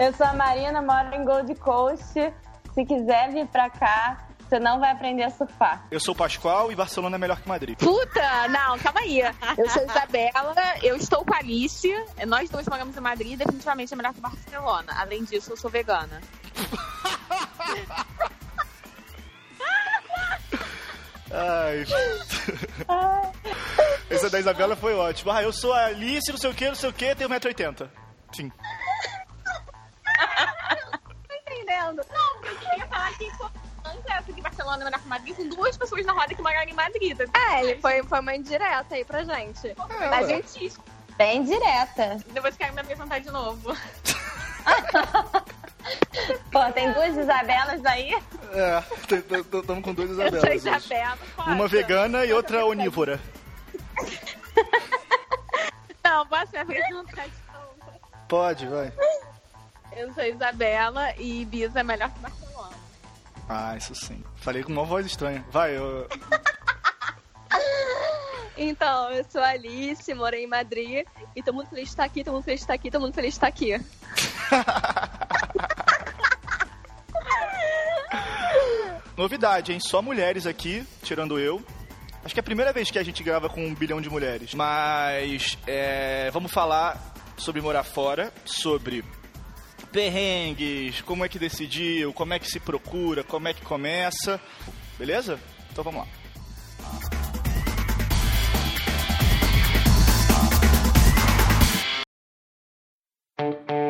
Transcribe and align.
Eu 0.00 0.14
sou 0.14 0.26
a 0.26 0.32
Marina, 0.32 0.80
moro 0.80 1.14
em 1.14 1.24
Gold 1.24 1.54
Coast. 1.56 2.14
Se 2.74 2.84
quiser 2.84 3.32
vir 3.32 3.46
pra 3.48 3.68
cá, 3.68 4.28
você 4.38 4.58
não 4.58 4.80
vai 4.80 4.90
aprender 4.90 5.24
a 5.24 5.30
surfar. 5.30 5.84
Eu 5.90 6.00
sou 6.00 6.14
o 6.14 6.16
Pascoal 6.16 6.72
e 6.72 6.74
Barcelona 6.74 7.16
é 7.16 7.18
melhor 7.18 7.40
que 7.40 7.48
Madrid. 7.48 7.78
Puta! 7.78 8.48
Não, 8.48 8.78
calma 8.78 9.00
aí. 9.00 9.20
Eu 9.58 9.68
sou 9.68 9.84
Isabela, 9.84 10.54
eu 10.82 10.96
estou 10.96 11.24
com 11.24 11.34
a 11.34 11.38
Alice. 11.38 11.88
Nós 12.26 12.48
dois 12.50 12.66
moramos 12.66 12.96
em 12.96 13.00
Madrid, 13.00 13.38
definitivamente 13.38 13.92
é 13.92 13.96
melhor 13.96 14.14
que 14.14 14.20
Barcelona. 14.20 14.92
Além 14.96 15.24
disso, 15.24 15.52
eu 15.52 15.56
sou 15.56 15.70
vegana. 15.70 16.20
Ai. 21.32 21.84
Essa 24.10 24.28
da 24.28 24.40
Isabela 24.40 24.74
foi 24.74 24.94
ótima. 24.94 25.36
Ah, 25.38 25.42
eu 25.42 25.52
sou 25.52 25.72
a 25.72 25.86
Alice, 25.86 26.30
não 26.30 26.38
sei 26.38 26.50
o 26.50 26.54
que, 26.54 26.68
não 26.68 26.74
sei 26.74 26.90
o 26.90 26.92
que, 26.92 27.14
tenho 27.14 27.30
1,80m. 27.30 27.88
Sim. 28.34 28.50
Tô 31.28 31.34
entendendo. 31.34 32.04
Não, 32.12 32.44
eu 32.44 32.56
queria 32.56 32.86
falar 32.86 33.16
que 33.16 33.30
essa 34.08 34.32
de 34.32 34.40
Barcelona 34.40 34.84
melhor 34.84 35.00
que 35.00 35.08
Madrid, 35.08 35.36
com 35.36 35.48
duas 35.48 35.76
pessoas 35.76 36.04
na 36.04 36.12
roda 36.12 36.34
que 36.34 36.42
moraram 36.42 36.68
em 36.70 36.74
Madrid. 36.74 37.18
É, 37.20 37.62
ele 37.62 37.80
foi, 37.80 38.02
foi 38.02 38.20
uma 38.20 38.34
indireta 38.34 38.94
aí 38.94 39.04
pra 39.04 39.22
gente. 39.24 39.74
Mas 40.10 40.26
gente, 40.28 40.72
Bem 41.16 41.44
direta. 41.44 42.16
depois 42.28 42.56
quero 42.56 42.72
me 42.74 42.80
apresentar 42.80 43.18
de 43.20 43.30
novo. 43.30 43.76
Pô, 46.52 46.72
tem 46.72 46.92
duas 46.92 47.16
Isabelas 47.16 47.84
aí? 47.84 48.16
É, 48.52 48.82
estamos 49.58 49.84
com 49.84 49.94
duas 49.94 50.10
Eu 50.10 50.16
sou 50.16 50.24
Isabelas. 50.26 50.44
hoje. 50.44 50.56
Isabela. 50.68 51.18
Uma 51.46 51.68
vegana 51.68 52.24
e 52.24 52.32
outra 52.32 52.64
onívora. 52.64 53.20
Não, 56.04 56.26
posso 56.26 56.52
me 56.52 56.58
apresentar 56.58 57.28
de 57.28 57.34
novo. 57.52 58.00
Pode, 58.28 58.66
vai. 58.66 58.92
Eu 59.96 60.12
sou 60.12 60.24
Isabela 60.24 61.14
e 61.16 61.42
Ibiza 61.42 61.80
é 61.80 61.82
melhor 61.82 62.10
que 62.10 62.18
Barcelona. 62.18 62.76
Ah, 63.48 63.76
isso 63.76 63.94
sim. 63.94 64.22
Falei 64.36 64.62
com 64.64 64.72
uma 64.72 64.84
voz 64.84 65.06
estranha. 65.06 65.44
Vai, 65.50 65.76
eu... 65.76 66.06
Então, 68.62 69.10
eu 69.12 69.24
sou 69.30 69.40
a 69.40 69.48
Alice, 69.50 70.12
morei 70.12 70.44
em 70.44 70.46
Madrid 70.46 71.06
e 71.34 71.42
tô 71.42 71.50
muito 71.50 71.70
feliz 71.70 71.84
de 71.84 71.90
estar 71.90 72.04
aqui, 72.04 72.22
tô 72.22 72.32
muito 72.32 72.44
feliz 72.44 72.60
de 72.60 72.64
estar 72.64 72.74
aqui, 72.74 72.90
tô 72.90 73.00
muito 73.00 73.14
feliz 73.14 73.30
de 73.30 73.36
estar 73.36 73.46
aqui. 73.46 73.80
Novidade, 79.20 79.70
hein? 79.70 79.78
Só 79.78 80.00
mulheres 80.00 80.46
aqui, 80.46 80.82
tirando 81.02 81.38
eu. 81.38 81.62
Acho 82.24 82.32
que 82.32 82.40
é 82.40 82.42
a 82.42 82.42
primeira 82.42 82.72
vez 82.72 82.90
que 82.90 82.98
a 82.98 83.02
gente 83.02 83.22
grava 83.22 83.50
com 83.50 83.62
um 83.62 83.74
bilhão 83.74 84.00
de 84.00 84.08
mulheres. 84.08 84.54
Mas 84.54 85.58
é, 85.66 86.30
vamos 86.32 86.50
falar 86.50 87.12
sobre 87.36 87.60
morar 87.60 87.84
fora, 87.84 88.32
sobre 88.46 89.04
perrengues, 89.92 91.02
como 91.02 91.22
é 91.22 91.28
que 91.28 91.38
decidiu, 91.38 92.14
como 92.14 92.32
é 92.32 92.38
que 92.38 92.48
se 92.48 92.58
procura, 92.58 93.22
como 93.22 93.46
é 93.46 93.52
que 93.52 93.60
começa. 93.60 94.40
Beleza? 94.98 95.38
Então 95.70 95.84
vamos 95.84 96.00
lá. 96.00 96.08
Primeiro, 103.36 103.89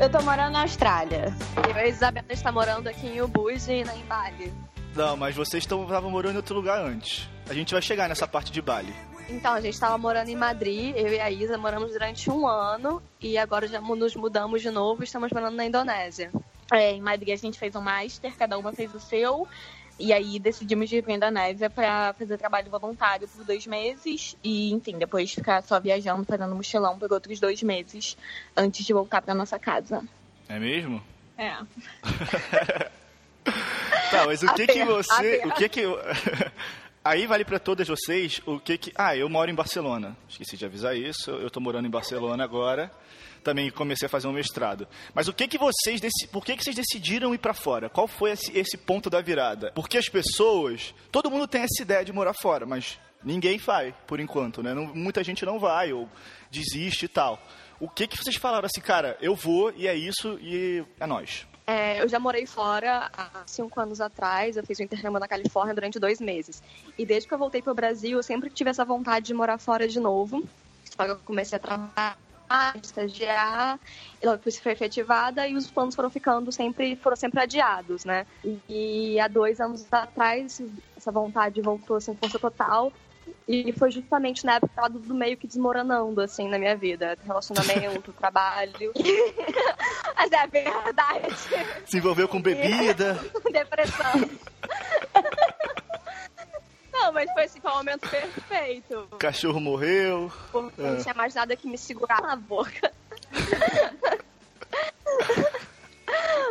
Eu 0.00 0.08
tô 0.08 0.22
morando 0.22 0.52
na 0.52 0.62
Austrália. 0.62 1.34
E 1.68 1.76
a 1.76 1.88
Isabela 1.88 2.26
está 2.30 2.52
morando 2.52 2.86
aqui 2.86 3.08
em 3.08 3.20
Ubud 3.20 3.58
e 3.68 3.82
em 3.82 4.04
Bali. 4.04 4.54
Não, 4.94 5.16
mas 5.16 5.34
vocês 5.34 5.64
estavam 5.64 6.08
morando 6.08 6.34
em 6.34 6.36
outro 6.36 6.54
lugar 6.54 6.80
antes. 6.80 7.28
A 7.50 7.52
gente 7.52 7.72
vai 7.72 7.82
chegar 7.82 8.08
nessa 8.08 8.26
parte 8.26 8.52
de 8.52 8.62
Bali. 8.62 8.94
Então, 9.28 9.52
a 9.52 9.60
gente 9.60 9.74
estava 9.74 9.98
morando 9.98 10.28
em 10.28 10.36
Madrid, 10.36 10.94
eu 10.96 11.08
e 11.08 11.20
a 11.20 11.28
Isa 11.30 11.58
moramos 11.58 11.92
durante 11.92 12.30
um 12.30 12.46
ano 12.46 13.02
e 13.20 13.36
agora 13.36 13.66
já 13.66 13.80
nos 13.80 14.14
mudamos 14.14 14.62
de 14.62 14.70
novo 14.70 15.02
e 15.02 15.04
estamos 15.04 15.32
morando 15.32 15.56
na 15.56 15.66
Indonésia. 15.66 16.30
É, 16.72 16.92
em 16.92 17.00
Madrid 17.00 17.34
a 17.34 17.36
gente 17.36 17.58
fez 17.58 17.74
um 17.74 17.80
master, 17.80 18.32
cada 18.36 18.56
uma 18.56 18.72
fez 18.72 18.94
o 18.94 19.00
seu. 19.00 19.48
E 19.98 20.12
aí 20.12 20.38
decidimos 20.38 20.92
ir 20.92 21.02
pra 21.02 21.12
Indonésia 21.12 21.68
pra 21.68 22.14
fazer 22.16 22.38
trabalho 22.38 22.70
voluntário 22.70 23.26
por 23.26 23.44
dois 23.44 23.66
meses. 23.66 24.36
E, 24.44 24.72
enfim, 24.72 24.96
depois 24.96 25.32
ficar 25.32 25.62
só 25.62 25.80
viajando, 25.80 26.24
fazendo 26.24 26.54
mochilão 26.54 26.98
por 26.98 27.12
outros 27.12 27.40
dois 27.40 27.62
meses 27.62 28.16
antes 28.56 28.86
de 28.86 28.92
voltar 28.92 29.20
pra 29.22 29.34
nossa 29.34 29.58
casa. 29.58 30.02
É 30.48 30.58
mesmo? 30.58 31.02
É. 31.36 31.56
Tá, 34.10 34.26
mas 34.26 34.42
o 34.42 34.54
que 34.54 34.66
que 34.66 34.84
você, 34.84 35.42
o 35.44 35.50
que 35.52 35.68
que 35.68 35.82
Aí 37.04 37.26
vale 37.26 37.44
pra 37.44 37.58
todas 37.58 37.88
vocês 37.88 38.40
o 38.44 38.58
que 38.58 38.76
que 38.76 38.92
Ah, 38.94 39.16
eu 39.16 39.28
moro 39.28 39.50
em 39.50 39.54
Barcelona. 39.54 40.16
Esqueci 40.28 40.56
de 40.56 40.66
avisar 40.66 40.96
isso. 40.96 41.30
Eu 41.30 41.50
tô 41.50 41.60
morando 41.60 41.86
em 41.86 41.90
Barcelona 41.90 42.44
agora. 42.44 42.90
Também 43.42 43.70
comecei 43.70 44.06
a 44.06 44.08
fazer 44.08 44.26
um 44.26 44.32
mestrado. 44.32 44.86
Mas 45.14 45.28
o 45.28 45.32
que 45.32 45.46
que 45.48 45.58
vocês 45.58 46.00
por 46.30 46.44
que 46.44 46.56
que 46.56 46.64
vocês 46.64 46.76
decidiram 46.76 47.34
ir 47.34 47.38
pra 47.38 47.54
fora? 47.54 47.88
Qual 47.88 48.06
foi 48.06 48.32
esse, 48.32 48.56
esse 48.58 48.76
ponto 48.76 49.08
da 49.08 49.20
virada? 49.20 49.72
Porque 49.74 49.96
as 49.98 50.08
pessoas, 50.08 50.94
todo 51.10 51.30
mundo 51.30 51.46
tem 51.46 51.62
essa 51.62 51.82
ideia 51.82 52.04
de 52.04 52.12
morar 52.12 52.34
fora, 52.34 52.66
mas 52.66 52.98
ninguém 53.22 53.58
vai 53.58 53.94
por 54.06 54.20
enquanto, 54.20 54.62
né? 54.62 54.74
Não- 54.74 54.86
muita 54.94 55.22
gente 55.24 55.44
não 55.44 55.58
vai 55.58 55.92
ou 55.92 56.08
desiste 56.50 57.04
e 57.06 57.08
tal. 57.08 57.40
O 57.80 57.88
que 57.88 58.06
que 58.06 58.16
vocês 58.16 58.36
falaram 58.36 58.66
assim, 58.66 58.80
cara, 58.80 59.16
eu 59.20 59.34
vou 59.34 59.72
e 59.76 59.86
é 59.86 59.94
isso 59.94 60.38
e 60.40 60.84
é 60.98 61.06
nós. 61.06 61.46
É, 61.66 62.00
eu 62.00 62.08
já 62.08 62.18
morei 62.18 62.46
fora 62.46 63.10
há 63.16 63.42
cinco 63.46 63.78
anos 63.78 64.00
atrás, 64.00 64.56
eu 64.56 64.64
fiz 64.64 64.80
um 64.80 64.84
intercâmbio 64.84 65.20
na 65.20 65.28
Califórnia 65.28 65.74
durante 65.74 65.98
dois 65.98 66.18
meses. 66.18 66.62
E 66.96 67.04
desde 67.04 67.28
que 67.28 67.34
eu 67.34 67.38
voltei 67.38 67.60
para 67.60 67.70
o 67.72 67.74
Brasil, 67.76 68.16
eu 68.18 68.22
sempre 68.22 68.48
tive 68.48 68.70
essa 68.70 68.86
vontade 68.86 69.26
de 69.26 69.34
morar 69.34 69.58
fora 69.58 69.86
de 69.86 70.00
novo. 70.00 70.42
Só 70.96 71.04
que 71.04 71.10
eu 71.10 71.16
comecei 71.18 71.56
a 71.56 71.60
trabalhar, 71.60 72.18
estagiar, 72.82 73.78
e 74.22 74.26
logo 74.26 74.38
depois 74.38 74.58
fui 74.58 74.72
efetivada 74.72 75.46
e 75.46 75.54
os 75.54 75.70
planos 75.70 75.94
foram 75.94 76.10
ficando 76.10 76.50
sempre, 76.50 76.96
foram 76.96 77.16
sempre 77.16 77.40
adiados, 77.40 78.04
né? 78.04 78.26
E 78.68 79.18
há 79.20 79.28
dois 79.28 79.60
anos 79.60 79.86
atrás, 79.92 80.62
essa 80.96 81.12
vontade 81.12 81.60
voltou 81.60 81.96
assim, 81.96 82.14
com 82.14 82.20
força 82.20 82.38
total. 82.38 82.92
E 83.46 83.72
foi 83.72 83.90
justamente 83.90 84.44
na 84.44 84.56
época 84.56 84.90
tudo 84.90 85.14
meio 85.14 85.36
que 85.36 85.46
desmoronando, 85.46 86.20
assim, 86.20 86.48
na 86.48 86.58
minha 86.58 86.76
vida. 86.76 87.16
Relacionamento, 87.24 88.12
trabalho. 88.18 88.92
Mas 90.16 90.32
é 90.32 90.46
verdade. 90.46 91.34
Se 91.86 91.96
envolveu 91.96 92.28
com 92.28 92.40
bebida. 92.40 93.18
Depressão. 93.50 94.28
Não, 97.00 97.12
mas 97.12 97.30
foi 97.32 97.44
assim, 97.44 97.60
foi 97.60 97.70
um 97.70 97.76
momento 97.76 98.08
perfeito. 98.08 99.08
Cachorro 99.18 99.60
morreu. 99.60 100.32
Porque 100.50 100.80
É. 100.80 100.90
não 100.90 101.02
tinha 101.02 101.14
mais 101.14 101.34
nada 101.34 101.54
que 101.56 101.66
me 101.68 101.78
segurar 101.78 102.20
na 102.22 102.36
boca. 102.36 102.92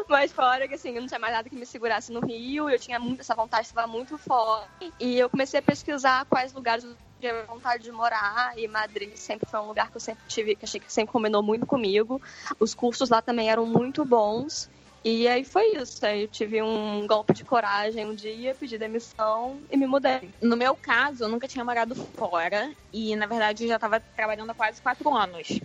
Mas 0.07 0.31
fora 0.31 0.67
que 0.67 0.75
assim, 0.75 0.95
eu 0.95 1.01
não 1.01 1.07
tinha 1.07 1.19
mais 1.19 1.33
nada 1.33 1.49
que 1.49 1.55
me 1.55 1.65
segurasse 1.65 2.11
no 2.11 2.21
Rio, 2.21 2.69
eu 2.69 2.79
tinha 2.79 2.97
muito, 2.99 3.19
essa 3.19 3.35
vontade 3.35 3.67
estava 3.67 3.87
muito 3.87 4.17
forte. 4.17 4.93
E 4.99 5.19
eu 5.19 5.29
comecei 5.29 5.59
a 5.59 5.63
pesquisar 5.63 6.25
quais 6.25 6.53
lugares 6.53 6.83
eu 6.85 6.95
tinha 7.19 7.43
vontade 7.43 7.83
de 7.83 7.91
morar, 7.91 8.53
e 8.57 8.67
Madrid 8.67 9.15
sempre 9.15 9.49
foi 9.49 9.59
um 9.59 9.67
lugar 9.67 9.89
que 9.89 9.97
eu 9.97 10.01
sempre 10.01 10.23
tive, 10.27 10.55
que 10.55 10.63
achei 10.63 10.79
que 10.79 10.91
sempre 10.93 11.11
combinou 11.11 11.43
muito 11.43 11.65
comigo. 11.65 12.21
Os 12.59 12.73
cursos 12.73 13.09
lá 13.09 13.21
também 13.21 13.49
eram 13.49 13.65
muito 13.65 14.05
bons. 14.05 14.69
E 15.09 15.25
aí 15.25 15.45
foi 15.45 15.77
isso. 15.77 16.05
Aí 16.05 16.23
eu 16.23 16.27
tive 16.27 16.61
um 16.61 17.07
golpe 17.07 17.33
de 17.33 17.45
coragem 17.45 18.05
um 18.05 18.13
dia, 18.13 18.53
pedi 18.53 18.77
demissão 18.77 19.57
e 19.71 19.77
me 19.77 19.87
mudei. 19.87 20.29
No 20.41 20.57
meu 20.57 20.75
caso, 20.75 21.23
eu 21.23 21.29
nunca 21.29 21.47
tinha 21.47 21.63
morado 21.63 21.95
fora 21.95 22.69
e, 22.91 23.15
na 23.15 23.25
verdade, 23.25 23.63
eu 23.63 23.69
já 23.69 23.75
estava 23.75 24.01
trabalhando 24.01 24.49
há 24.49 24.53
quase 24.53 24.81
quatro 24.81 25.15
anos. 25.15 25.61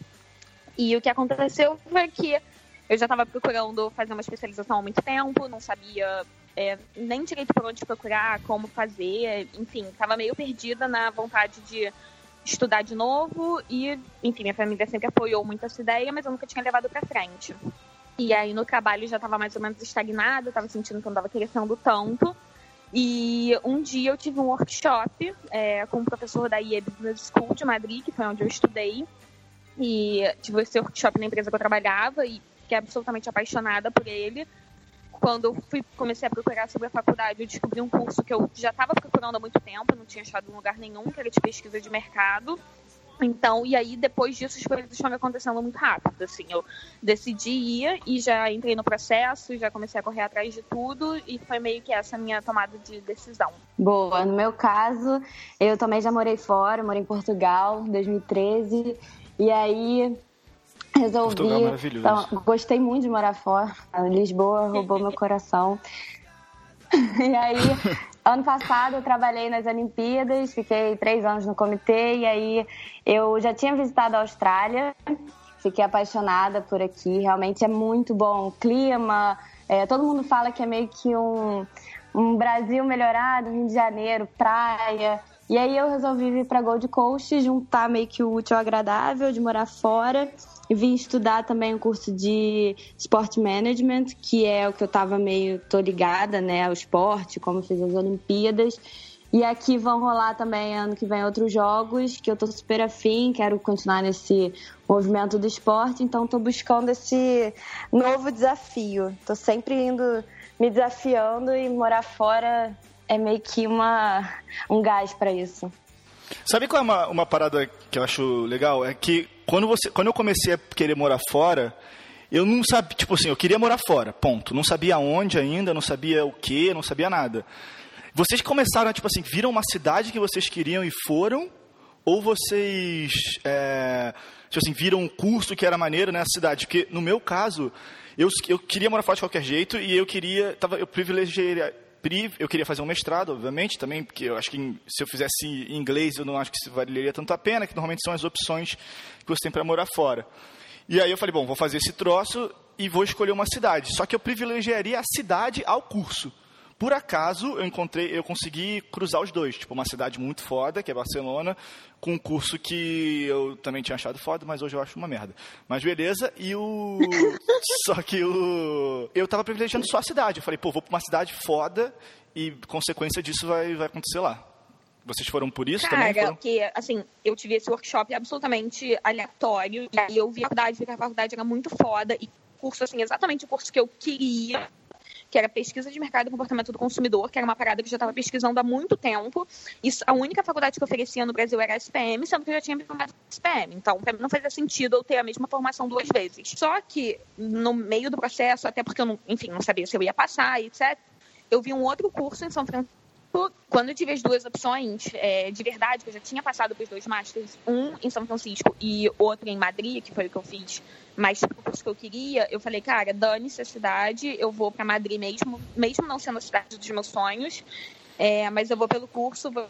E 0.79 0.97
o 0.97 1.01
que 1.01 1.09
aconteceu 1.09 1.77
foi 1.91 2.07
que 2.07 2.41
eu 2.89 2.97
já 2.97 3.07
estava 3.07 3.27
procurando 3.27 3.91
fazer 3.91 4.13
uma 4.13 4.21
especialização 4.21 4.79
há 4.79 4.83
muito 4.83 5.03
tempo, 5.03 5.49
não 5.49 5.59
sabia 5.59 6.25
é, 6.57 6.79
nem 6.95 7.25
direito 7.25 7.53
por 7.53 7.67
onde 7.67 7.85
procurar, 7.85 8.39
como 8.45 8.69
fazer, 8.69 9.49
enfim, 9.55 9.83
estava 9.89 10.17
meio 10.17 10.37
perdida 10.37 10.87
na 10.87 11.11
vontade 11.11 11.61
de 11.63 11.93
estudar 12.45 12.83
de 12.83 12.95
novo 12.95 13.61
e, 13.69 13.99
enfim, 14.23 14.45
minha 14.45 14.55
família 14.55 14.87
sempre 14.87 15.09
apoiou 15.09 15.45
muito 15.45 15.67
essa 15.67 15.83
ideia, 15.83 16.13
mas 16.13 16.27
eu 16.27 16.31
nunca 16.31 16.47
tinha 16.47 16.63
levado 16.63 16.89
para 16.89 17.05
frente. 17.05 17.57
E 18.23 18.33
aí 18.33 18.55
no 18.55 18.65
trabalho 18.65 19.09
já 19.09 19.17
estava 19.17 19.37
mais 19.37 19.57
ou 19.57 19.61
menos 19.61 19.83
estagnada, 19.83 20.51
estava 20.51 20.69
sentindo 20.69 20.99
que 20.99 21.05
não 21.05 21.13
estava 21.13 21.29
crescendo 21.29 21.77
tanto. 21.77 22.37
E 22.95 23.59
um 23.65 23.83
dia 23.83 24.13
eu 24.13 24.17
tive 24.17 24.39
um 24.39 24.45
workshop 24.45 25.35
é, 25.51 25.85
com 25.87 25.99
um 25.99 26.05
professor 26.05 26.49
da 26.49 26.61
IE 26.61 26.81
Business 26.83 27.33
School 27.35 27.53
de 27.53 27.65
Madrid, 27.65 28.05
que 28.05 28.13
foi 28.13 28.25
onde 28.27 28.43
eu 28.43 28.47
estudei. 28.47 29.05
E 29.77 30.23
tive 30.41 30.63
esse 30.63 30.79
workshop 30.79 31.19
na 31.19 31.27
empresa 31.27 31.51
que 31.51 31.55
eu 31.57 31.59
trabalhava 31.59 32.25
e 32.25 32.41
fiquei 32.63 32.79
absolutamente 32.79 33.29
apaixonada 33.29 33.91
por 33.91 34.07
ele. 34.07 34.47
Quando 35.11 35.47
eu 35.47 35.57
fui, 35.69 35.83
comecei 35.97 36.29
a 36.29 36.31
procurar 36.31 36.69
sobre 36.69 36.87
a 36.87 36.91
faculdade, 36.91 37.43
eu 37.43 37.47
descobri 37.47 37.81
um 37.81 37.89
curso 37.89 38.23
que 38.23 38.33
eu 38.33 38.49
já 38.55 38.71
estava 38.71 38.95
procurando 38.95 39.37
há 39.37 39.41
muito 39.41 39.59
tempo, 39.59 39.97
não 39.97 40.05
tinha 40.05 40.23
achado 40.23 40.49
em 40.49 40.55
lugar 40.55 40.79
nenhum, 40.79 41.11
que 41.11 41.19
era 41.19 41.29
de 41.31 41.41
pesquisa 41.41 41.81
de 41.81 41.91
mercado. 41.91 42.57
Então, 43.21 43.65
e 43.65 43.77
aí 43.77 43.97
depois 43.97 44.37
disso 44.37 44.59
as 44.59 44.65
coisas 44.65 44.99
foram 44.99 45.17
acontecendo 45.17 45.61
muito 45.63 45.77
rápido, 45.77 46.23
assim, 46.23 46.45
eu 46.51 46.65
decidi 47.03 47.51
ir 47.51 48.01
e 48.07 48.21
já 48.21 48.51
entrei 48.51 48.75
no 48.75 48.83
processo, 48.83 49.57
já 49.57 49.71
comecei 49.71 50.01
a 50.01 50.03
correr 50.03 50.23
atrás 50.23 50.55
de 50.55 50.63
tudo 50.63 51.17
e 51.27 51.39
foi 51.39 51.59
meio 51.59 51.83
que 51.83 51.93
essa 51.93 52.19
minha 52.19 52.43
tomada 52.43 52.77
de 52.79 53.01
decisão. 53.01 53.51
Boa, 53.79 54.25
no 54.25 54.33
meu 54.33 54.53
caso, 54.53 55.23
eu 55.61 55.77
também 55.77 56.01
já 56.01 56.11
morei 56.11 56.37
fora, 56.37 56.83
morei 56.83 57.03
em 57.03 57.05
Portugal, 57.05 57.85
em 57.87 57.93
2013, 57.93 58.97
e 59.39 59.51
aí 59.51 60.17
resolvi. 60.97 61.37
Portugal 61.37 61.59
é 61.59 61.65
maravilhoso. 61.65 62.27
Então, 62.27 62.43
gostei 62.45 62.79
muito 62.79 63.03
de 63.03 63.09
morar 63.09 63.35
fora. 63.35 63.75
Lisboa 64.11 64.69
roubou 64.69 64.99
meu 64.99 65.13
coração. 65.13 65.79
e 67.19 67.35
aí 67.35 67.57
Ano 68.25 68.45
passado 68.45 68.95
eu 68.95 69.03
trabalhei 69.03 69.51
nas 69.51 69.67
Olimpíadas, 69.67 70.55
fiquei 70.55 70.97
três 70.97 71.25
anos 71.25 71.45
no 71.45 71.57
comitê 71.57 72.19
e 72.19 72.27
aí 72.27 72.67
eu 73.05 73.41
já 73.41 73.53
tinha 73.53 73.75
visitado 73.75 74.15
a 74.15 74.21
Austrália, 74.21 74.95
fiquei 75.59 75.85
apaixonada 75.85 76.61
por 76.61 76.81
aqui, 76.81 77.19
realmente 77.19 77.65
é 77.65 77.69
muito 77.69 78.15
bom. 78.15 78.47
O 78.47 78.53
clima, 78.53 79.37
é, 79.69 79.87
todo 79.87 80.05
mundo 80.05 80.23
fala 80.23 80.53
que 80.53 80.63
é 80.63 80.67
meio 80.67 80.87
que 80.87 81.17
um, 81.17 81.67
um 82.15 82.37
Brasil 82.37 82.85
melhorado, 82.85 83.51
Rio 83.51 83.67
de 83.67 83.75
Janeiro, 83.75 84.29
praia. 84.39 85.21
E 85.51 85.59
aí 85.59 85.77
eu 85.77 85.91
resolvi 85.91 86.31
vir 86.31 86.47
para 86.47 86.63
Gold 86.63 86.87
Coast, 86.87 87.41
juntar 87.41 87.89
meio 87.89 88.07
que 88.07 88.23
o 88.23 88.33
útil 88.33 88.57
ao 88.57 88.61
agradável 88.61 89.33
de 89.33 89.41
morar 89.41 89.67
fora 89.67 90.31
e 90.73 90.75
vim 90.75 90.95
estudar 90.95 91.45
também 91.45 91.75
um 91.75 91.79
curso 91.79 92.11
de 92.11 92.75
Sport 92.97 93.37
Management, 93.37 94.07
que 94.23 94.47
é 94.47 94.67
o 94.67 94.73
que 94.73 94.83
eu 94.83 94.87
estava 94.87 95.19
meio 95.19 95.59
tô 95.69 95.79
ligada, 95.79 96.41
né, 96.41 96.65
ao 96.65 96.73
esporte, 96.73 97.39
como 97.39 97.63
fiz 97.63 97.79
as 97.83 97.93
Olimpíadas. 97.93 98.81
E 99.31 99.45
aqui 99.45 99.77
vão 99.77 100.01
rolar 100.01 100.35
também 100.35 100.75
ano 100.75 100.97
que 100.97 101.05
vem 101.05 101.27
outros 101.27 101.53
jogos 101.53 102.19
que 102.19 102.31
eu 102.31 102.37
tô 102.37 102.47
super 102.47 102.81
afim, 102.81 103.35
quero 103.35 103.61
continuar 103.61 104.03
nesse 104.03 104.55
movimento 104.89 105.39
do 105.39 105.47
esporte, 105.47 106.03
então 106.03 106.27
tô 106.27 106.39
buscando 106.39 106.89
esse 106.89 107.53
novo 107.93 108.33
desafio. 108.33 109.15
Tô 109.27 109.35
sempre 109.35 109.75
indo 109.75 110.25
me 110.59 110.71
desafiando 110.71 111.55
e 111.55 111.69
morar 111.69 112.03
fora 112.03 112.75
é 113.07 113.19
meio 113.19 113.41
que 113.41 113.67
uma 113.67 114.27
um 114.71 114.81
gás 114.81 115.13
para 115.13 115.31
isso. 115.31 115.71
Sabe 116.45 116.67
qual 116.67 116.81
é 116.81 116.85
uma, 116.85 117.07
uma 117.09 117.27
parada 117.27 117.69
que 117.91 117.99
eu 117.99 118.03
acho 118.03 118.45
legal? 118.45 118.85
É 118.85 118.95
que 118.95 119.29
quando, 119.47 119.67
você, 119.67 119.91
quando 119.91 120.07
eu 120.07 120.13
comecei 120.13 120.55
a 120.55 120.59
querer 120.59 120.97
morar 120.97 121.19
fora, 121.31 121.77
eu 122.31 122.47
não 122.47 122.63
sabia, 122.65 122.97
tipo 122.97 123.15
assim, 123.15 123.29
eu 123.29 123.37
queria 123.37 123.59
morar 123.59 123.79
fora, 123.87 124.13
ponto. 124.13 124.55
Não 124.55 124.65
sabia 124.65 124.99
onde 124.99 125.39
ainda, 125.39 125.75
não 125.75 125.81
sabia 125.81 126.25
o 126.25 126.33
que, 126.33 126.73
não 126.73 126.83
sabia 126.83 127.11
nada. 127.11 127.45
Vocês 128.15 128.41
começaram, 128.41 128.93
tipo 128.93 129.07
assim, 129.07 129.23
viram 129.23 129.51
uma 129.51 129.63
cidade 129.71 130.13
que 130.13 130.19
vocês 130.19 130.49
queriam 130.49 130.85
e 130.85 130.91
foram? 131.07 131.51
Ou 132.05 132.21
vocês, 132.21 133.13
é, 133.45 134.13
tipo 134.51 134.65
assim, 134.65 134.73
viram 134.73 135.01
um 135.01 135.09
curso 135.09 135.55
que 135.55 135.65
era 135.65 135.79
maneiro 135.79 136.11
nessa 136.11 136.31
cidade? 136.35 136.67
Porque, 136.67 136.89
no 136.91 137.01
meu 137.01 137.21
caso, 137.21 137.73
eu, 138.19 138.29
eu 138.49 138.59
queria 138.59 138.91
morar 138.91 139.03
fora 139.03 139.17
de 139.17 139.23
qualquer 139.23 139.43
jeito 139.43 139.79
e 139.79 139.97
eu 139.97 140.05
queria, 140.05 140.57
tava, 140.59 140.77
eu 140.77 140.87
privilegiei, 142.03 142.37
eu 142.39 142.49
queria 142.49 142.67
fazer 142.67 142.83
um 142.83 142.87
mestrado, 142.87 143.33
obviamente, 143.33 143.79
também, 143.79 144.03
porque 144.03 144.25
eu 144.25 144.37
acho 144.37 144.51
que 144.51 144.77
se 144.89 145.03
eu 145.03 145.07
fizesse 145.07 145.47
em 145.47 145.77
inglês, 145.77 146.17
eu 146.17 146.25
não 146.25 146.37
acho 146.37 146.51
que 146.51 146.59
isso 146.61 146.71
valeria 146.75 147.13
tanto 147.13 147.33
a 147.33 147.39
pena, 147.39 147.67
que 147.67 147.75
normalmente 147.75 148.03
são 148.05 148.13
as 148.13 148.25
opções 148.25 148.75
que 148.75 149.29
você 149.29 149.39
tem 149.45 149.53
para 149.53 149.65
morar 149.65 149.87
fora. 149.95 150.27
E 150.89 151.01
aí 151.01 151.11
eu 151.11 151.17
falei, 151.17 151.33
bom, 151.33 151.47
vou 151.47 151.57
fazer 151.57 151.79
esse 151.79 151.93
troço 151.93 152.53
e 152.77 152.89
vou 152.89 153.05
escolher 153.05 153.31
uma 153.31 153.47
cidade. 153.47 153.95
Só 153.95 154.05
que 154.05 154.15
eu 154.15 154.21
privilegiaria 154.21 154.99
a 154.99 155.05
cidade 155.05 155.63
ao 155.65 155.81
curso. 155.81 156.33
Por 156.83 156.93
acaso, 156.93 157.59
eu 157.59 157.65
encontrei, 157.65 158.09
eu 158.09 158.25
consegui 158.25 158.81
cruzar 158.81 159.21
os 159.21 159.31
dois. 159.31 159.57
Tipo, 159.57 159.73
uma 159.73 159.85
cidade 159.85 160.19
muito 160.19 160.43
foda, 160.43 160.83
que 160.83 160.91
é 160.91 160.95
Barcelona, 160.95 161.57
com 162.01 162.15
um 162.15 162.19
curso 162.19 162.59
que 162.59 163.23
eu 163.23 163.57
também 163.59 163.85
tinha 163.85 163.95
achado 163.95 164.19
foda, 164.19 164.45
mas 164.45 164.63
hoje 164.63 164.75
eu 164.75 164.83
acho 164.83 164.99
uma 164.99 165.07
merda. 165.07 165.33
Mas 165.69 165.85
beleza, 165.85 166.33
e 166.37 166.57
o... 166.57 166.99
só 167.87 168.03
que 168.03 168.25
o... 168.25 169.09
Eu 169.15 169.29
tava 169.29 169.45
privilegiando 169.45 169.87
só 169.87 169.99
a 169.99 170.03
cidade. 170.03 170.41
Eu 170.41 170.43
falei, 170.43 170.59
pô, 170.59 170.73
vou 170.73 170.83
pra 170.83 170.91
uma 170.93 171.01
cidade 171.01 171.33
foda 171.33 171.95
e 172.35 172.51
consequência 172.67 173.23
disso 173.23 173.47
vai, 173.47 173.77
vai 173.77 173.87
acontecer 173.87 174.19
lá. 174.19 174.45
Vocês 175.07 175.29
foram 175.29 175.49
por 175.49 175.69
isso 175.69 175.89
Cara, 175.89 175.99
também? 175.99 176.15
Cara, 176.15 176.35
porque, 176.35 176.69
assim, 176.75 177.05
eu 177.25 177.37
tive 177.37 177.55
esse 177.55 177.71
workshop 177.71 178.13
absolutamente 178.13 178.99
aleatório, 179.05 179.89
e 179.93 180.01
aí 180.01 180.17
eu 180.17 180.29
vi 180.33 180.41
a 180.41 180.49
faculdade, 180.49 180.79
vi 180.79 180.85
que 180.85 180.91
a 180.91 180.99
faculdade 180.99 181.33
era 181.33 181.45
muito 181.45 181.71
foda, 181.81 182.19
e 182.21 182.29
curso, 182.63 182.85
assim, 182.85 183.03
exatamente 183.03 183.45
o 183.45 183.49
curso 183.49 183.73
que 183.73 183.81
eu 183.81 183.89
queria, 183.89 184.71
que 185.33 185.39
era 185.39 185.49
pesquisa 185.49 185.91
de 185.91 185.99
mercado 185.99 186.29
e 186.29 186.31
comportamento 186.31 186.71
do 186.71 186.79
consumidor, 186.79 187.31
que 187.31 187.39
era 187.39 187.47
uma 187.47 187.57
parada 187.57 187.83
que 187.83 187.87
eu 187.87 187.91
já 187.91 187.97
estava 187.97 188.13
pesquisando 188.13 188.61
há 188.61 188.63
muito 188.63 188.99
tempo. 188.99 189.49
Isso, 189.83 190.05
a 190.07 190.13
única 190.13 190.43
faculdade 190.43 190.79
que 190.79 190.85
oferecia 190.85 191.25
no 191.25 191.33
Brasil 191.33 191.59
era 191.59 191.73
a 191.73 191.77
SPM, 191.79 192.27
sendo 192.27 192.45
que 192.45 192.51
eu 192.51 192.55
já 192.55 192.61
tinha 192.61 192.77
me 192.77 192.85
formado 192.85 193.15
SPM. 193.31 193.75
Então, 193.75 193.99
para 193.99 194.13
mim 194.13 194.19
não 194.21 194.29
fazia 194.29 194.51
sentido 194.51 194.97
eu 194.97 195.03
ter 195.03 195.17
a 195.17 195.23
mesma 195.23 195.49
formação 195.49 195.89
duas 195.89 196.07
vezes. 196.13 196.53
Só 196.55 196.79
que, 196.83 197.19
no 197.39 197.73
meio 197.73 198.11
do 198.11 198.19
processo, 198.19 198.69
até 198.69 198.83
porque 198.83 199.01
eu, 199.01 199.07
não, 199.07 199.19
enfim, 199.27 199.49
não 199.49 199.63
sabia 199.63 199.87
se 199.87 199.97
eu 199.97 200.03
ia 200.03 200.13
passar 200.13 200.61
etc., 200.63 200.99
eu 201.51 201.63
vi 201.63 201.73
um 201.73 201.83
outro 201.83 202.11
curso 202.11 202.45
em 202.45 202.51
São 202.51 202.67
Francisco 202.67 203.02
quando 203.73 203.89
eu 203.89 203.95
tive 203.95 204.13
as 204.13 204.23
duas 204.23 204.45
opções 204.45 205.07
é, 205.15 205.51
de 205.51 205.63
verdade, 205.63 206.05
que 206.05 206.11
eu 206.11 206.15
já 206.15 206.21
tinha 206.21 206.43
passado 206.43 206.75
para 206.75 206.85
os 206.85 206.89
dois 206.91 207.07
masters, 207.07 207.59
um 207.67 207.95
em 208.03 208.11
São 208.11 208.27
Francisco 208.27 208.77
e 208.81 209.11
outro 209.19 209.49
em 209.49 209.57
Madrid, 209.57 210.05
que 210.05 210.13
foi 210.13 210.27
o 210.27 210.31
que 210.31 210.37
eu 210.37 210.43
fiz, 210.43 210.83
mas 211.17 211.41
tipo, 211.41 211.59
o 211.59 211.63
curso 211.63 211.83
que 211.83 211.89
eu 211.89 211.95
queria, 211.95 212.47
eu 212.51 212.61
falei, 212.61 212.83
cara, 212.83 213.15
dane-se 213.15 213.63
a 213.63 213.65
cidade, 213.65 214.37
eu 214.39 214.53
vou 214.53 214.71
para 214.71 214.85
Madrid 214.85 215.19
mesmo, 215.19 215.61
mesmo 215.75 216.07
não 216.07 216.19
sendo 216.19 216.39
a 216.39 216.41
cidade 216.43 216.77
dos 216.77 216.91
meus 216.91 217.07
sonhos, 217.07 217.65
é, 218.19 218.51
mas 218.51 218.71
eu 218.71 218.77
vou 218.77 218.87
pelo 218.87 219.09
curso, 219.09 219.51
vou 219.51 219.67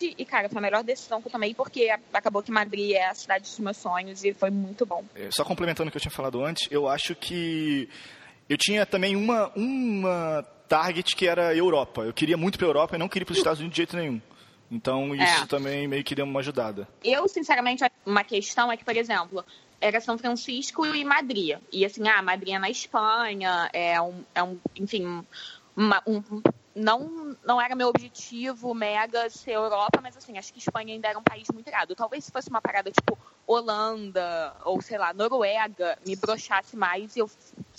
e, 0.00 0.24
cara, 0.24 0.48
foi 0.48 0.58
a 0.58 0.62
melhor 0.62 0.82
decisão 0.82 1.20
que 1.20 1.28
eu 1.28 1.32
tomei, 1.32 1.54
porque 1.54 1.88
acabou 2.12 2.42
que 2.42 2.50
Madrid 2.50 2.92
é 2.92 3.06
a 3.06 3.14
cidade 3.14 3.44
dos 3.44 3.58
meus 3.60 3.76
sonhos 3.76 4.24
e 4.24 4.32
foi 4.32 4.50
muito 4.50 4.84
bom. 4.84 5.04
É, 5.14 5.28
só 5.30 5.44
complementando 5.44 5.88
o 5.88 5.90
que 5.90 5.96
eu 5.96 6.00
tinha 6.00 6.10
falado 6.10 6.44
antes, 6.44 6.66
eu 6.70 6.88
acho 6.88 7.14
que 7.14 7.88
eu 8.48 8.56
tinha 8.56 8.84
também 8.86 9.14
uma, 9.14 9.52
uma 9.54 10.44
target 10.68 11.16
que 11.16 11.26
era 11.26 11.54
Europa. 11.54 12.02
Eu 12.02 12.12
queria 12.12 12.36
muito 12.36 12.58
para 12.58 12.66
a 12.66 12.70
Europa 12.70 12.96
e 12.96 12.98
não 12.98 13.08
queria 13.08 13.24
para 13.24 13.32
os 13.32 13.38
Estados 13.38 13.60
Unidos 13.60 13.74
de 13.74 13.78
jeito 13.78 13.96
nenhum. 13.96 14.20
Então 14.70 15.14
isso 15.14 15.44
é. 15.44 15.46
também 15.46 15.88
meio 15.88 16.04
que 16.04 16.14
deu 16.14 16.24
uma 16.24 16.40
ajudada. 16.40 16.86
Eu, 17.02 17.26
sinceramente, 17.26 17.82
uma 18.04 18.22
questão 18.22 18.70
é 18.70 18.76
que, 18.76 18.84
por 18.84 18.96
exemplo, 18.96 19.44
era 19.80 20.00
São 20.00 20.18
Francisco 20.18 20.84
e 20.84 21.04
Madrid. 21.04 21.58
E 21.72 21.84
assim, 21.84 22.06
ah, 22.08 22.22
Madrid 22.22 22.54
é 22.54 22.58
na 22.58 22.68
Espanha, 22.68 23.70
é 23.72 24.00
um, 24.00 24.22
é 24.34 24.42
um 24.42 24.58
enfim, 24.76 25.24
uma, 25.74 26.02
um, 26.06 26.22
não, 26.74 27.36
não 27.44 27.60
era 27.60 27.74
meu 27.74 27.88
objetivo 27.88 28.74
mega 28.74 29.30
ser 29.30 29.52
Europa, 29.52 30.00
mas 30.02 30.16
assim, 30.16 30.36
acho 30.36 30.52
que 30.52 30.58
Espanha 30.58 30.94
ainda 30.94 31.08
era 31.08 31.18
um 31.18 31.22
país 31.22 31.48
muito 31.52 31.68
irado. 31.68 31.94
Talvez 31.94 32.24
se 32.24 32.32
fosse 32.32 32.50
uma 32.50 32.60
parada 32.60 32.90
tipo 32.90 33.18
Holanda 33.46 34.54
ou, 34.64 34.82
sei 34.82 34.98
lá, 34.98 35.14
Noruega, 35.14 35.98
me 36.06 36.14
brochasse 36.14 36.76
mais 36.76 37.16
e 37.16 37.20
eu 37.20 37.30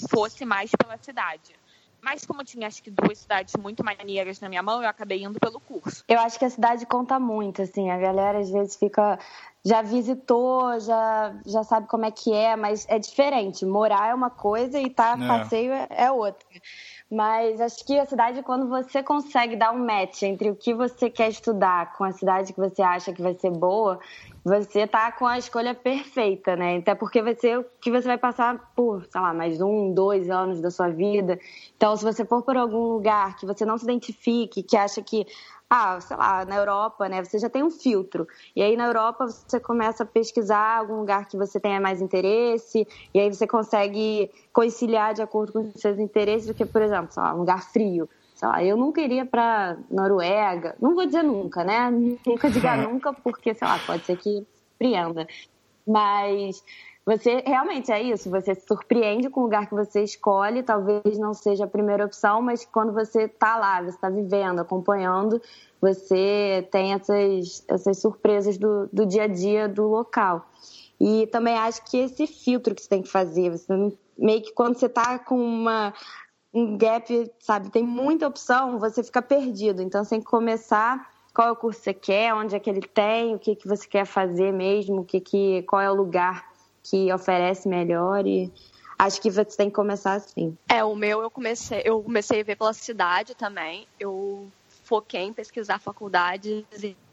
fosse 0.10 0.44
mais 0.44 0.72
pela 0.72 0.98
cidade. 0.98 1.59
Mas 2.02 2.26
como 2.26 2.44
tinha 2.44 2.68
acho 2.68 2.82
que 2.82 2.90
duas 2.90 3.18
cidades 3.18 3.56
muito 3.58 3.84
maneiras 3.84 4.40
na 4.40 4.50
minha 4.50 4.64
mão, 4.64 4.82
eu 4.82 4.90
acabei 4.90 5.24
indo 5.24 5.40
pelo 5.40 5.60
curso. 5.60 6.04
Eu 6.08 6.20
acho 6.20 6.40
que 6.40 6.46
a 6.46 6.50
cidade 6.50 6.86
conta 6.86 7.20
muito, 7.20 7.62
assim, 7.62 7.90
a 7.90 7.98
galera 7.98 8.40
às 8.40 8.50
vezes 8.50 8.76
fica 8.76 9.20
já 9.64 9.82
visitou, 9.82 10.80
já 10.80 11.36
já 11.46 11.64
sabe 11.64 11.88
como 11.88 12.06
é 12.06 12.12
que 12.12 12.34
é, 12.34 12.56
mas 12.56 12.86
é 12.90 12.98
diferente. 12.98 13.66
Morar 13.66 14.10
é 14.10 14.14
uma 14.14 14.30
coisa 14.30 14.80
e 14.80 14.90
tá 14.90 15.18
é. 15.20 15.28
passeio 15.28 15.74
é 15.90 16.12
outra. 16.12 16.48
Mas 17.12 17.60
acho 17.60 17.84
que 17.86 18.00
a 18.00 18.06
cidade, 18.06 18.44
quando 18.44 18.70
você 18.70 19.02
consegue 19.02 19.56
dar 19.56 19.72
um 19.72 19.84
match 19.84 20.22
entre 20.24 20.50
o 20.52 20.56
que 20.56 20.74
você 20.74 21.10
quer 21.10 21.30
estudar 21.30 21.94
com 21.94 22.04
a 22.04 22.12
cidade 22.12 22.54
que 22.54 22.60
você 22.60 22.84
acha 22.84 23.12
que 23.12 23.22
vai 23.22 23.34
ser 23.34 23.50
boa, 23.50 24.00
você 24.44 24.88
tá 24.88 25.12
com 25.12 25.26
a 25.26 25.38
escolha 25.38 25.76
perfeita, 25.76 26.56
né? 26.56 26.78
Até 26.78 26.96
porque 26.96 27.22
vai 27.22 27.36
ser 27.36 27.60
o 27.60 27.66
que 27.82 27.92
você 27.92 28.08
vai 28.08 28.18
passar 28.18 28.72
por, 28.76 29.06
sei 29.06 29.22
lá, 29.22 29.34
mais 29.34 29.62
um, 29.62 29.94
dois 29.94 30.30
anos 30.30 30.62
da 30.62 30.72
sua 30.72 30.90
vida. 30.90 31.40
Então, 31.76 31.96
se 31.96 32.04
você 32.04 32.26
for 32.26 32.42
por 32.44 32.56
algum 32.56 32.94
lugar 32.94 33.36
que 33.38 33.46
você 33.46 33.66
não 33.66 33.78
se 33.78 33.84
identifique, 33.84 34.64
que 34.64 34.78
acha 34.78 35.02
que, 35.02 35.26
ah, 35.70 36.00
sei 36.00 36.18
lá, 36.18 36.46
na 36.46 36.56
Europa, 36.56 37.10
né? 37.10 37.24
Você 37.24 37.38
já 37.38 37.50
tem 37.50 37.64
um 37.64 37.70
filtro. 37.70 38.28
E 38.56 38.64
aí 38.64 38.78
na 38.78 38.88
Europa 38.88 39.28
você 39.28 39.60
começa 39.60 40.04
a 40.04 40.06
pesquisar 40.06 40.78
algum 40.78 41.00
lugar 41.00 41.28
que 41.28 41.38
você 41.38 41.60
tenha 41.60 41.80
mais 41.82 42.02
interesse, 42.02 42.88
e 43.14 43.20
aí 43.20 43.34
você 43.34 43.46
consegue 43.46 44.32
conciliar 44.54 45.14
de 45.14 45.22
acordo 45.22 45.54
com 45.54 45.60
os 45.60 45.82
seus 45.82 46.00
interesses, 46.00 46.48
do 46.48 46.54
que, 46.54 46.66
por 46.66 46.82
exemplo, 46.82 47.12
sei 47.12 47.22
lá, 47.22 47.34
um 47.34 47.40
lugar 47.40 47.64
frio 47.72 48.10
sei 48.40 48.48
lá, 48.48 48.64
eu 48.64 48.78
nunca 48.78 49.02
iria 49.02 49.26
para 49.26 49.78
Noruega, 49.92 50.74
não 50.80 50.96
vou 50.96 51.06
dizer 51.06 51.24
nunca, 51.24 51.62
né? 51.62 51.92
Nunca 52.26 52.50
diga 52.50 52.78
nunca, 52.88 53.12
porque, 53.12 53.54
sei 53.54 53.68
lá, 53.68 53.78
pode 53.86 54.06
ser 54.06 54.16
que 54.16 54.48
surpreenda. 54.56 55.28
Mas 55.86 56.64
você 57.06 57.44
realmente 57.46 57.92
é 57.92 58.02
isso, 58.02 58.30
você 58.30 58.56
se 58.56 58.66
surpreende 58.66 59.30
com 59.30 59.42
o 59.42 59.44
lugar 59.44 59.68
que 59.68 59.76
você 59.76 60.04
escolhe, 60.04 60.64
talvez 60.64 61.18
não 61.18 61.34
seja 61.34 61.66
a 61.66 61.68
primeira 61.68 62.06
opção, 62.06 62.42
mas 62.42 62.64
quando 62.64 62.94
você 62.94 63.24
está 63.24 63.58
lá, 63.58 63.82
você 63.82 63.90
está 63.90 64.10
vivendo, 64.10 64.60
acompanhando, 64.60 65.42
você 65.82 66.66
tem 66.72 66.94
essas, 66.94 67.66
essas 67.68 68.00
surpresas 68.00 68.58
do, 68.58 68.88
do 68.94 69.06
dia 69.06 69.24
a 69.24 69.28
dia 69.28 69.68
do 69.68 69.86
local. 69.86 70.48
E 70.98 71.28
também 71.28 71.58
acho 71.58 71.84
que 71.84 71.98
esse 71.98 72.26
filtro 72.26 72.74
que 72.74 72.84
você 72.84 72.90
tem 72.90 73.02
que 73.02 73.10
fazer, 73.10 73.50
você 73.50 73.74
meio 74.18 74.42
que 74.42 74.54
quando 74.54 74.78
você 74.78 74.86
está 74.86 75.20
com 75.20 75.38
uma 75.38 75.94
um 76.54 76.78
gap, 76.78 77.32
sabe, 77.40 77.70
tem 77.70 77.84
muita 77.84 78.28
opção, 78.28 78.80
você 78.80 79.04
fica 79.04 79.22
perdido. 79.22 79.82
Então, 79.82 80.04
você 80.04 80.12
tem 80.12 80.20
que 80.20 80.26
começar 80.26 81.10
qual 81.34 81.48
é 81.48 81.52
o 81.52 81.56
curso 81.56 81.80
que 81.80 81.86
você 81.86 81.94
quer, 81.94 82.34
onde 82.34 82.56
é 82.56 82.60
que 82.60 82.70
ele 82.70 82.82
tem, 82.82 83.36
o 83.36 83.40
que, 83.40 83.56
que 83.56 83.68
você 83.68 83.88
quer 83.88 84.06
fazer 84.06 84.52
mesmo, 84.52 85.02
o 85.02 85.06
que 85.06 85.20
que, 85.20 85.62
qual 85.64 85.82
é 85.82 85.90
o 85.90 85.96
lugar 85.96 86.50
que 86.84 87.12
oferece 87.14 87.68
melhor 87.68 88.26
e 88.26 88.52
acho 88.98 89.22
que 89.22 89.30
você 89.30 89.46
tem 89.56 89.70
que 89.70 89.76
começar 89.76 90.14
assim. 90.14 90.58
É, 90.68 90.84
o 90.84 90.96
meu 90.96 91.22
eu 91.22 91.30
comecei, 91.30 91.82
eu 91.86 92.02
comecei 92.02 92.42
a 92.42 92.44
ver 92.44 92.58
pela 92.58 92.74
cidade 92.74 93.36
também. 93.36 93.88
Eu 94.00 94.50
foquei 94.84 95.22
em 95.22 95.34
pesquisar 95.34 95.80
faculdades 95.80 96.66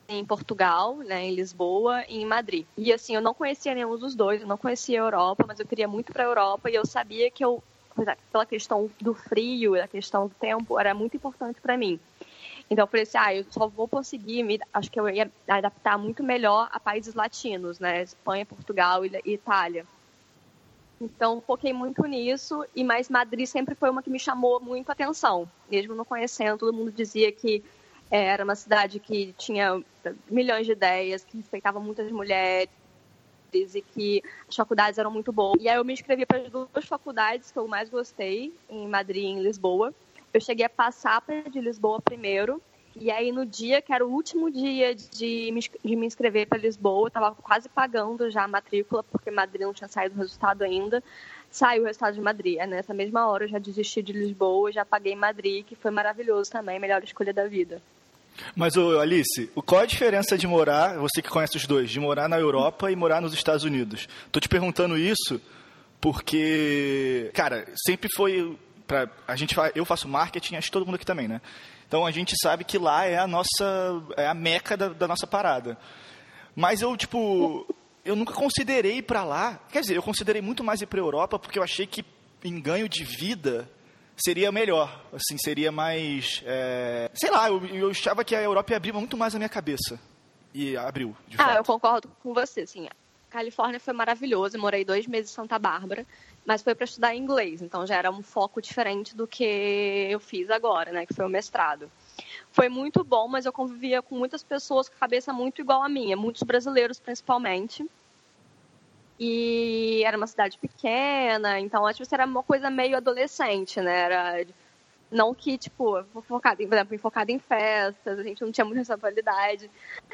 em 0.09 0.25
Portugal, 0.25 0.97
né, 0.97 1.25
em 1.25 1.35
Lisboa 1.35 2.05
e 2.09 2.23
em 2.23 2.27
Madrid. 2.27 2.65
E 2.77 2.93
assim, 2.93 3.15
eu 3.15 3.21
não 3.21 3.35
conhecia 3.35 3.75
nenhum 3.75 3.99
dos 3.99 4.15
dois, 4.15 4.41
eu 4.41 4.49
não 4.49 4.57
conhecia 4.57 5.01
a 5.01 5.05
Europa, 5.05 5.45
mas 5.47 5.61
eu 5.61 5.67
queria 5.67 5.87
muito 5.87 6.13
para 6.13 6.25
a 6.25 6.27
Europa 6.27 6.71
e 6.71 6.75
eu 6.75 6.87
sabia 6.87 7.31
que 7.31 7.45
eu 7.45 7.63
pela 8.31 8.47
questão 8.47 8.91
do 9.01 9.15
frio, 9.15 9.73
da 9.73 9.89
questão 9.89 10.29
do 10.29 10.35
tempo, 10.35 10.79
era 10.79 10.95
muito 10.95 11.17
importante 11.17 11.61
para 11.61 11.77
mim. 11.77 11.99
Então 12.69 12.83
eu 12.83 12.87
falei 12.87 13.05
assim, 13.05 13.19
ah, 13.19 13.35
eu 13.35 13.45
só 13.51 13.69
vou 13.69 13.87
conseguir, 13.87 14.43
me, 14.43 14.59
acho 14.73 14.91
que 14.91 14.99
eu 14.99 15.09
ia 15.09 15.31
adaptar 15.49 15.97
muito 15.97 16.23
melhor 16.23 16.69
a 16.73 16.81
países 16.81 17.15
latinos, 17.15 17.79
né, 17.79 18.03
Espanha, 18.03 18.45
Portugal 18.45 19.05
e 19.05 19.21
Itália. 19.25 19.87
Então, 21.01 21.43
foquei 21.43 21.75
muito 21.75 22.03
nisso, 22.05 22.65
e 22.75 22.83
mais 22.83 23.11
Madrid 23.11 23.47
sempre 23.47 23.75
foi 23.75 23.91
uma 23.91 24.03
que 24.03 24.09
me 24.09 24.19
chamou 24.19 24.59
muito 24.61 24.89
a 24.89 24.93
atenção. 24.93 25.49
Mesmo 25.71 25.95
não 25.95 26.07
conhecendo, 26.07 26.59
todo 26.59 26.73
mundo 26.73 26.91
dizia 26.91 27.31
que 27.31 27.63
é, 28.11 28.25
era 28.25 28.43
uma 28.43 28.55
cidade 28.55 28.99
que 28.99 29.35
tinha 29.37 29.83
milhões 30.29 30.65
de 30.65 30.73
ideias, 30.73 31.23
que 31.23 31.37
respeitava 31.37 31.79
muitas 31.79 32.11
mulheres 32.11 32.71
e 33.53 33.83
que 33.83 34.23
as 34.49 34.55
faculdades 34.55 34.99
eram 34.99 35.11
muito 35.11 35.33
boas. 35.33 35.61
E 35.61 35.69
aí 35.69 35.77
eu 35.77 35.85
me 35.85 35.93
inscrevi 35.93 36.27
para 36.27 36.39
as 36.39 36.51
duas 36.51 36.85
faculdades 36.85 37.51
que 37.51 37.59
eu 37.59 37.67
mais 37.67 37.89
gostei, 37.89 38.53
em 38.69 38.87
Madrid 38.89 39.25
e 39.25 39.27
em 39.27 39.43
Lisboa. 39.43 39.95
Eu 40.33 40.41
cheguei 40.41 40.67
a 40.67 40.71
passar 40.71 41.21
para 41.21 41.49
de 41.49 41.61
Lisboa 41.61 42.01
primeiro, 42.01 42.61
e 42.99 43.11
aí, 43.11 43.31
no 43.31 43.45
dia, 43.45 43.83
que 43.83 43.93
era 43.93 44.07
o 44.07 44.11
último 44.11 44.51
dia 44.51 44.95
de 44.95 45.53
me, 45.53 45.61
de 45.61 45.97
me 45.97 46.07
inscrever 46.07 46.47
para 46.47 46.57
Lisboa, 46.57 47.03
eu 47.03 47.09
estava 47.09 47.35
quase 47.35 47.69
pagando 47.69 48.31
já 48.31 48.45
a 48.45 48.49
matrícula, 48.49 49.03
porque 49.03 49.31
Madrid 49.31 49.61
não 49.63 49.75
tinha 49.75 49.87
saído 49.87 50.15
o 50.15 50.19
resultado 50.19 50.63
ainda. 50.63 51.05
Saiu 51.51 51.83
o 51.83 51.87
resultado 51.87 52.15
de 52.15 52.23
Madrid. 52.23 52.57
Nessa 52.67 52.95
mesma 52.95 53.27
hora, 53.29 53.45
eu 53.45 53.49
já 53.49 53.59
desisti 53.59 54.01
de 54.03 54.15
Lisboa, 54.15 54.73
já 54.73 54.83
paguei 54.83 55.15
Madrid, 55.15 55.67
que 55.67 55.77
foi 55.77 55.91
maravilhoso 55.91 56.51
também, 56.51 56.79
melhor 56.79 57.05
escolha 57.05 57.35
da 57.35 57.47
vida. 57.47 57.83
Mas, 58.55 58.77
ô, 58.77 58.99
Alice, 58.99 59.51
qual 59.65 59.83
a 59.83 59.87
diferença 59.87 60.37
de 60.37 60.47
morar, 60.47 60.97
você 60.99 61.23
que 61.23 61.29
conhece 61.29 61.57
os 61.57 61.67
dois, 61.67 61.91
de 61.91 62.01
morar 62.01 62.29
na 62.29 62.39
Europa 62.39 62.91
e 62.91 62.97
morar 62.97 63.21
nos 63.21 63.33
Estados 63.33 63.65
Unidos? 63.65 64.09
Tô 64.31 64.41
te 64.41 64.49
perguntando 64.49 64.97
isso 64.97 65.41
porque, 66.01 67.31
cara, 67.35 67.67
sempre 67.87 68.09
foi. 68.15 68.57
Pra, 68.87 69.09
a 69.27 69.35
gente, 69.35 69.57
eu 69.75 69.85
faço 69.85 70.07
marketing, 70.07 70.57
acho 70.57 70.69
que 70.69 70.73
todo 70.73 70.87
mundo 70.87 70.95
aqui 70.95 71.07
também, 71.07 71.27
né? 71.27 71.41
Então 71.89 72.07
a 72.07 72.11
gente 72.11 72.35
sabe 72.41 72.65
que 72.65 72.79
lá 72.79 73.05
é 73.05 73.19
a 73.19 73.27
nossa, 73.27 74.03
é 74.17 74.27
a 74.27 74.35
meca 74.35 74.77
da, 74.77 74.89
da 74.89 75.09
nossa 75.09 75.27
parada. 75.27 75.77
Mas 76.55 76.81
eu, 76.83 76.97
tipo, 76.97 77.67
eu 78.05 78.17
nunca 78.17 78.33
considerei 78.33 78.99
ir 78.99 79.03
para 79.03 79.25
lá. 79.25 79.61
Quer 79.71 79.81
dizer, 79.81 79.97
eu 79.97 80.03
considerei 80.03 80.41
muito 80.41 80.65
mais 80.65 80.81
ir 80.81 80.87
para 80.87 81.01
Europa 81.01 81.39
porque 81.39 81.59
eu 81.59 81.63
achei 81.63 81.87
que 81.87 82.05
em 82.45 82.61
ganho 82.61 82.89
de 82.89 83.05
vida 83.05 83.69
seria 84.17 84.51
melhor. 84.51 85.05
Assim, 85.13 85.37
seria 85.39 85.71
mais. 85.71 86.43
É... 86.45 87.11
Sei 87.15 87.31
lá, 87.31 87.49
eu, 87.49 87.65
eu 87.67 87.91
achava 87.91 88.25
que 88.25 88.35
a 88.35 88.43
Europa 88.43 88.73
ia 88.73 88.77
abrir 88.77 88.93
muito 88.93 89.17
mais 89.17 89.35
a 89.35 89.39
minha 89.39 89.49
cabeça. 89.49 89.99
E 90.55 90.77
abriu, 90.77 91.15
de 91.29 91.37
ah, 91.37 91.45
fato. 91.45 91.57
eu 91.57 91.65
concordo 91.65 92.09
com 92.23 92.33
você, 92.33 92.63
assim. 92.63 92.89
Califórnia 93.29 93.79
foi 93.79 93.93
maravilhoso, 93.93 94.57
eu 94.57 94.61
morei 94.61 94.85
dois 94.85 95.07
meses 95.07 95.31
em 95.31 95.35
Santa 95.35 95.59
Bárbara 95.59 96.07
mas 96.47 96.63
foi 96.63 96.75
para 96.75 96.85
estudar 96.85 97.15
inglês, 97.15 97.61
então 97.61 97.85
já 97.85 97.97
era 97.97 98.11
um 98.11 98.23
foco 98.23 98.63
diferente 98.63 99.17
do 99.17 99.27
que 99.27 99.45
eu 100.09 100.21
fiz 100.21 100.49
agora, 100.49 100.93
né, 100.93 101.05
que 101.05 101.13
foi 101.13 101.27
o 101.27 101.29
mestrado. 101.29 101.91
Foi 102.53 102.69
muito 102.69 103.03
bom, 103.03 103.27
mas 103.27 103.45
eu 103.45 103.53
convivia 103.53 104.01
com 104.01 104.17
muitas 104.17 104.45
pessoas 104.45 104.89
com 104.89 104.95
a 104.95 104.99
cabeça 104.99 105.33
muito 105.33 105.61
igual 105.61 105.83
à 105.83 105.89
minha, 105.89 106.17
muitos 106.17 106.45
brasileiros 106.45 107.01
principalmente. 107.01 107.85
E 109.19 110.03
era 110.05 110.17
uma 110.17 110.27
cidade 110.27 110.59
pequena, 110.59 111.59
então 111.59 111.87
acho 111.87 112.05
que 112.05 112.15
era 112.15 112.27
uma 112.27 112.43
coisa 112.43 112.69
meio 112.69 112.97
adolescente, 112.97 113.81
né? 113.81 114.01
Era 114.01 114.47
não 115.11 115.35
que, 115.35 115.57
tipo, 115.57 116.03
focado, 116.27 116.57
por 116.67 116.75
exemplo, 116.75 116.99
focado 116.99 117.31
em 117.31 117.39
festas, 117.39 118.19
a 118.19 118.23
gente 118.23 118.43
não 118.43 118.51
tinha 118.51 118.65
muita 118.65 118.81
responsabilidade. 118.81 119.71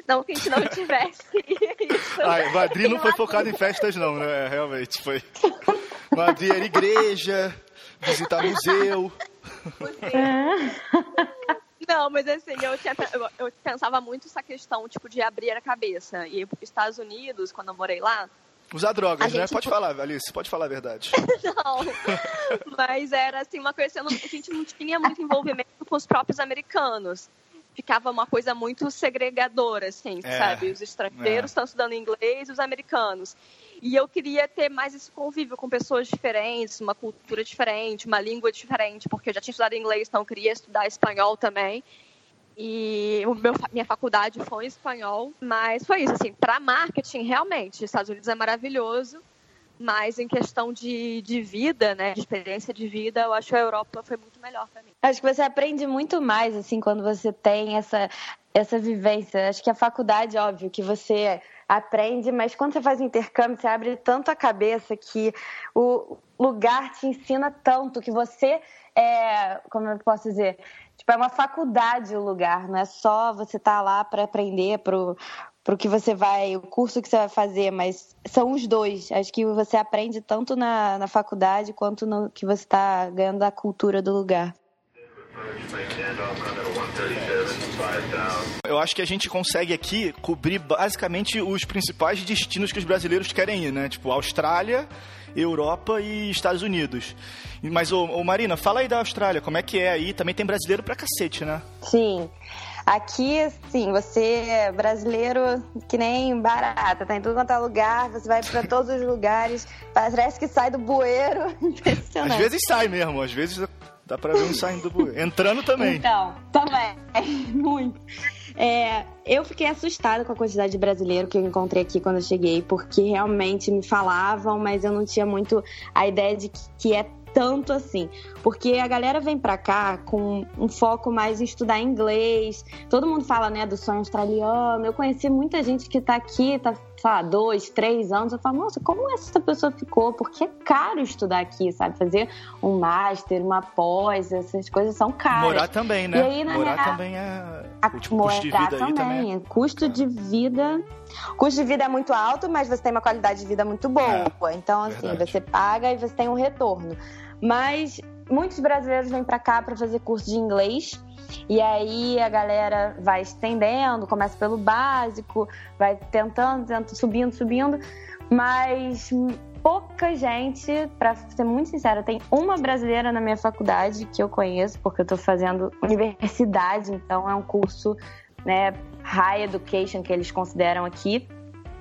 Não 0.07 0.23
que 0.23 0.33
a 0.33 0.35
gente 0.35 0.51
não 0.51 0.67
tivesse 0.67 1.23
isso. 1.81 2.23
Ai, 2.23 2.53
Madrid 2.53 2.91
não 2.91 2.99
foi 3.01 3.13
focado 3.13 3.49
em 3.49 3.57
festas, 3.57 3.97
não, 3.97 4.17
né? 4.17 4.49
Realmente, 4.49 5.03
foi. 5.03 5.23
Madrid 6.15 6.51
era 6.51 6.65
igreja, 6.65 7.55
visitar 8.01 8.43
museu. 8.43 9.11
Não, 11.89 12.09
mas 12.11 12.29
assim, 12.29 12.55
eu, 12.63 12.79
tinha, 12.79 12.95
eu, 13.13 13.29
eu, 13.39 13.53
pensava 13.63 14.01
muito 14.01 14.27
essa 14.27 14.43
questão, 14.43 14.89
tipo, 14.89 15.09
de 15.09 15.21
abrir 15.21 15.51
a 15.51 15.61
cabeça. 15.61 16.27
E 16.29 16.45
os 16.45 16.51
Estados 16.61 16.99
Unidos, 16.99 17.51
quando 17.51 17.69
eu 17.69 17.75
morei 17.75 18.01
lá... 18.01 18.29
Usar 18.75 18.93
drogas, 18.93 19.33
né? 19.33 19.47
Pode 19.47 19.69
falar, 19.69 20.01
Alice, 20.01 20.33
pode 20.33 20.49
falar 20.49 20.65
a 20.67 20.69
verdade. 20.69 21.11
não, 21.45 21.81
mas 22.77 23.13
era 23.13 23.41
assim, 23.41 23.59
uma 23.59 23.73
coisa, 23.73 24.01
a 24.03 24.09
gente 24.09 24.51
não 24.51 24.65
tinha 24.65 24.99
muito 24.99 25.21
envolvimento 25.21 25.85
com 25.87 25.97
os 25.97 26.07
próprios 26.07 26.41
americanos 26.41 27.29
ficava 27.75 28.11
uma 28.11 28.27
coisa 28.27 28.55
muito 28.55 28.91
segregadora, 28.91 29.89
assim, 29.89 30.21
é, 30.23 30.39
sabe? 30.39 30.71
Os 30.71 30.81
estrangeiros 30.81 31.51
é. 31.51 31.53
estão 31.53 31.65
estudando 31.65 31.95
inglês 31.95 32.49
e 32.49 32.53
os 32.53 32.59
americanos. 32.59 33.37
E 33.81 33.97
eu 33.97 34.07
queria 34.07 34.47
ter 34.47 34.69
mais 34.69 34.95
esse 34.95 35.11
convívio 35.11 35.57
com 35.57 35.69
pessoas 35.69 36.07
diferentes, 36.07 36.81
uma 36.81 36.95
cultura 36.95 37.43
diferente, 37.43 38.07
uma 38.07 38.21
língua 38.21 38.53
diferente, 38.53 39.09
porque 39.09 39.31
eu 39.31 39.35
já 39.35 39.41
tinha 39.41 39.53
estudado 39.53 39.75
inglês, 39.75 40.09
então 40.09 40.21
eu 40.21 40.27
queria 40.27 40.53
estudar 40.53 40.87
espanhol 40.87 41.37
também. 41.37 41.83
E 42.57 43.23
o 43.27 43.35
meu, 43.35 43.55
minha 43.73 43.85
faculdade 43.85 44.39
foi 44.41 44.65
em 44.65 44.69
espanhol, 44.69 45.33
mas 45.41 45.85
foi 45.85 46.03
isso, 46.03 46.13
assim, 46.13 46.33
para 46.33 46.61
marketing, 46.61 47.23
realmente, 47.23 47.85
Estados 47.85 48.11
Unidos 48.11 48.29
é 48.29 48.35
maravilhoso, 48.35 49.23
mas 49.79 50.19
em 50.19 50.29
questão 50.29 50.73
de, 50.73 51.23
de 51.23 51.41
vida, 51.43 51.95
né, 51.95 52.13
de 52.13 52.21
experiência 52.21 52.73
de 52.73 52.87
vida, 52.87 53.23
eu 53.23 53.33
acho 53.33 53.49
que 53.49 53.57
a 53.57 53.61
Europa 53.61 54.03
foi 54.03 54.17
muito 54.17 54.39
melhor 54.41 54.69
para 54.69 54.83
mim. 54.83 54.91
Acho 55.03 55.21
que 55.21 55.35
você 55.35 55.43
aprende 55.43 55.87
muito 55.87 56.21
mais, 56.21 56.55
assim, 56.55 56.79
quando 56.79 57.03
você 57.03 57.33
tem 57.33 57.77
essa, 57.77 58.09
essa 58.55 58.79
vivência. 58.79 59.49
Acho 59.49 59.63
que 59.63 59.71
a 59.71 59.75
faculdade, 59.75 60.37
óbvio, 60.37 60.71
que 60.71 60.83
você 60.83 61.41
aprende, 61.69 62.31
mas 62.31 62.55
quando 62.55 62.75
você 62.75 62.83
faz 62.83 63.01
intercâmbio, 63.01 63.57
você 63.57 63.67
abre 63.67 63.97
tanto 63.97 64.31
a 64.31 64.37
cabeça 64.37 64.97
que 64.97 65.33
o 65.75 66.17
lugar 66.39 66.93
te 66.93 67.07
ensina 67.07 67.51
tanto 67.51 68.01
que 68.01 68.11
você 68.11 68.61
é, 68.95 69.61
como 69.71 69.89
eu 69.89 69.99
posso 69.99 70.29
dizer, 70.29 70.59
tipo, 70.97 71.13
é 71.13 71.17
uma 71.17 71.29
faculdade 71.29 72.17
o 72.17 72.25
lugar, 72.25 72.69
não 72.69 72.79
é 72.79 72.85
só 72.85 73.33
você 73.33 73.57
estar 73.57 73.77
tá 73.77 73.83
lá 73.83 74.05
para 74.05 74.25
aprender 74.25 74.79
pro 74.79 75.17
pro 75.65 75.77
que 75.77 75.89
você 75.89 76.15
vai, 76.15 76.57
o 76.57 76.61
curso 76.61 77.01
que 77.01 77.09
você 77.09 77.17
vai 77.17 77.29
fazer, 77.29 77.71
mas 77.71 78.17
são 78.27 78.53
os 78.53 78.67
dois. 78.67 79.13
Acho 79.13 79.33
que 79.33 79.45
você 79.47 79.77
aprende 79.77 80.21
tanto 80.21 80.57
na, 80.57 80.99
na 80.99 81.07
faculdade 81.07 81.73
quanto 81.73 82.05
no 82.05 82.29
que 82.31 82.45
você 82.45 82.65
está 82.65 83.09
ganhando 83.11 83.39
da 83.39 83.51
cultura 83.51 84.03
do 84.03 84.13
lugar. 84.13 84.55
Eu 88.65 88.79
acho 88.79 88.95
que 88.95 89.03
a 89.03 89.07
gente 89.07 89.29
consegue 89.29 89.73
aqui 89.73 90.13
cobrir 90.21 90.59
basicamente 90.59 91.41
os 91.41 91.65
principais 91.65 92.23
destinos 92.23 92.71
que 92.73 92.79
os 92.79 92.85
brasileiros 92.85 93.33
querem 93.33 93.65
ir, 93.65 93.73
né? 93.73 93.89
Tipo, 93.89 94.11
Austrália, 94.11 94.89
Europa 95.37 96.01
e 96.01 96.31
Estados 96.31 96.63
Unidos. 96.63 97.15
Mas, 97.63 97.93
ô, 97.93 98.05
ô 98.05 98.25
Marina, 98.25 98.57
fala 98.57 98.81
aí 98.81 98.89
da 98.89 98.99
Austrália, 98.99 99.41
como 99.41 99.57
é 99.57 99.63
que 99.63 99.79
é 99.79 99.91
aí? 99.91 100.13
Também 100.13 100.35
tem 100.35 100.45
brasileiro 100.45 100.83
pra 100.83 100.97
cacete, 100.97 101.45
né? 101.45 101.63
Sim. 101.83 102.29
Aqui, 102.85 103.49
sim, 103.71 103.93
você 103.93 104.45
é 104.49 104.73
brasileiro 104.73 105.63
que 105.89 105.97
nem 105.97 106.41
barata, 106.41 107.07
tá 107.07 107.15
em 107.15 107.21
tudo 107.21 107.35
quanto 107.35 107.53
é 107.53 107.59
lugar, 107.59 108.11
você 108.11 108.27
vai 108.27 108.43
para 108.43 108.65
todos 108.65 108.91
os 108.93 109.01
lugares, 109.03 109.69
parece 109.95 110.39
que 110.39 110.49
sai 110.49 110.69
do 110.69 110.79
bueiro. 110.79 111.43
Às 112.29 112.37
vezes 112.37 112.61
sai 112.67 112.89
mesmo, 112.89 113.23
às 113.23 113.33
vezes 113.33 113.65
dá 114.05 114.19
pra 114.19 114.33
ver 114.33 114.43
um 114.43 114.55
saindo 114.55 114.83
do 114.83 114.91
bueiro. 114.91 115.21
Entrando 115.21 115.63
também. 115.63 115.97
Então, 115.97 116.35
também, 116.53 116.97
muito. 117.55 118.01
É, 118.57 119.05
eu 119.25 119.45
fiquei 119.45 119.67
assustada 119.67 120.25
com 120.25 120.33
a 120.33 120.37
quantidade 120.37 120.73
de 120.73 120.79
brasileiro 120.79 121.29
que 121.29 121.39
eu 121.39 121.45
encontrei 121.45 121.83
aqui 121.83 122.01
quando 122.01 122.17
eu 122.17 122.23
cheguei, 122.23 122.63
porque 122.63 123.03
realmente 123.03 123.71
me 123.71 123.83
falavam, 123.83 124.59
mas 124.59 124.85
eu 124.85 124.93
não 124.93 125.05
tinha 125.05 125.27
muito 125.27 125.63
a 125.95 126.07
ideia 126.07 126.37
de 126.37 126.49
que, 126.49 126.61
que 126.79 126.95
é 126.95 127.07
tanto 127.33 127.73
assim, 127.73 128.09
porque 128.43 128.75
a 128.75 128.87
galera 128.87 129.21
vem 129.21 129.39
pra 129.39 129.57
cá 129.57 129.99
com 129.99 130.45
um 130.59 130.69
foco 130.69 131.11
mais 131.11 131.41
em 131.41 131.45
estudar 131.45 131.81
inglês. 131.81 132.65
Todo 132.89 133.07
mundo 133.07 133.25
fala, 133.25 133.49
né, 133.49 133.67
do 133.67 133.77
sonho 133.77 133.99
australiano. 133.99 134.85
Eu 134.85 134.93
conheci 134.93 135.29
muita 135.31 135.63
gente 135.63 135.89
que 135.89 136.01
tá 136.01 136.17
aqui, 136.17 136.59
tá, 136.59 136.75
lá, 137.11 137.23
dois, 137.23 137.69
três 137.69 138.13
anos. 138.13 138.33
Eu 138.33 138.39
falo, 138.39 138.59
nossa, 138.59 138.81
como 138.81 139.11
essa 139.13 139.41
pessoa 139.41 139.73
ficou? 139.73 140.13
Porque 140.13 140.45
é 140.45 140.49
caro 140.65 141.01
estudar 141.01 141.41
aqui, 141.41 141.73
sabe? 141.73 141.97
Fazer 141.97 142.29
um 142.63 142.79
master, 142.79 143.43
uma 143.43 143.63
pós, 143.63 144.33
essas 144.33 144.69
coisas 144.69 144.95
são 144.95 145.11
caras. 145.11 145.45
Morar 145.45 145.69
também, 145.69 146.09
né? 146.09 146.19
E 146.19 146.23
aí, 146.23 146.45
na 146.45 146.55
Morar 146.55 146.85
também 146.85 147.17
é. 147.17 147.71
A, 147.83 147.89
o 147.89 148.01
tipo, 148.01 148.17
custo 148.17 148.41
de 148.43 148.51
vida 148.51 148.79
também. 148.79 148.95
também. 148.95 149.35
É 149.35 149.41
custo 149.41 149.85
é. 149.85 149.89
de 149.89 150.07
vida. 150.07 150.83
Custo 151.37 151.61
de 151.61 151.67
vida 151.67 151.85
é 151.85 151.89
muito 151.89 152.13
alto, 152.13 152.49
mas 152.49 152.69
você 152.69 152.83
tem 152.83 152.93
uma 152.93 153.01
qualidade 153.01 153.41
de 153.41 153.47
vida 153.47 153.65
muito 153.65 153.89
boa. 153.89 154.25
É, 154.51 154.55
então, 154.55 154.83
assim, 154.83 155.09
verdade. 155.09 155.31
você 155.31 155.41
paga 155.41 155.93
e 155.93 155.99
você 155.99 156.15
tem 156.15 156.29
um 156.29 156.35
retorno. 156.35 156.97
Mas 157.41 158.01
muitos 158.31 158.59
brasileiros 158.61 159.11
vêm 159.11 159.25
para 159.25 159.39
cá 159.39 159.63
para 159.63 159.77
fazer 159.77 160.01
curso 160.01 160.27
de 160.27 160.37
inglês. 160.37 161.03
E 161.49 161.61
aí 161.61 162.21
a 162.21 162.29
galera 162.29 162.97
vai 163.01 163.23
estendendo, 163.23 164.07
começa 164.07 164.37
pelo 164.37 164.57
básico, 164.57 165.49
vai 165.79 165.97
tentando, 166.11 166.67
tentando 166.67 166.95
subindo, 166.95 167.33
subindo. 167.33 167.79
Mas 168.31 169.11
pouca 169.63 170.15
gente, 170.15 170.91
para 170.99 171.15
ser 171.15 171.45
muito 171.45 171.71
sincera, 171.71 172.03
tem 172.03 172.21
uma 172.31 172.57
brasileira 172.57 173.13
na 173.13 173.21
minha 173.21 173.37
faculdade 173.37 174.07
que 174.07 174.23
eu 174.23 174.29
conheço, 174.29 174.79
porque 174.81 175.01
eu 175.01 175.05
estou 175.05 175.19
fazendo 175.19 175.71
universidade, 175.83 176.93
então 176.93 177.29
é 177.29 177.35
um 177.35 177.43
curso, 177.43 177.97
né, 178.45 178.75
high 179.03 179.43
education 179.43 180.03
que 180.03 180.13
eles 180.13 180.31
consideram 180.31 180.85
aqui. 180.85 181.29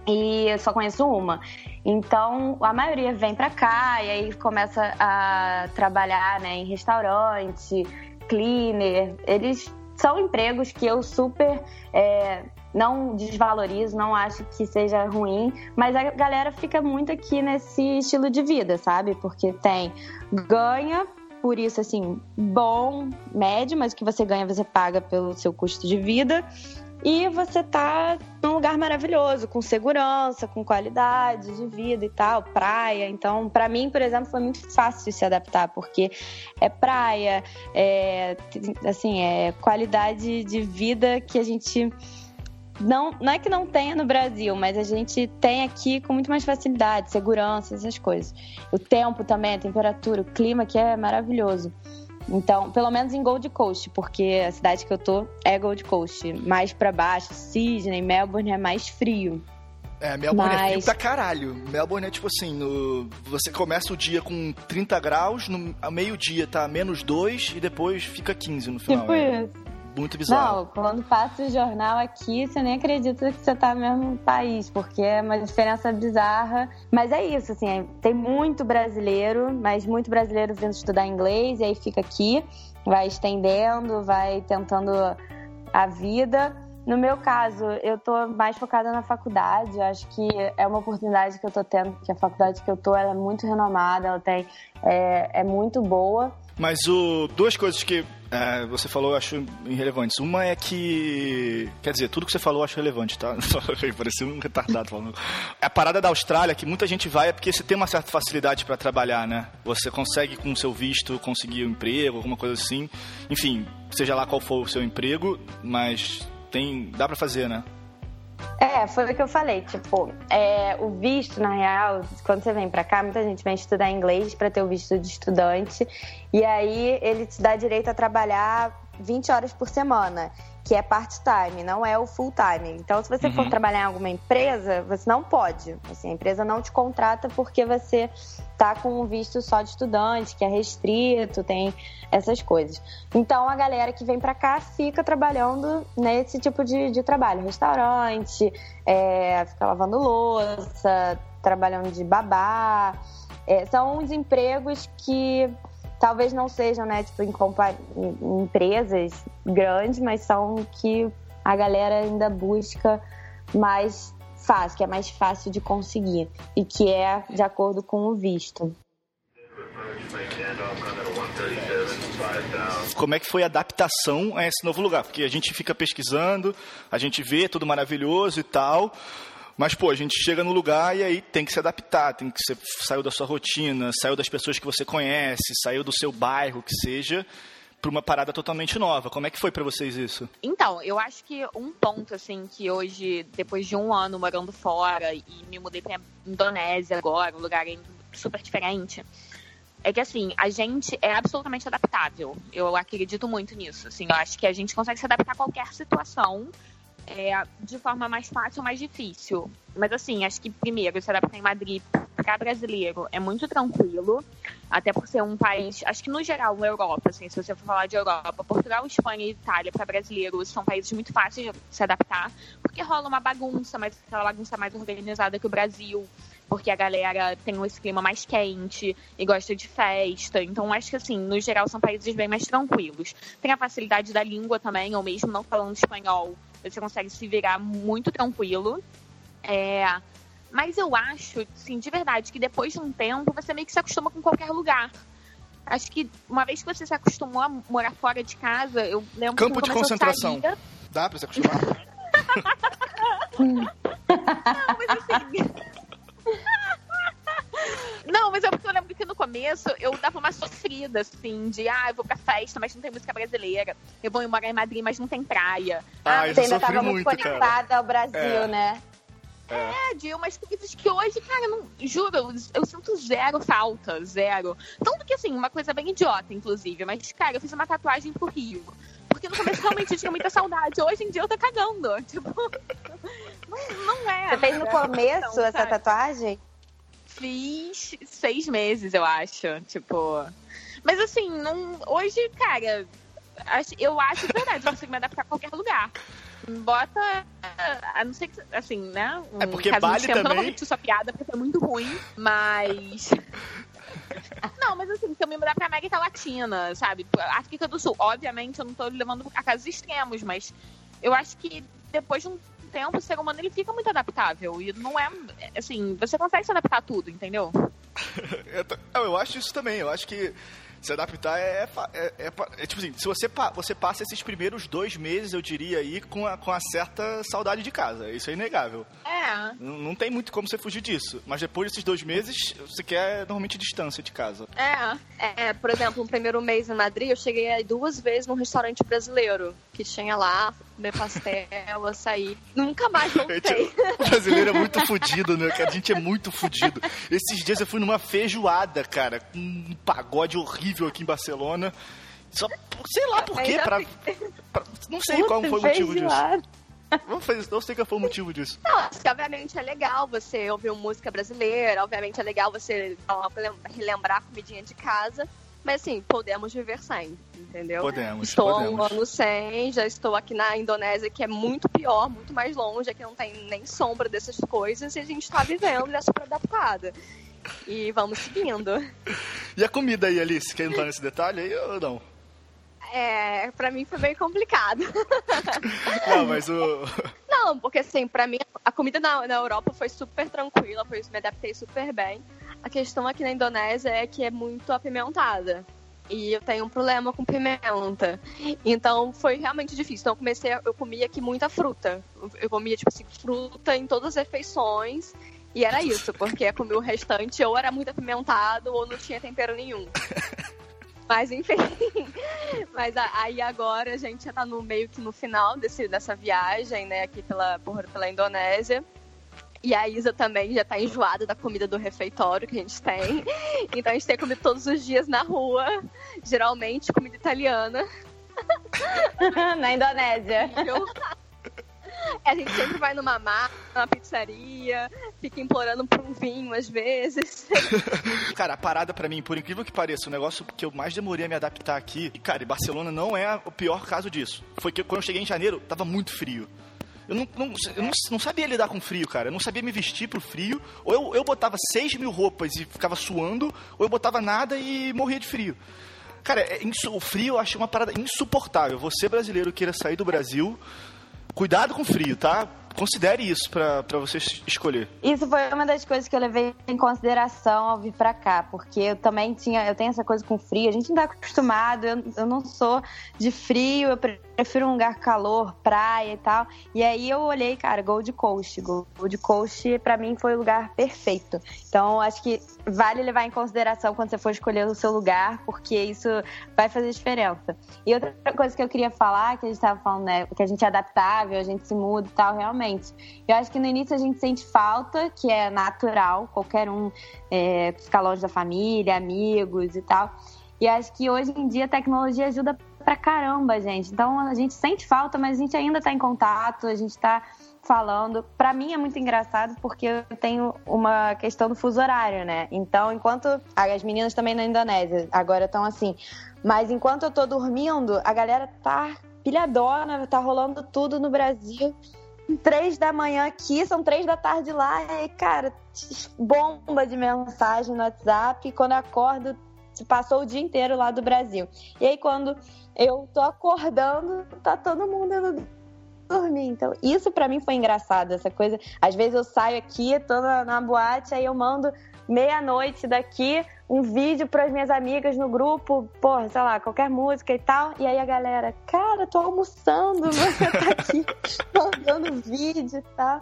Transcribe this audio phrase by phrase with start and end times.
[0.08, 1.40] E eu só conheço uma.
[1.84, 7.84] Então, a maioria vem para cá e aí começa a trabalhar né, em restaurante,
[8.28, 9.16] cleaner.
[9.26, 11.62] Eles são empregos que eu super
[11.94, 18.00] é, não desvalorizo, não acho que seja ruim, mas a galera fica muito aqui nesse
[18.00, 19.16] estilo de vida, sabe?
[19.16, 19.92] Porque tem
[20.32, 21.06] ganha,
[21.42, 25.88] por isso assim, bom, médio, mas o que você ganha você paga pelo seu custo
[25.88, 26.46] de vida.
[27.04, 33.10] E você tá num lugar maravilhoso, com segurança, com qualidade de vida e tal, praia.
[33.10, 36.12] Então, para mim, por exemplo, foi muito fácil se adaptar, porque
[36.60, 37.44] é praia,
[37.74, 38.38] é
[38.86, 41.90] assim, é qualidade de vida que a gente
[42.80, 46.30] não, não é que não tenha no Brasil, mas a gente tem aqui com muito
[46.30, 48.34] mais facilidade, segurança, essas coisas.
[48.72, 51.72] O tempo também, a temperatura, o clima que é maravilhoso.
[52.30, 56.34] Então, pelo menos em Gold Coast, porque a cidade que eu tô é Gold Coast.
[56.34, 59.44] Mais para baixo, Sydney, Melbourne é mais frio.
[60.00, 60.62] É, Melbourne Mas...
[60.62, 61.56] é frio pra caralho.
[61.70, 63.08] Melbourne é tipo assim, no...
[63.24, 68.34] você começa o dia com 30 graus, no meio-dia tá menos 2 e depois fica
[68.34, 69.02] 15 no final.
[69.02, 69.44] Tipo é.
[69.44, 70.58] isso muito bizarro.
[70.58, 74.70] Não, quando passa o jornal aqui, você nem acredita que você tá no mesmo país,
[74.70, 76.70] porque é uma diferença bizarra.
[76.92, 81.76] Mas é isso, assim, tem muito brasileiro, mas muito brasileiro vindo estudar inglês e aí
[81.76, 82.44] fica aqui,
[82.86, 84.92] vai estendendo, vai tentando
[85.74, 86.56] a vida.
[86.86, 89.78] No meu caso, eu tô mais focada na faculdade.
[89.78, 92.76] Eu acho que é uma oportunidade que eu tô tendo, que a faculdade que eu
[92.76, 94.48] tô, ela é muito renomada, ela tem
[94.82, 96.32] é, é muito boa.
[96.58, 100.18] Mas o, duas coisas que é, você falou eu acho irrelevantes.
[100.20, 101.70] Uma é que.
[101.82, 103.36] Quer dizer, tudo que você falou eu acho relevante, tá?
[103.98, 105.14] Parecia um retardado falando.
[105.62, 108.64] A parada da Austrália, que muita gente vai, é porque você tem uma certa facilidade
[108.64, 109.48] para trabalhar, né?
[109.66, 112.90] Você consegue, com o seu visto, conseguir um emprego, alguma coisa assim.
[113.30, 116.90] Enfim, seja lá qual for o seu emprego, mas tem.
[116.92, 117.62] dá para fazer, né?
[118.60, 119.62] É, foi o que eu falei.
[119.62, 123.90] Tipo, é, o visto, na real, quando você vem pra cá, muita gente vem estudar
[123.90, 125.88] inglês para ter o visto de estudante.
[126.32, 130.32] E aí ele te dá direito a trabalhar 20 horas por semana
[130.72, 132.78] que é part-time, não é o full-time.
[132.80, 133.34] Então, se você uhum.
[133.34, 135.76] for trabalhar em alguma empresa, você não pode.
[135.92, 138.10] Assim, a empresa não te contrata porque você
[138.58, 141.74] tá com um visto só de estudante, que é restrito, tem
[142.10, 142.82] essas coisas.
[143.14, 147.44] Então, a galera que vem para cá fica trabalhando nesse tipo de, de trabalho.
[147.44, 148.54] Restaurante,
[148.86, 152.96] é, fica lavando louça, trabalhando de babá.
[153.46, 155.54] É, são uns empregos que
[156.02, 157.32] talvez não sejam, né, tipo, em,
[157.96, 161.08] em empresas grandes, mas são que
[161.46, 163.00] a galera ainda busca
[163.54, 168.16] mais fácil, que é mais fácil de conseguir e que é de acordo com o
[168.16, 168.76] visto.
[172.96, 175.04] Como é que foi a adaptação a esse novo lugar?
[175.04, 176.56] Porque a gente fica pesquisando,
[176.92, 178.92] a gente vê tudo maravilhoso e tal,
[179.58, 182.40] mas, pô, a gente chega no lugar e aí tem que se adaptar, tem que
[182.44, 186.64] ser, saiu da sua rotina, saiu das pessoas que você conhece, saiu do seu bairro,
[186.64, 187.26] que seja,
[187.82, 189.10] para uma parada totalmente nova.
[189.10, 190.30] Como é que foi para vocês isso?
[190.42, 195.14] Então, eu acho que um ponto, assim, que hoje, depois de um ano morando fora
[195.14, 197.66] e me mudei pra Indonésia agora, um lugar
[198.14, 199.04] super diferente,
[199.84, 202.38] é que assim, a gente é absolutamente adaptável.
[202.54, 203.88] Eu acredito muito nisso.
[203.88, 206.48] Assim, eu acho que a gente consegue se adaptar a qualquer situação
[207.08, 209.50] é, de forma mais fácil ou mais difícil.
[209.76, 211.82] Mas assim, acho que primeiro, se adaptar em Madrid
[212.16, 214.24] para brasileiro é muito tranquilo,
[214.70, 217.66] até por ser um país, acho que no geral, na Europa, assim, se você for
[217.66, 221.84] falar de Europa, Portugal, Espanha e Itália para brasileiros são países muito fáceis de se
[221.84, 226.08] adaptar, porque rola uma bagunça, mas aquela bagunça mais organizada que o Brasil,
[226.48, 230.44] porque a galera tem esse clima mais quente e gosta de festa.
[230.44, 233.14] Então, acho que, assim, no geral, são países bem mais tranquilos.
[233.42, 237.60] Tem a facilidade da língua também, ou mesmo não falando espanhol, você consegue se virar
[237.60, 238.84] muito tranquilo.
[239.44, 239.86] É,
[240.52, 243.80] mas eu acho, sim, de verdade, que depois de um tempo você meio que se
[243.80, 244.92] acostuma com qualquer lugar.
[245.66, 249.36] Acho que uma vez que você se acostumou a morar fora de casa, eu lembro
[249.36, 250.42] Campo que de concentração.
[250.42, 250.58] Sair...
[250.92, 251.60] Dá pra se acostumar?
[253.40, 253.72] Não,
[254.78, 255.72] mas assim.
[258.12, 261.68] Não, mas é porque eu lembro que no começo eu dava uma sofrida, assim, de
[261.68, 263.76] ah, eu vou pra festa, mas não tem música brasileira.
[264.04, 265.84] Eu vou morar em Madrid, mas não tem praia.
[266.04, 267.78] Ah, ah você ainda tava muito conectada cara.
[267.78, 268.48] ao Brasil, é.
[268.48, 268.82] né?
[269.50, 274.58] É, de umas coisas que hoje, cara, não, juro, eu, eu, sinto zero falta, zero.
[274.82, 278.28] Tanto que, assim, uma coisa bem idiota, inclusive, mas, cara, eu fiz uma tatuagem pro
[278.30, 278.64] Rio.
[279.10, 280.82] Porque no começo realmente eu tinha muita saudade.
[280.82, 281.90] Hoje em dia eu tô cagando.
[282.08, 282.34] Tipo,
[283.50, 284.30] não, não é.
[284.30, 285.70] Você fez no começo essa sabe?
[285.70, 286.40] tatuagem?
[287.16, 289.62] Fiz seis meses, eu acho.
[289.68, 290.26] Tipo.
[290.84, 292.88] Mas assim, não, hoje, cara,
[293.80, 295.92] eu acho verdade, eu consigo me adaptar a qualquer lugar.
[296.48, 297.26] Bota,
[297.94, 299.22] a não ser que, assim, né?
[299.32, 300.18] Um é porque Bali também...
[300.18, 303.10] Eu não vou repetir sua piada porque foi muito ruim, mas...
[304.60, 307.06] Não, mas assim, se eu me mudar pra América Latina, sabe?
[307.18, 310.54] África do Sul, obviamente eu não tô levando a casos extremos, mas
[311.02, 312.38] eu acho que depois de um
[312.72, 314.62] tempo o ser humano ele fica muito adaptável.
[314.62, 315.10] E não é,
[315.58, 317.52] assim, você consegue se adaptar a tudo, entendeu?
[318.96, 320.34] eu acho isso também, eu acho que
[320.82, 324.98] se adaptar é, é, é, é, tipo assim, se você, você passa esses primeiros dois
[324.98, 328.10] meses, eu diria aí, com a, com a certa saudade de casa.
[328.10, 328.86] Isso é inegável.
[329.06, 329.54] É.
[329.60, 331.22] Não, não tem muito como você fugir disso.
[331.28, 334.48] Mas depois desses dois meses, você quer normalmente distância de casa.
[334.56, 335.46] É.
[335.50, 338.84] é por exemplo, no primeiro mês em Madrid, eu cheguei aí duas vezes num restaurante
[338.84, 342.38] brasileiro que tinha lá, comer pastel, açaí.
[342.56, 343.72] Nunca mais voltei.
[344.00, 345.52] o brasileiro é muito fudido, né?
[345.52, 346.82] A gente é muito fudido.
[347.10, 351.72] Esses dias eu fui numa feijoada, cara, com um pagode horrível aqui em Barcelona.
[352.32, 352.48] Só,
[352.88, 353.82] sei lá por quê, pra,
[354.52, 356.38] pra, Não sei Puta, qual foi o motivo feijoada.
[356.38, 356.62] disso.
[357.08, 358.60] Vamos fazer, não sei qual foi o motivo disso.
[358.64, 362.98] Não, obviamente é legal você ouvir música brasileira, obviamente é legal você
[363.74, 365.28] relembrar a comidinha de casa.
[365.64, 367.82] Mas assim, podemos viver sem, entendeu?
[367.82, 368.30] Podemos.
[368.30, 368.80] Estou podemos.
[368.80, 372.90] um ano sem, já estou aqui na Indonésia, que é muito pior, muito mais longe,
[372.90, 376.24] aqui não tem nem sombra dessas coisas, e a gente está vivendo e é super
[376.24, 376.92] adaptada.
[377.68, 378.72] E vamos seguindo.
[379.58, 380.56] E a comida aí, Alice?
[380.56, 382.02] Quer entrar nesse detalhe aí ou não?
[382.94, 384.82] É, pra mim foi meio complicado.
[386.08, 386.86] Não, mas o.
[387.30, 391.18] Não, porque assim, pra mim a comida na, na Europa foi super tranquila, foi, me
[391.18, 392.22] adaptei super bem.
[392.64, 395.66] A questão aqui na Indonésia é que é muito apimentada.
[396.10, 398.20] E eu tenho um problema com pimenta.
[398.66, 400.04] Então foi realmente difícil.
[400.04, 402.04] Então eu comecei, a, eu comia aqui muita fruta.
[402.40, 405.14] Eu comia, tipo assim, fruta em todas as refeições.
[405.54, 409.56] E era isso, porque comer o restante ou era muito apimentado ou não tinha tempero
[409.56, 409.86] nenhum.
[411.08, 411.56] Mas enfim.
[412.74, 416.86] Mas aí agora a gente já tá no meio que no final desse, dessa viagem,
[416.86, 418.84] né, aqui pela, por, pela Indonésia.
[419.64, 423.24] E a Isa também já tá enjoada da comida do refeitório que a gente tem.
[423.76, 425.66] Então a gente tem comido todos os dias na rua,
[426.24, 427.86] geralmente comida italiana.
[429.60, 430.50] na Indonésia.
[432.26, 437.48] A gente sempre vai numa mar, numa pizzaria, fica implorando por um vinho às vezes.
[438.36, 441.26] Cara, a parada para mim, por incrível que pareça, o negócio que eu mais demorei
[441.26, 444.44] a me adaptar aqui, e cara, Barcelona não é o pior caso disso.
[444.58, 446.48] Foi que quando eu cheguei em janeiro, tava muito frio.
[447.12, 449.28] Eu não, não, eu não, não, sabia lidar com frio, cara.
[449.28, 450.62] Eu não sabia me vestir pro frio.
[450.86, 454.94] Ou eu, eu botava 6 mil roupas e ficava suando, ou eu botava nada e
[454.94, 455.58] morria de frio.
[456.24, 458.80] Cara, é, o frio eu acho uma parada insuportável.
[458.80, 460.58] Você, brasileiro, queira sair do Brasil,
[461.36, 462.48] cuidado com o frio, tá?
[462.76, 464.88] Considere isso para você escolher.
[465.04, 468.80] Isso foi uma das coisas que eu levei em consideração ao vir para cá, porque
[468.80, 472.04] eu também tinha, eu tenho essa coisa com frio, a gente não tá acostumado, eu,
[472.18, 472.82] eu não sou
[473.18, 476.48] de frio, eu prefiro um lugar calor, praia e tal.
[476.74, 478.62] E aí eu olhei, cara, Gold Coast.
[478.62, 481.40] Gold Coast para mim foi o lugar perfeito.
[481.68, 485.78] Então acho que vale levar em consideração quando você for escolher o seu lugar, porque
[485.78, 486.10] isso
[486.56, 487.56] vai fazer diferença.
[487.86, 490.48] E outra coisa que eu queria falar, que a gente estava falando, né, que a
[490.48, 492.61] gente é adaptável, a gente se muda e tal, realmente.
[493.28, 496.92] Eu acho que no início a gente sente falta, que é natural, qualquer um
[497.30, 500.12] é, ficar longe da família, amigos e tal.
[500.60, 503.92] E acho que hoje em dia a tecnologia ajuda pra caramba, gente.
[503.92, 507.24] Então a gente sente falta, mas a gente ainda tá em contato, a gente tá
[507.64, 508.24] falando.
[508.38, 512.48] Para mim é muito engraçado porque eu tenho uma questão do fuso horário, né?
[512.52, 515.96] Então, enquanto as meninas também na Indonésia agora estão assim,
[516.44, 521.76] mas enquanto eu tô dormindo, a galera tá pilhadona, tá rolando tudo no Brasil.
[522.38, 525.54] Três da manhã aqui, são três da tarde lá, e cara,
[526.18, 528.52] bomba de mensagem no WhatsApp.
[528.52, 529.36] Quando eu acordo,
[529.88, 531.48] passou o dia inteiro lá do Brasil.
[531.80, 532.36] E aí, quando
[532.76, 535.48] eu tô acordando, tá todo mundo indo
[536.08, 536.48] dormir.
[536.48, 538.60] Então, isso para mim foi engraçado, essa coisa.
[538.82, 541.72] Às vezes eu saio aqui, tô na, na boate, aí eu mando
[542.08, 547.34] meia-noite daqui um vídeo para as minhas amigas no grupo, porra, sei lá, qualquer música
[547.34, 547.74] e tal.
[547.80, 551.06] E aí a galera, cara, tô almoçando, você tá aqui
[551.56, 553.22] mandando vídeo e tal.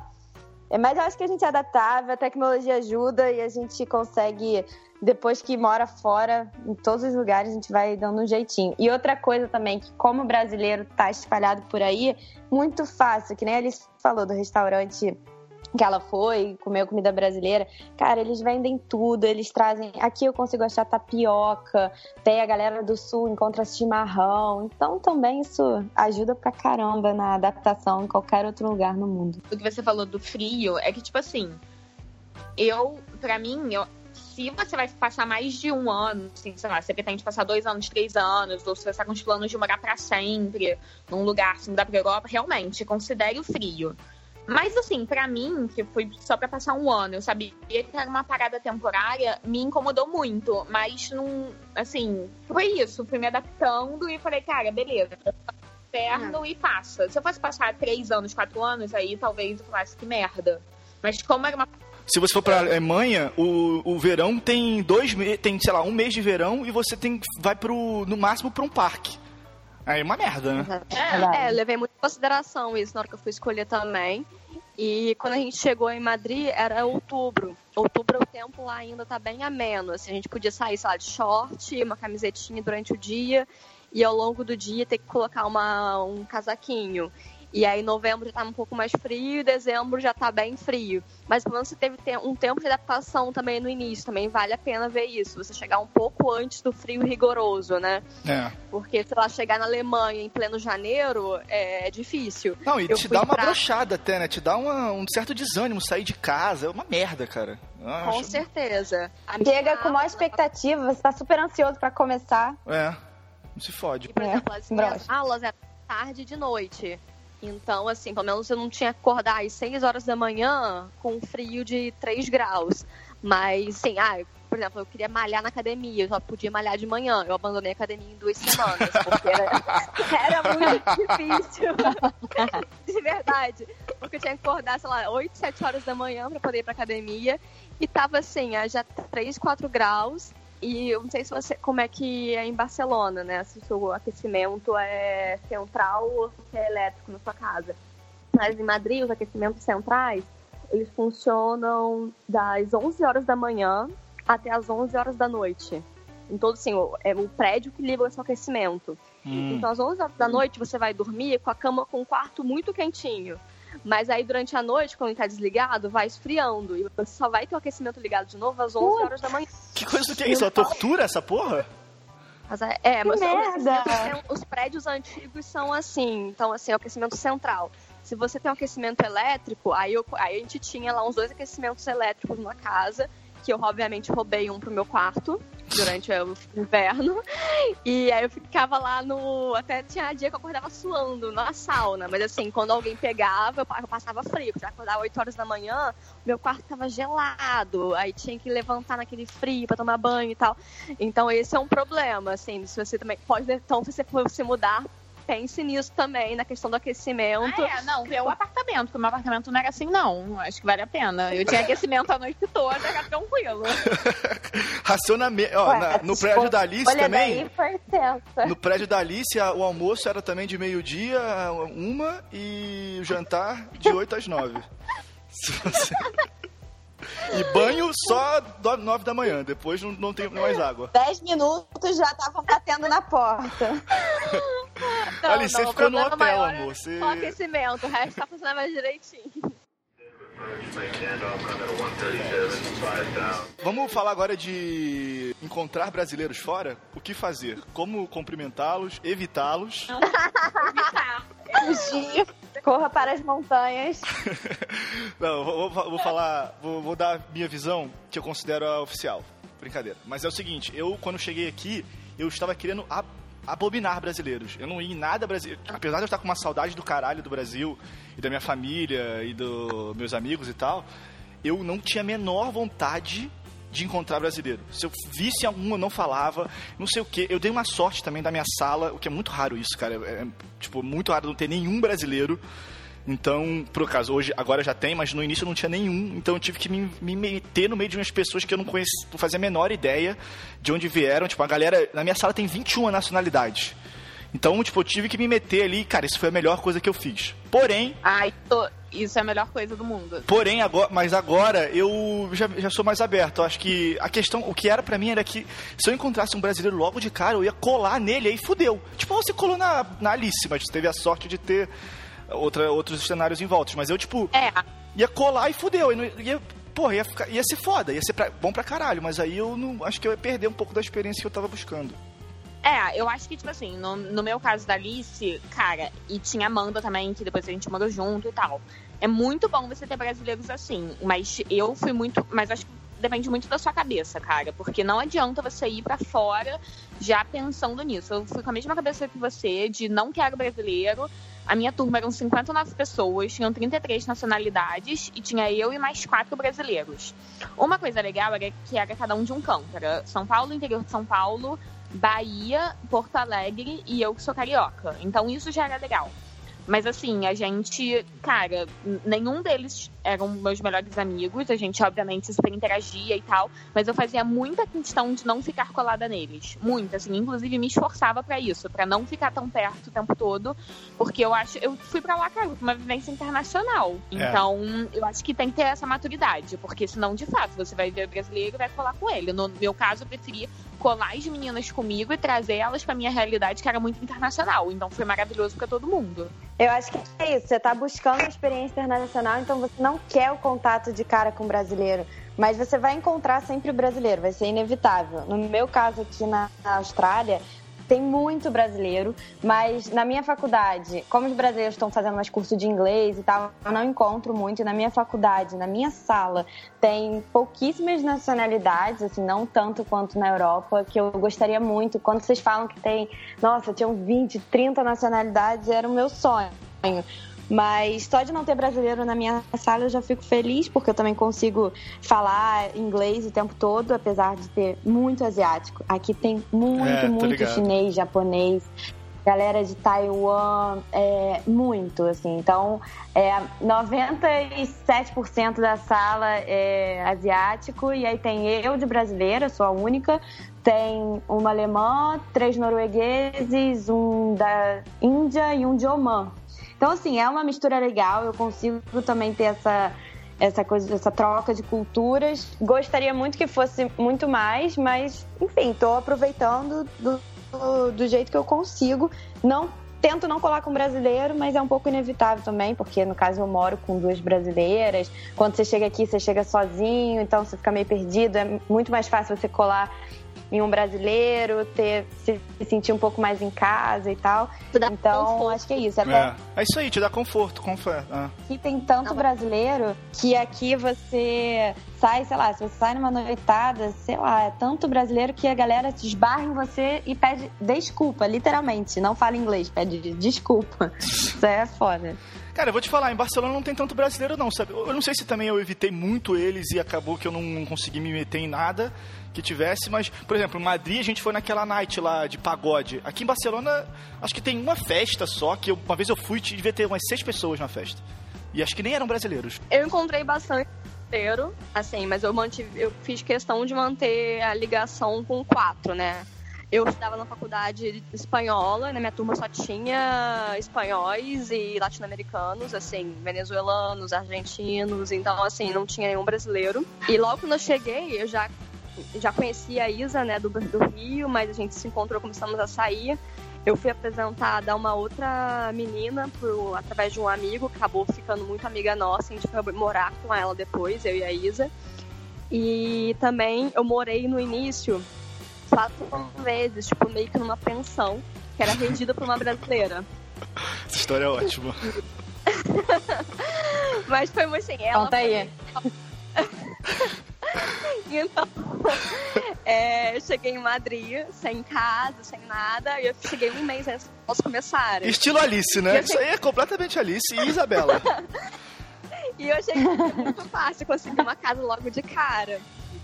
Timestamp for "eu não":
118.50-118.70, 140.90-141.10, 264.60-264.82, 271.44-271.80, 275.72-275.90, 288.54-288.66, 319.38-319.84, 403.66-403.84, 494.74-495.02, 497.26-497.42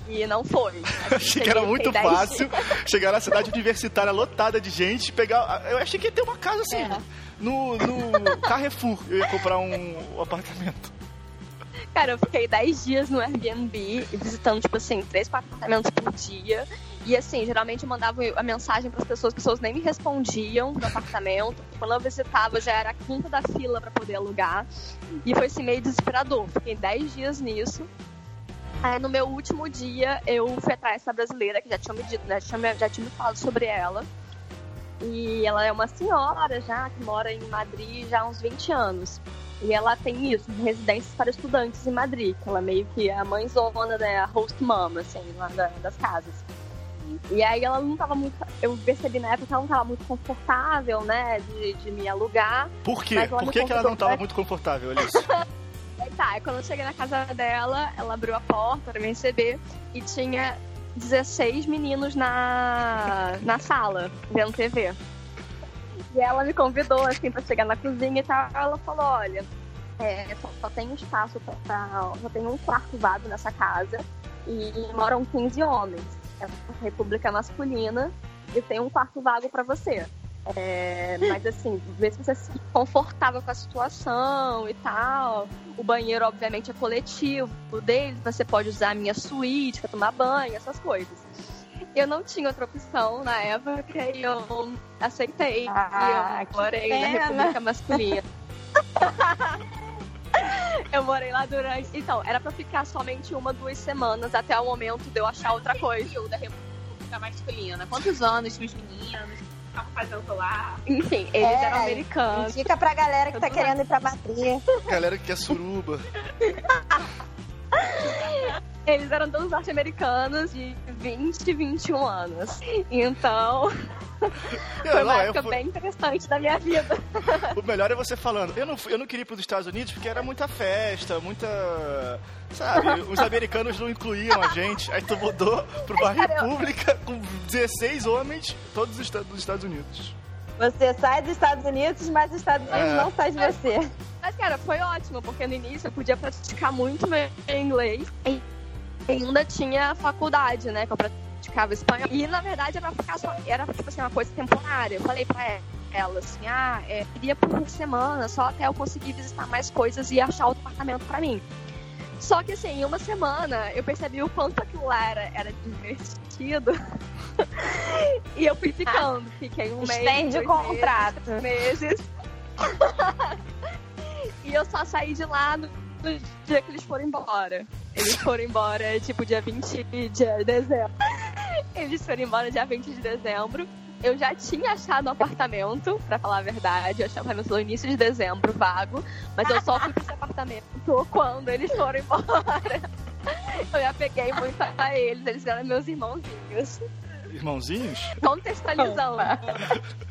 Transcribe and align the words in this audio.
E 0.07 0.25
não 0.27 0.43
foi. 0.43 0.83
achei 1.09 1.41
que 1.41 1.49
era 1.49 1.61
muito 1.61 1.91
fácil 1.91 2.47
chegar 2.85 3.11
na 3.11 3.19
cidade 3.19 3.49
universitária 3.49 4.11
lotada 4.11 4.61
de 4.61 4.69
gente, 4.69 5.11
pegar. 5.11 5.63
Eu 5.69 5.79
achei 5.79 5.99
que 5.99 6.07
ia 6.07 6.11
ter 6.11 6.21
uma 6.21 6.37
casa 6.37 6.61
assim. 6.61 6.77
É. 6.77 6.97
No, 7.39 7.75
no 7.75 8.37
Carrefour 8.37 8.99
eu 9.09 9.17
ia 9.17 9.27
comprar 9.27 9.57
um 9.57 10.21
apartamento. 10.21 10.94
Cara, 11.95 12.11
eu 12.11 12.17
fiquei 12.17 12.45
10 12.45 12.83
dias 12.83 13.09
no 13.09 13.21
Airbnb, 13.21 14.01
visitando, 14.11 14.59
tipo 14.59 14.75
assim, 14.75 15.01
3, 15.01 15.29
4 15.29 15.47
apartamentos 15.47 15.89
por 15.91 16.11
dia. 16.11 16.67
E 17.05 17.15
assim, 17.15 17.45
geralmente 17.45 17.83
eu 17.83 17.89
mandava 17.89 18.21
a 18.35 18.43
mensagem 18.43 18.91
para 18.91 19.01
as 19.01 19.07
pessoas, 19.07 19.31
as 19.31 19.33
pessoas 19.33 19.59
nem 19.61 19.73
me 19.73 19.79
respondiam 19.79 20.73
no 20.73 20.85
apartamento. 20.85 21.55
Quando 21.79 21.93
eu 21.93 21.99
visitava, 22.01 22.59
já 22.59 22.73
era 22.73 22.89
a 22.89 22.93
quinta 22.93 23.29
da 23.29 23.41
fila 23.41 23.79
para 23.79 23.91
poder 23.91 24.15
alugar. 24.15 24.67
E 25.25 25.33
foi 25.33 25.45
assim, 25.45 25.63
meio 25.63 25.79
desesperador. 25.79 26.45
Fiquei 26.49 26.75
10 26.75 27.15
dias 27.15 27.39
nisso. 27.39 27.87
Aí, 28.83 28.99
no 28.99 29.07
meu 29.07 29.25
último 29.27 29.69
dia, 29.69 30.21
eu 30.27 30.47
fui 30.59 30.73
atrás 30.73 30.97
dessa 30.97 31.13
brasileira, 31.13 31.61
que 31.61 31.69
já 31.69 31.77
tinha 31.77 31.93
me 31.93 32.03
dito, 32.03 32.27
né? 32.27 32.41
Já 32.41 32.57
tinha, 32.57 32.75
já 32.75 32.89
tinha 32.89 33.05
me 33.05 33.11
falado 33.11 33.37
sobre 33.37 33.67
ela. 33.67 34.03
E 35.01 35.45
ela 35.45 35.63
é 35.63 35.71
uma 35.71 35.87
senhora 35.87 36.59
já, 36.59 36.89
que 36.89 37.01
mora 37.05 37.31
em 37.31 37.39
Madrid 37.47 38.05
já 38.09 38.19
há 38.19 38.27
uns 38.27 38.41
20 38.41 38.73
anos. 38.73 39.21
E 39.61 39.73
ela 39.73 39.95
tem 39.95 40.31
isso, 40.31 40.45
residências 40.63 41.13
para 41.15 41.29
estudantes 41.29 41.85
em 41.87 41.91
Madrid, 41.91 42.35
que 42.43 42.49
ela 42.49 42.61
meio 42.61 42.85
que 42.93 43.09
é 43.09 43.17
a 43.17 43.23
mãezona, 43.23 43.97
né, 43.97 44.19
a 44.19 44.25
host 44.25 44.61
mama, 44.61 44.99
assim, 44.99 45.23
lá 45.37 45.47
da, 45.47 45.67
das 45.81 45.95
casas. 45.95 46.33
E 47.31 47.43
aí 47.43 47.63
ela 47.63 47.79
não 47.79 47.95
tava 47.95 48.15
muito. 48.15 48.35
Eu 48.61 48.77
percebi 48.83 49.19
na 49.19 49.29
época 49.29 49.47
que 49.47 49.53
ela 49.53 49.61
não 49.61 49.67
tava 49.67 49.83
muito 49.85 50.03
confortável, 50.05 51.01
né? 51.01 51.39
De, 51.39 51.73
de 51.73 51.91
me 51.91 52.07
alugar. 52.07 52.69
Por 52.83 53.03
quê? 53.03 53.27
Por 53.27 53.51
que, 53.51 53.63
que 53.63 53.71
ela 53.71 53.83
não 53.83 53.95
tava 53.95 54.17
muito 54.17 54.35
confortável, 54.35 54.91
Alice? 54.91 55.17
aí 55.99 56.09
tá, 56.11 56.39
quando 56.41 56.57
eu 56.57 56.63
cheguei 56.63 56.83
na 56.83 56.93
casa 56.93 57.25
dela, 57.33 57.91
ela 57.97 58.13
abriu 58.13 58.35
a 58.35 58.41
porta 58.41 58.91
para 58.91 58.99
me 58.99 59.07
receber 59.07 59.59
e 59.93 60.01
tinha 60.01 60.57
16 60.95 61.65
meninos 61.65 62.15
na, 62.15 63.37
na 63.41 63.59
sala, 63.59 64.11
vendo 64.31 64.53
TV. 64.53 64.93
E 66.13 66.19
ela 66.19 66.43
me 66.43 66.53
convidou, 66.53 67.05
assim, 67.05 67.31
pra 67.31 67.41
chegar 67.41 67.65
na 67.65 67.75
cozinha 67.75 68.19
e 68.19 68.23
tal. 68.23 68.49
Ela 68.53 68.77
falou, 68.77 69.05
olha, 69.05 69.43
é, 69.99 70.35
só, 70.41 70.49
só, 70.61 70.69
tem 70.69 70.93
espaço 70.93 71.39
pra, 71.39 71.55
pra, 71.63 72.11
Só 72.21 72.29
tem 72.29 72.45
um 72.45 72.57
quarto 72.57 72.97
vago 72.97 73.27
nessa 73.27 73.51
casa 73.51 73.97
e 74.47 74.71
moram 74.93 75.23
15 75.25 75.61
homens. 75.63 76.05
É 76.39 76.45
uma 76.45 76.79
república 76.81 77.31
masculina 77.31 78.11
e 78.55 78.61
tem 78.61 78.79
um 78.79 78.89
quarto 78.89 79.21
vago 79.21 79.49
para 79.49 79.63
você. 79.63 80.05
É, 80.55 81.17
mas 81.17 81.43
assim, 81.45 81.81
ver 81.97 82.13
se 82.13 82.23
você 82.23 82.35
se 82.35 82.51
confortável 82.71 83.41
com 83.41 83.49
a 83.49 83.55
situação 83.55 84.69
e 84.69 84.73
tal. 84.75 85.49
O 85.75 85.83
banheiro, 85.83 86.25
obviamente, 86.25 86.69
é 86.69 86.73
coletivo 86.73 87.51
deles, 87.81 88.19
você 88.23 88.45
pode 88.45 88.69
usar 88.69 88.91
a 88.91 88.95
minha 88.95 89.13
suíte 89.13 89.81
para 89.81 89.89
tomar 89.89 90.11
banho, 90.11 90.55
essas 90.55 90.79
coisas. 90.79 91.25
Eu 91.95 92.07
não 92.07 92.23
tinha 92.23 92.47
outra 92.47 92.65
opção 92.65 93.23
na 93.23 93.41
época 93.41 94.11
e 94.13 94.21
eu 94.21 94.73
aceitei. 94.99 95.67
Ah, 95.69 96.41
e 96.41 96.45
eu 96.45 96.53
morei 96.53 96.89
na 96.89 97.07
República 97.07 97.59
Masculina. 97.61 98.23
eu 100.91 101.03
morei 101.03 101.31
lá 101.31 101.45
durante. 101.45 101.87
Então, 101.93 102.21
era 102.25 102.39
pra 102.39 102.51
ficar 102.51 102.85
somente 102.85 103.33
uma, 103.33 103.53
duas 103.53 103.77
semanas 103.77 104.35
até 104.35 104.59
o 104.59 104.65
momento 104.65 105.09
de 105.09 105.19
eu 105.19 105.25
achar 105.25 105.53
outra 105.53 105.77
coisa. 105.79 106.27
Da 106.27 106.35
República 106.35 107.19
Masculina. 107.19 107.87
Quantos 107.87 108.21
anos 108.21 108.59
os 108.59 108.73
meninos? 108.73 109.55
fazendo 109.93 110.35
lá. 110.35 110.77
Enfim, 110.87 111.27
eles 111.33 111.47
é, 111.47 111.65
eram 111.65 111.77
americanos. 111.79 112.53
Fica 112.53 112.77
pra 112.77 112.93
galera 112.93 113.31
que 113.31 113.39
tá 113.39 113.49
querendo 113.49 113.81
ir 113.81 113.85
pra 113.85 113.99
Madrid. 113.99 114.61
Galera 114.85 115.17
que 115.17 115.25
quer 115.25 115.37
suruba. 115.37 115.99
Eles 118.85 119.11
eram 119.11 119.29
todos 119.29 119.49
norte-americanos 119.49 120.53
de 120.53 120.75
20 120.99 121.47
e 121.47 121.53
21 121.53 122.05
anos. 122.05 122.59
Então, 122.91 123.71
foi 124.91 125.03
uma 125.03 125.23
época 125.23 125.41
fui... 125.41 125.51
bem 125.51 125.67
interessante 125.67 126.27
da 126.27 126.39
minha 126.39 126.59
vida. 126.59 126.97
O 127.55 127.63
melhor 127.63 127.89
é 127.89 127.95
você 127.95 128.15
falando, 128.15 128.55
eu 128.57 128.65
não, 128.65 128.75
eu 128.87 128.97
não 128.97 129.07
queria 129.07 129.23
ir 129.23 129.25
para 129.25 129.33
os 129.33 129.39
Estados 129.39 129.67
Unidos 129.67 129.91
porque 129.91 130.07
era 130.07 130.21
muita 130.21 130.47
festa, 130.47 131.19
muita. 131.19 132.19
Sabe, 132.51 133.01
os 133.01 133.19
americanos 133.19 133.79
não 133.79 133.89
incluíam 133.89 134.41
a 134.41 134.49
gente. 134.49 134.91
Aí 134.91 135.01
tu 135.01 135.17
mudou 135.17 135.63
para 135.85 135.95
uma 135.95 136.11
república 136.11 136.97
com 137.03 137.19
16 137.47 138.05
homens, 138.05 138.55
todos 138.73 138.95
dos 138.97 139.39
Estados 139.39 139.63
Unidos. 139.63 140.13
Você 140.57 140.93
sai 140.93 141.21
dos 141.21 141.31
Estados 141.31 141.65
Unidos, 141.65 142.09
mas 142.09 142.31
os 142.31 142.37
Estados 142.37 142.67
Unidos 142.69 142.91
é. 142.91 142.95
não 142.95 143.11
sai 143.11 143.31
de 143.31 143.37
você. 143.37 143.89
Mas, 144.21 144.35
cara, 144.37 144.57
foi 144.57 144.79
ótimo, 144.79 145.21
porque 145.21 145.45
no 145.45 145.53
início 145.53 145.87
eu 145.87 145.91
podia 145.91 146.15
praticar 146.15 146.71
muito 146.71 147.07
meu 147.07 147.29
inglês. 147.49 148.07
E 148.25 148.41
ainda 149.07 149.45
tinha 149.45 149.95
faculdade, 149.95 150.71
né? 150.71 150.85
Que 150.85 150.93
eu 150.93 150.97
praticava 150.97 151.73
espanhol. 151.73 152.07
E, 152.11 152.27
na 152.27 152.41
verdade, 152.41 152.77
era, 152.77 152.91
ficar 152.91 153.17
só, 153.17 153.35
era 153.45 153.65
tipo 153.67 153.87
assim, 153.87 154.01
uma 154.01 154.09
coisa 154.09 154.31
temporária. 154.35 154.95
Eu 154.95 155.01
falei 155.01 155.25
pra 155.25 155.59
ela, 155.93 156.19
assim, 156.19 156.45
ah, 156.47 156.81
é, 156.87 157.05
iria 157.15 157.35
por 157.35 157.49
uma 157.49 157.67
semana, 157.67 158.27
só 158.27 158.49
até 158.49 158.67
eu 158.67 158.73
conseguir 158.73 159.13
visitar 159.13 159.47
mais 159.47 159.69
coisas 159.69 160.11
e 160.11 160.19
achar 160.19 160.47
outro 160.47 160.61
apartamento 160.61 161.05
pra 161.05 161.21
mim. 161.21 161.41
Só 162.19 162.41
que 162.41 162.53
assim, 162.53 162.79
em 162.79 162.85
uma 162.85 162.97
semana 162.97 163.71
eu 163.73 163.83
percebi 163.83 164.23
o 164.23 164.29
quanto 164.29 164.61
aquilo 164.61 164.85
lá 164.85 165.11
era, 165.11 165.31
era 165.33 165.53
divertido. 165.63 166.71
e 168.35 168.45
eu 168.45 168.55
fui 168.55 168.71
ficando. 168.71 169.29
Fiquei 169.39 169.71
um 169.71 169.85
mês. 169.85 169.91
Estende 169.91 170.37
o 170.39 170.43
contrato. 170.43 171.31
Meses. 171.41 172.01
e 174.43 174.53
eu 174.53 174.65
só 174.65 174.85
saí 174.85 175.13
de 175.13 175.25
lá 175.25 175.57
no, 175.57 175.69
no, 176.05 176.19
dia 176.45 176.61
que 176.61 176.71
eles 176.71 176.83
foram 176.83 177.05
embora. 177.05 177.65
Eles 177.95 178.15
foram 178.15 178.43
embora, 178.43 178.99
tipo, 178.99 179.25
dia 179.25 179.41
20 179.41 179.83
de 179.83 180.43
dezembro. 180.43 180.93
Eles 181.75 182.05
foram 182.05 182.21
embora 182.23 182.51
dia 182.51 182.65
20 182.65 182.85
de 182.85 183.01
dezembro. 183.01 183.67
Eu 184.03 184.17
já 184.17 184.35
tinha 184.35 184.73
achado 184.73 185.07
um 185.07 185.11
apartamento, 185.11 185.99
pra 186.07 186.19
falar 186.19 186.37
a 186.37 186.41
verdade. 186.41 187.01
Eu 187.01 187.07
apartamento 187.07 187.49
no 187.49 187.59
início 187.59 187.89
de 187.89 187.97
dezembro, 187.97 188.53
vago. 188.53 189.03
Mas 189.35 189.49
eu 189.49 189.59
só 189.61 189.79
fui 189.79 189.91
pra 189.91 190.03
esse 190.03 190.11
apartamento 190.11 191.07
quando 191.09 191.49
eles 191.49 191.71
foram 191.71 191.99
embora. 191.99 192.81
Eu 193.73 193.81
já 193.81 193.93
peguei 193.93 194.31
muito 194.33 194.61
a 194.61 194.97
eles, 194.97 195.25
eles 195.25 195.47
eram 195.47 195.63
meus 195.63 195.87
irmãozinhos 195.87 196.79
irmãozinhos? 197.35 197.99
Contextualizando. 198.21 199.17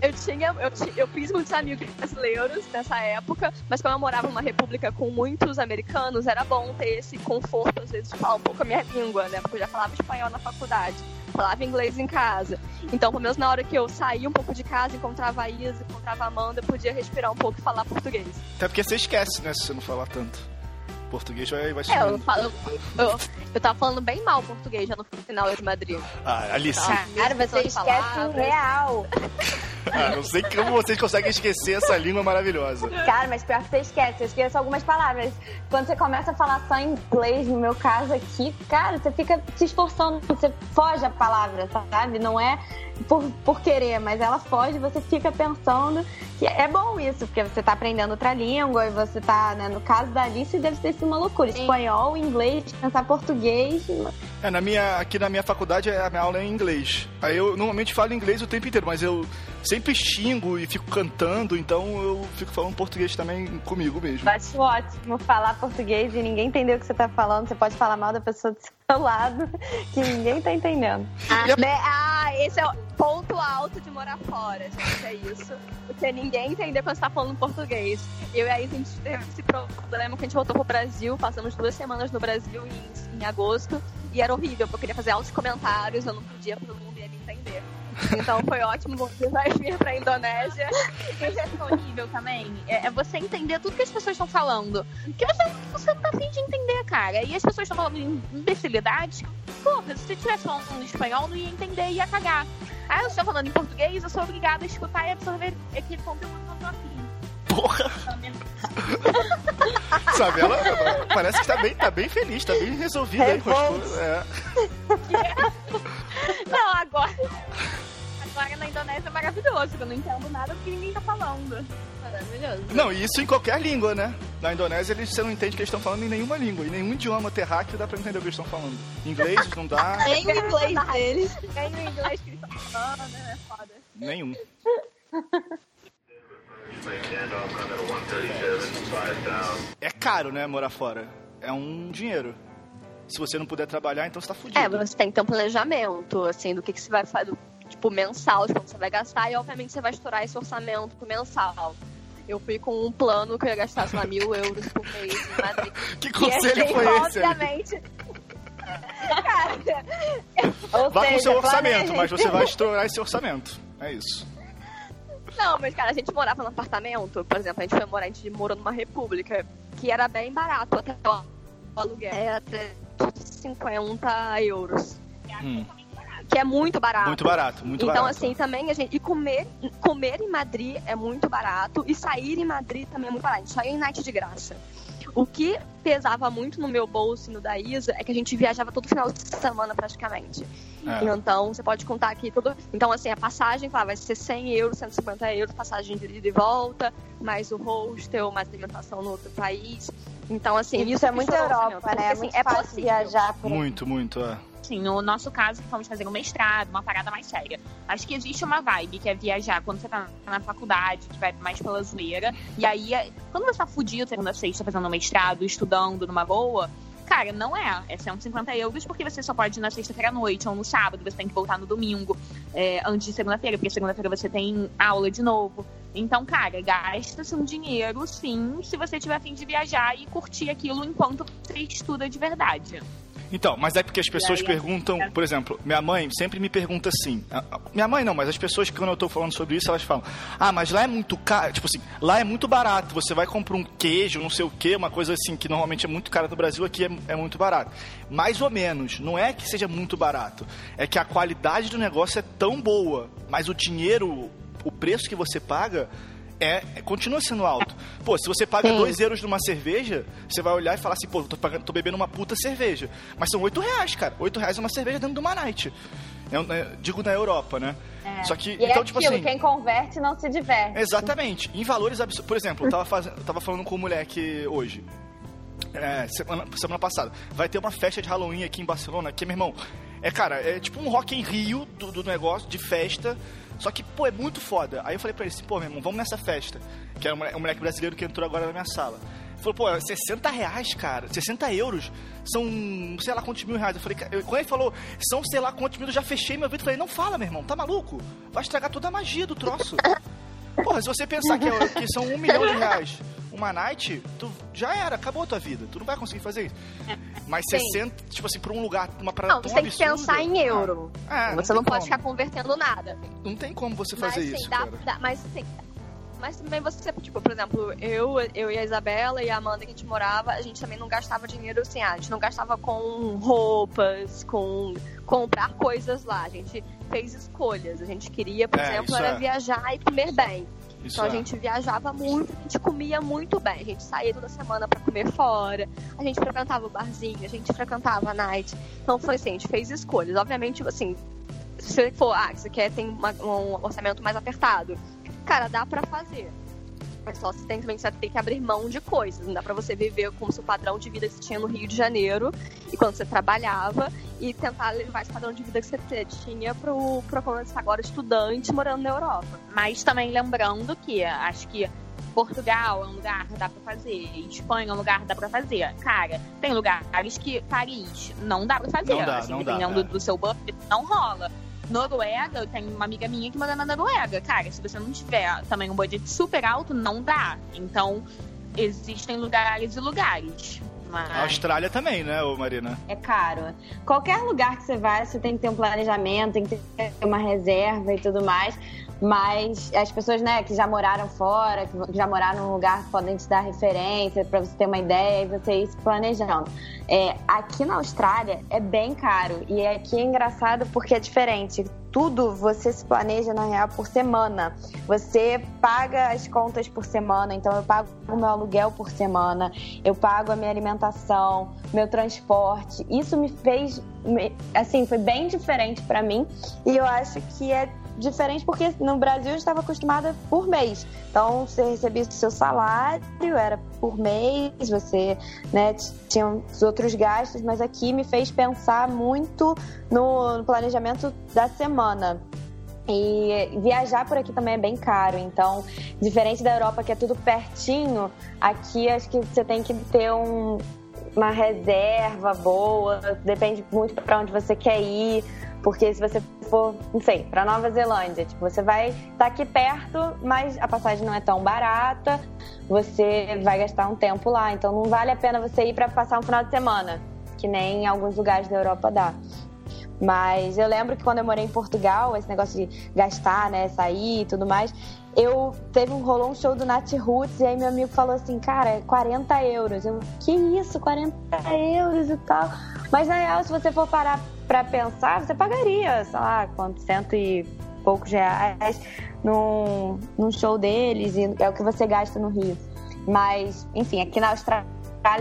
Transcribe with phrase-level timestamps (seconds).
[0.01, 4.41] eu tinha, eu, eu fiz muitos amigos brasileiros nessa época, mas como eu morava numa
[4.41, 8.62] república com muitos americanos, era bom ter esse conforto, às vezes, de falar um pouco
[8.62, 9.41] a minha língua, né?
[9.41, 10.97] Porque eu já falava espanhol na faculdade,
[11.33, 12.59] falava inglês em casa.
[12.93, 15.85] Então, pelo menos na hora que eu saía um pouco de casa, encontrava a Isa,
[15.89, 18.29] encontrava a Amanda, eu podia respirar um pouco e falar português.
[18.57, 20.54] Até porque você esquece, né, se você não falar tanto
[21.11, 22.53] português vai, vai É, eu, falo,
[22.99, 23.21] eu,
[23.55, 26.01] eu tava falando bem mal português já no final de Madrid.
[26.25, 26.81] Ah, Alice.
[26.81, 27.07] Tá.
[27.17, 29.07] Cara, você esquece o real.
[29.93, 32.89] ah, não sei como vocês conseguem esquecer essa língua maravilhosa.
[32.89, 35.33] Cara, mas pior que você esquece, eu esqueço algumas palavras.
[35.71, 39.65] Quando você começa a falar só inglês, no meu caso aqui, cara, você fica se
[39.65, 42.19] esforçando, você foge a palavra, sabe?
[42.19, 42.59] Não é
[43.09, 46.05] por, por querer, mas ela foge, você fica pensando
[46.39, 49.81] que é bom isso, porque você tá aprendendo outra língua e você tá, né, no
[49.81, 51.53] caso da Alice, deve sido uma loucura.
[51.53, 51.61] Sim.
[51.63, 53.87] Espanhol, inglês, pensar português.
[54.45, 57.09] É, na minha, aqui na minha faculdade a minha aula é em inglês.
[57.23, 59.25] Aí eu normalmente falo inglês o tempo inteiro, mas eu
[59.63, 64.29] sempre xingo e fico cantando, então eu fico falando português também comigo mesmo.
[64.29, 67.49] Acho ótimo falar português e ninguém entender o que você tá falando.
[67.49, 69.49] Você pode falar mal da pessoa do seu lado,
[69.95, 71.09] que ninguém tá entendendo.
[71.31, 71.81] Ah, né?
[71.83, 75.55] ah esse é o ponto alto de morar fora, gente, é isso.
[75.87, 77.99] Porque ninguém entender quando você tá falando português.
[78.35, 81.17] Eu e a Isa, a gente teve esse problema que a gente voltou pro Brasil,
[81.17, 85.11] passamos duas semanas no Brasil em, em agosto, e era horrível, porque eu queria fazer
[85.11, 87.62] altos comentários, eu não podia, todo mundo ia me entender.
[88.19, 90.69] Então foi ótimo você vai vir pra Indonésia.
[91.21, 92.53] E é disponível também.
[92.67, 94.85] É, é, você entender tudo que as pessoas estão falando.
[95.17, 97.23] Que você, você não tá afim de entender, cara.
[97.23, 97.97] E as pessoas estão falando
[98.33, 99.23] imbecilidades.
[99.62, 102.47] Porra, se você estivesse falando em espanhol, não ia entender ia cagar.
[102.89, 106.39] Ah, eu estou falando em português, eu sou obrigada a escutar e absorver aquele conteúdo
[106.47, 106.94] no tô afim.
[107.55, 107.91] Porra!
[110.17, 110.57] Sabe, ela
[111.13, 113.99] parece que tá bem, tá bem feliz, tá bem resolvida aí com as coisas.
[113.99, 114.25] É.
[116.49, 117.15] Não, agora.
[118.23, 121.65] Agora na Indonésia é maravilhoso, eu não entendo nada do que ninguém tá falando.
[122.03, 122.63] Maravilhoso.
[122.73, 124.15] Não, e isso em qualquer língua, né?
[124.41, 126.93] Na Indonésia eles, você não entende que eles estão falando em nenhuma língua, em nenhum
[126.93, 128.77] idioma terráqueo dá pra entender o que eles estão falando.
[129.07, 129.99] Inglês não dá.
[130.07, 131.31] Nem o inglês deles.
[131.55, 133.33] Nem o inglês que eles estão falando, né?
[133.33, 133.73] É foda.
[133.97, 134.35] Nenhum.
[139.80, 141.09] É caro, né, morar fora.
[141.41, 142.35] É um dinheiro.
[143.09, 144.59] Se você não puder trabalhar, então você tá fudido.
[144.59, 147.35] É, você tem que ter um planejamento, assim, do que, que você vai fazer,
[147.68, 151.07] tipo, mensal, de quanto você vai gastar, e obviamente você vai estourar esse orçamento pro
[151.07, 151.76] mensal.
[152.26, 155.12] Eu fui com um plano que eu ia gastar, sei lá, mil euros por mês
[155.12, 155.72] em Madrid.
[156.01, 157.18] que conselho foi esse?
[157.18, 157.82] Obviamente.
[158.64, 159.59] Cara,
[160.91, 163.61] Vá com o seu orçamento, mas você vai estourar esse orçamento.
[163.78, 164.26] É isso.
[165.37, 168.09] Não, mas cara, a gente morava num apartamento, por exemplo, a gente foi morar, a
[168.09, 169.47] gente morou numa república,
[169.80, 171.24] que era bem barato até o
[171.76, 172.14] aluguel.
[172.14, 174.97] Era 350 euros.
[175.43, 175.64] Hum.
[176.28, 177.09] Que é muito barato.
[177.09, 178.16] Muito barato, muito então, barato.
[178.16, 178.97] Então, assim, também a gente.
[178.97, 179.47] E comer,
[179.80, 181.85] comer em Madrid é muito barato.
[181.87, 183.43] E sair em Madrid também é muito barato.
[183.43, 184.57] A gente saiu em night de graça.
[185.14, 188.35] O que pesava muito no meu bolso e no da Isa é que a gente
[188.37, 190.45] viajava todo final de semana praticamente.
[190.87, 191.05] É.
[191.05, 192.55] Então, você pode contar aqui tudo.
[192.72, 196.30] Então, assim, a passagem fala, vai ser 100 euros, 150 euros, passagem de ida e
[196.30, 199.91] volta, mais o hostel, mais alimentação no outro país.
[200.28, 202.12] Então, assim, isso, isso é muito Europa, né?
[202.12, 204.39] É, muito é fácil viajar por Muito, muito, é.
[204.64, 207.61] Sim, no nosso caso, fomos fazer um mestrado, uma parada mais séria.
[207.87, 211.32] Acho que existe uma vibe que é viajar quando você tá na faculdade, que vai
[211.32, 212.35] mais pela zoeira.
[212.57, 216.70] E aí, quando você tá fudido segunda sexta fazendo um mestrado, estudando numa boa,
[217.07, 217.85] Cara, não é.
[217.89, 221.03] É 150 euros porque você só pode ir na sexta-feira à noite ou no sábado,
[221.05, 222.17] você tem que voltar no domingo
[222.53, 225.67] é, antes de segunda-feira, porque segunda-feira você tem aula de novo.
[225.95, 230.51] Então, cara, gasta-se um dinheiro, sim, se você tiver a fim de viajar e curtir
[230.51, 232.83] aquilo enquanto você estuda de verdade.
[233.33, 235.11] Então, mas é porque as pessoas aí, perguntam, é.
[235.11, 237.25] por exemplo, minha mãe sempre me pergunta assim.
[237.75, 240.05] Minha mãe não, mas as pessoas que quando eu tô falando sobre isso, elas falam:
[240.39, 242.95] "Ah, mas lá é muito caro, tipo assim, lá é muito barato.
[242.95, 245.89] Você vai comprar um queijo, não sei o quê, uma coisa assim que normalmente é
[245.89, 247.70] muito cara no Brasil, aqui é, é muito barato.
[248.11, 250.47] Mais ou menos, não é que seja muito barato,
[250.77, 254.31] é que a qualidade do negócio é tão boa, mas o dinheiro,
[254.64, 255.89] o preço que você paga
[256.41, 257.74] é, é, continua sendo alto.
[258.05, 261.22] Pô, se você paga 2 euros numa cerveja, você vai olhar e falar assim, pô,
[261.22, 262.91] tô, pagando, tô bebendo uma puta cerveja.
[263.18, 264.14] Mas são 8 reais, cara.
[264.18, 265.72] 8 reais é uma cerveja dentro de uma night.
[266.30, 267.76] Eu, eu é, digo na Europa, né?
[268.05, 268.24] É.
[268.24, 269.22] Só que, e então, é tipo aquilo, assim.
[269.22, 270.78] Quem converte não se diverte.
[270.78, 271.51] Exatamente.
[271.55, 272.26] Em valores absurdos.
[272.26, 274.85] Por exemplo, eu tava, fazendo, eu tava falando com um moleque hoje.
[275.72, 277.12] É, semana, semana passada.
[277.32, 279.55] Vai ter uma festa de Halloween aqui em Barcelona, que, meu irmão,
[280.03, 283.16] é, cara, é tipo um Rock em Rio do, do negócio, de festa.
[283.59, 284.83] Só que, pô, é muito foda.
[284.85, 286.61] Aí eu falei pra ele assim, pô, meu irmão, vamos nessa festa.
[287.01, 288.99] Que era um moleque brasileiro que entrou agora na minha sala.
[289.35, 291.07] Ele falou, pô, 60 reais, cara.
[291.13, 291.93] 60 euros
[292.25, 292.45] são,
[293.01, 293.77] sei lá quantos mil reais.
[293.77, 294.73] Eu falei, eu, quando ele falou,
[295.09, 297.27] são sei lá quantos mil, eu já fechei meu vídeo e falei, não fala, meu
[297.27, 298.01] irmão, tá maluco?
[298.33, 299.77] Vai estragar toda a magia do troço.
[300.63, 302.99] Porra, se você pensar que, é, que são um milhão de reais
[303.35, 305.66] uma night, tu já era, acabou a tua vida.
[305.70, 306.55] Tu não vai conseguir fazer isso.
[307.26, 307.59] Mas Sim.
[307.59, 310.93] 60, tipo assim, pra um lugar, uma parada Não, você tem que pensar em euro.
[311.09, 312.99] Ah, é, você não, não pode ficar convertendo nada.
[313.24, 315.45] Não tem como você fazer mas, isso, dá, dá, mas sim,
[316.24, 319.66] mas também você, tipo, por exemplo, eu, eu e a Isabela e a Amanda que
[319.66, 322.57] a gente morava, a gente também não gastava dinheiro assim, ah, a gente não gastava
[322.57, 324.72] com roupas, com
[325.05, 326.22] comprar coisas lá.
[326.22, 327.82] A gente fez escolhas.
[327.82, 329.18] A gente queria, por é, exemplo, era é.
[329.18, 330.47] viajar e comer bem.
[330.85, 331.09] Isso então é.
[331.09, 333.55] a gente viajava muito, a gente comia muito bem.
[333.55, 337.53] A gente saía toda semana para comer fora, a gente frequentava o barzinho, a gente
[337.53, 338.55] frequentava a night.
[338.82, 340.16] Então foi assim, a gente fez escolhas.
[340.16, 340.95] Obviamente, assim,
[341.59, 344.76] se você for, ah, você quer tem uma, um orçamento mais apertado,
[345.24, 346.30] cara, dá para fazer.
[347.05, 349.27] Mas só você tem também você tem que abrir mão de coisas.
[349.27, 351.69] Não dá pra você viver como seu padrão de vida que você tinha no Rio
[351.69, 352.33] de Janeiro
[352.73, 357.03] e quando você trabalhava e tentar levar esse padrão de vida que você tinha pro,
[357.03, 359.41] pro quando você está agora estudante morando na Europa.
[359.55, 361.69] Mas também lembrando que acho que
[362.15, 365.29] Portugal é um lugar que dá pra fazer, Espanha é um lugar que dá pra
[365.29, 365.75] fazer.
[365.81, 368.95] Cara, tem lugares que Paris não dá pra fazer.
[368.95, 371.31] Não dá, assim, não dependendo dá, do, do seu budget, não rola.
[371.71, 374.21] Noruega, eu tenho uma amiga minha que mora na Noruega.
[374.21, 377.37] Cara, se você não tiver também um budget super alto, não dá.
[377.55, 378.03] Então,
[378.57, 380.61] existem lugares e lugares.
[380.91, 381.11] Mas...
[381.11, 382.79] A Austrália também, né, Marina?
[382.87, 383.53] É caro.
[383.85, 387.19] Qualquer lugar que você vai, você tem que ter um planejamento, tem que ter uma
[387.19, 388.57] reserva e tudo mais.
[389.05, 393.29] Mas as pessoas, né, que já moraram fora, que já moraram num lugar, podem te
[393.29, 396.51] dar referência para você ter uma ideia e você ir se planejando.
[396.89, 401.67] É, aqui na Austrália é bem caro e aqui é engraçado porque é diferente.
[401.93, 404.57] Tudo você se planeja na real por semana.
[404.87, 409.53] Você paga as contas por semana, então eu pago o meu aluguel por semana,
[409.85, 412.87] eu pago a minha alimentação, meu transporte.
[412.89, 413.83] Isso me fez,
[414.55, 416.27] assim, foi bem diferente para mim
[416.65, 417.69] e eu acho que é
[417.99, 420.87] diferente porque no Brasil eu estava acostumada por mês.
[421.11, 425.17] Então você recebia o seu salário, era por mês, você
[425.53, 425.75] né,
[426.09, 429.55] tinha os outros gastos, mas aqui me fez pensar muito
[429.91, 432.21] no, no planejamento da semana.
[432.87, 435.65] E viajar por aqui também é bem caro, então,
[436.03, 440.59] diferente da Europa que é tudo pertinho, aqui acho que você tem que ter um,
[441.17, 445.25] uma reserva boa, depende muito para onde você quer ir,
[445.65, 449.47] porque se você for, não sei, para Nova Zelândia, tipo, você vai estar tá aqui
[449.47, 452.21] perto, mas a passagem não é tão barata,
[452.69, 456.19] você vai gastar um tempo lá, então não vale a pena você ir para passar
[456.19, 457.01] um final de semana,
[457.39, 459.15] que nem em alguns lugares da Europa dá.
[459.99, 464.23] Mas eu lembro que quando eu morei em Portugal, esse negócio de gastar, né, sair
[464.23, 464.75] e tudo mais,
[465.17, 468.39] eu teve um rolou um show do Nat Roots e aí meu amigo falou assim,
[468.39, 469.87] cara, 40 é euros.
[469.87, 471.17] Eu, que isso, 40
[471.53, 472.51] euros e tal.
[472.93, 474.21] Mas na real, se você for parar
[474.55, 477.43] pra pensar, você pagaria, sei lá, quanto, cento e
[477.83, 478.81] poucos reais
[479.25, 482.57] num, num show deles e é o que você gasta no Rio.
[483.05, 484.67] Mas, enfim, aqui na Austrália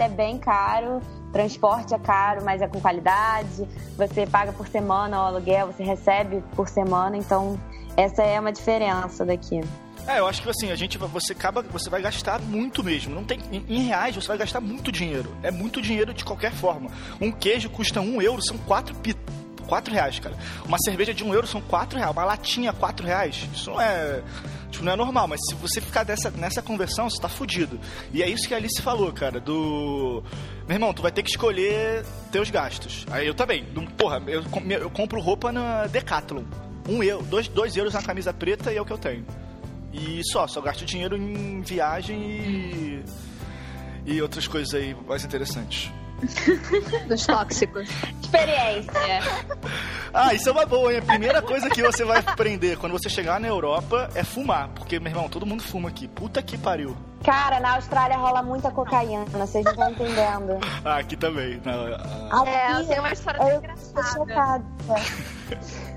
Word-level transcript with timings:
é 0.02 0.10
bem 0.10 0.38
caro 0.38 1.02
transporte 1.32 1.96
é 1.96 1.98
caro, 1.98 2.44
mas 2.46 2.62
é 2.62 2.68
com 2.68 2.80
qualidade. 2.80 3.68
Você 3.98 4.28
paga 4.28 4.54
por 4.54 4.68
semana 4.68 5.18
o 5.18 5.26
aluguel, 5.26 5.66
você 5.66 5.84
recebe 5.84 6.44
por 6.56 6.70
semana, 6.70 7.18
então 7.18 7.60
essa 7.98 8.22
é 8.22 8.40
uma 8.40 8.52
diferença 8.52 9.26
daqui. 9.26 9.60
É, 10.08 10.20
eu 10.20 10.28
acho 10.28 10.42
que 10.42 10.50
assim, 10.50 10.72
a 10.72 10.76
gente 10.76 10.98
você 10.98 11.32
acaba, 11.32 11.62
você 11.62 11.90
vai 11.90 12.02
gastar 12.02 12.40
muito 12.42 12.84
mesmo. 12.84 13.16
Não 13.16 13.24
tem 13.24 13.40
em, 13.52 13.84
reais 13.84 14.16
você 14.16 14.28
vai 14.28 14.38
gastar 14.38 14.60
muito 14.60 14.92
dinheiro. 14.92 15.36
É 15.42 15.50
muito 15.50 15.82
dinheiro 15.82 16.14
de 16.14 16.26
qualquer 16.26 16.52
forma. 16.52 16.92
Um 17.22 17.32
queijo 17.32 17.70
custa 17.70 18.02
um 18.02 18.22
euro, 18.22 18.42
são 18.42 18.58
quatro 18.58 18.94
pit 18.96 19.18
4 19.64 19.94
reais, 19.94 20.20
cara. 20.20 20.36
Uma 20.66 20.78
cerveja 20.80 21.14
de 21.14 21.24
um 21.24 21.34
euro 21.34 21.48
são 21.48 21.62
4 21.62 21.98
reais. 21.98 22.12
Uma 22.12 22.26
latinha, 22.26 22.74
4 22.74 23.06
reais. 23.06 23.48
Isso 23.54 23.72
não 23.72 23.82
é. 23.82 24.22
Tipo, 24.70 24.86
não 24.86 24.92
é 24.92 24.96
normal, 24.96 25.28
mas 25.28 25.40
se 25.48 25.56
você 25.56 25.80
ficar 25.80 26.04
dessa, 26.04 26.30
nessa 26.32 26.62
conversão, 26.62 27.10
você 27.10 27.22
tá 27.22 27.30
fudido. 27.30 27.80
E 28.12 28.22
é 28.22 28.30
isso 28.30 28.48
que 28.48 28.54
a 28.54 28.58
Alice 28.58 28.82
falou, 28.82 29.12
cara, 29.12 29.40
do. 29.40 30.24
Meu 30.68 30.76
irmão, 30.76 30.94
tu 30.94 31.02
vai 31.02 31.12
ter 31.12 31.24
que 31.24 31.30
escolher 31.30 32.06
teus 32.32 32.50
gastos. 32.50 33.06
Aí 33.10 33.26
eu 33.26 33.34
também. 33.34 33.64
Porra, 33.98 34.22
eu, 34.28 34.44
eu 34.70 34.90
compro 34.90 35.20
roupa 35.20 35.52
na 35.52 35.88
Decathlon. 35.88 36.44
Um 36.88 37.02
euro, 37.02 37.24
dois, 37.24 37.48
dois 37.48 37.78
euros 37.78 37.94
na 37.94 38.02
camisa 38.02 38.34
preta 38.34 38.72
e 38.72 38.78
é 38.78 38.82
o 38.82 38.86
que 38.86 38.92
eu 38.92 38.98
tenho. 38.98 39.26
E 39.94 40.22
só, 40.32 40.48
só 40.48 40.60
gasto 40.60 40.86
dinheiro 40.86 41.16
em 41.16 41.62
viagem 41.62 42.20
e. 42.20 43.04
e 44.06 44.22
outras 44.22 44.48
coisas 44.48 44.74
aí 44.74 44.96
mais 45.08 45.24
interessantes. 45.24 45.92
Dos 47.08 47.26
tóxicos. 47.26 47.90
Experiência. 48.22 48.92
Ah, 50.14 50.34
isso 50.34 50.50
é 50.50 50.52
uma 50.52 50.66
boa, 50.66 50.92
hein? 50.94 51.00
A 51.00 51.02
primeira 51.02 51.42
coisa 51.42 51.70
que 51.70 51.82
você 51.82 52.04
vai 52.04 52.20
aprender 52.20 52.78
quando 52.78 52.94
você 52.94 53.10
chegar 53.10 53.40
na 53.40 53.48
Europa 53.48 54.10
é 54.16 54.24
fumar. 54.24 54.70
Porque, 54.70 55.00
meu 55.00 55.12
irmão, 55.12 55.30
todo 55.30 55.46
mundo 55.46 55.62
fuma 55.62 55.90
aqui. 55.90 56.08
Puta 56.08 56.42
que 56.42 56.58
pariu. 56.58 56.96
Cara, 57.24 57.60
na 57.60 57.76
Austrália 57.76 58.18
rola 58.18 58.42
muita 58.42 58.70
cocaína, 58.70 59.26
vocês 59.26 59.64
não 59.64 59.72
estão 59.72 59.92
entendendo. 59.92 60.60
Ah, 60.84 60.98
aqui 60.98 61.16
também. 61.16 61.62
Na, 61.64 61.72
a... 61.72 62.50
É, 62.50 62.74
eu 62.74 62.88
tenho 62.88 63.00
uma 63.00 63.14
história 63.14 63.42
eu 63.42 63.58
engraçada. 63.58 64.08
chocada. 64.10 64.64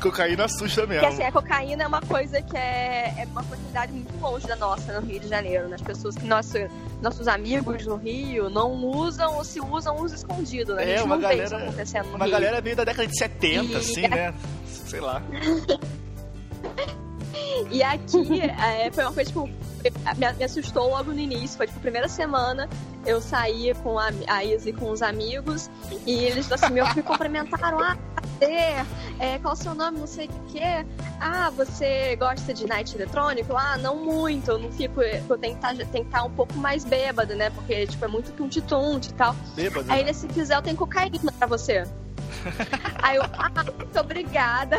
cocaína 0.00 0.44
assusta 0.44 0.86
mesmo. 0.86 1.02
Porque 1.02 1.14
assim, 1.14 1.22
a 1.22 1.32
cocaína 1.32 1.84
é 1.84 1.86
uma 1.86 2.00
coisa 2.00 2.40
que 2.42 2.56
é, 2.56 3.14
é 3.18 3.24
uma 3.30 3.42
quantidade 3.44 3.92
muito 3.92 4.16
longe 4.20 4.46
da 4.46 4.56
nossa 4.56 5.00
no 5.00 5.06
Rio 5.06 5.20
de 5.20 5.28
Janeiro. 5.28 5.68
Né? 5.68 5.76
As 5.76 5.82
pessoas 5.82 6.16
que 6.16 6.26
nosso, 6.26 6.56
nossos 7.00 7.28
amigos 7.28 7.86
no 7.86 7.96
Rio 7.96 8.48
não 8.50 8.72
usam 8.72 9.36
ou 9.36 9.44
se 9.44 9.60
usam, 9.60 9.96
usam 9.96 10.16
escondido. 10.16 10.74
Né? 10.74 10.82
A 10.82 10.84
é, 10.84 10.88
gente 10.88 11.00
é, 11.00 11.04
uma 11.04 11.14
não 11.16 11.22
galera, 11.22 11.38
vê 11.38 11.44
isso 11.44 11.56
acontecendo 11.56 12.06
no 12.06 12.16
Uma 12.16 12.24
Rio. 12.24 12.32
galera 12.32 12.60
veio 12.60 12.76
da 12.76 12.84
década 12.84 13.06
de 13.06 13.18
70, 13.18 13.64
e... 13.64 13.76
assim, 13.76 14.08
né? 14.08 14.34
Sei 14.66 15.00
lá. 15.00 15.22
E 17.70 17.82
aqui 17.82 18.40
é, 18.42 18.90
foi 18.90 19.04
uma 19.04 19.12
coisa, 19.12 19.30
tipo, 19.30 19.46
me, 19.46 20.32
me, 20.32 20.44
assustou 20.44 20.90
logo 20.90 21.12
no 21.12 21.18
início. 21.18 21.56
Foi, 21.56 21.66
tipo, 21.66 21.78
a 21.78 21.82
primeira 21.82 22.08
semana 22.08 22.68
eu 23.04 23.20
saí 23.20 23.74
com 23.82 23.98
a, 23.98 24.10
a 24.28 24.44
Izzy 24.44 24.72
com 24.72 24.90
os 24.90 25.02
amigos 25.02 25.70
e 26.06 26.24
eles, 26.24 26.50
assim, 26.50 26.72
me, 26.72 26.82
me 26.94 27.02
cumprimentaram. 27.02 27.80
Ah, 27.80 27.96
prazer, 28.38 28.86
é, 29.18 29.38
qual 29.38 29.54
o 29.54 29.56
seu 29.56 29.74
nome, 29.74 29.98
não 29.98 30.06
sei 30.06 30.26
o 30.26 30.46
que. 30.50 30.60
Ah, 31.20 31.50
você 31.50 32.16
gosta 32.16 32.52
de 32.52 32.66
night 32.66 32.94
eletrônico? 32.94 33.56
Ah, 33.56 33.76
não 33.78 33.96
muito, 33.96 34.50
eu 34.50 34.58
não 34.58 34.70
fico, 34.72 35.00
eu 35.00 35.38
tenho 35.38 35.56
que 35.56 35.66
estar 35.66 35.76
tá, 35.76 36.04
tá 36.10 36.24
um 36.24 36.30
pouco 36.30 36.56
mais 36.58 36.84
bêbada, 36.84 37.34
né? 37.34 37.50
Porque, 37.50 37.86
tipo, 37.86 38.04
é 38.04 38.08
muito 38.08 38.32
tunte-tunte 38.32 39.10
e 39.10 39.14
tal. 39.14 39.34
Bêbada. 39.54 39.92
Aí 39.92 40.00
ele, 40.00 40.14
se 40.14 40.26
quiser, 40.28 40.56
eu 40.56 40.62
tenho 40.62 40.76
cocaína 40.76 41.32
pra 41.38 41.46
você. 41.46 41.84
Aí 43.02 43.16
eu, 43.16 43.22
ah, 43.22 43.64
muito 43.78 44.00
obrigada 44.00 44.78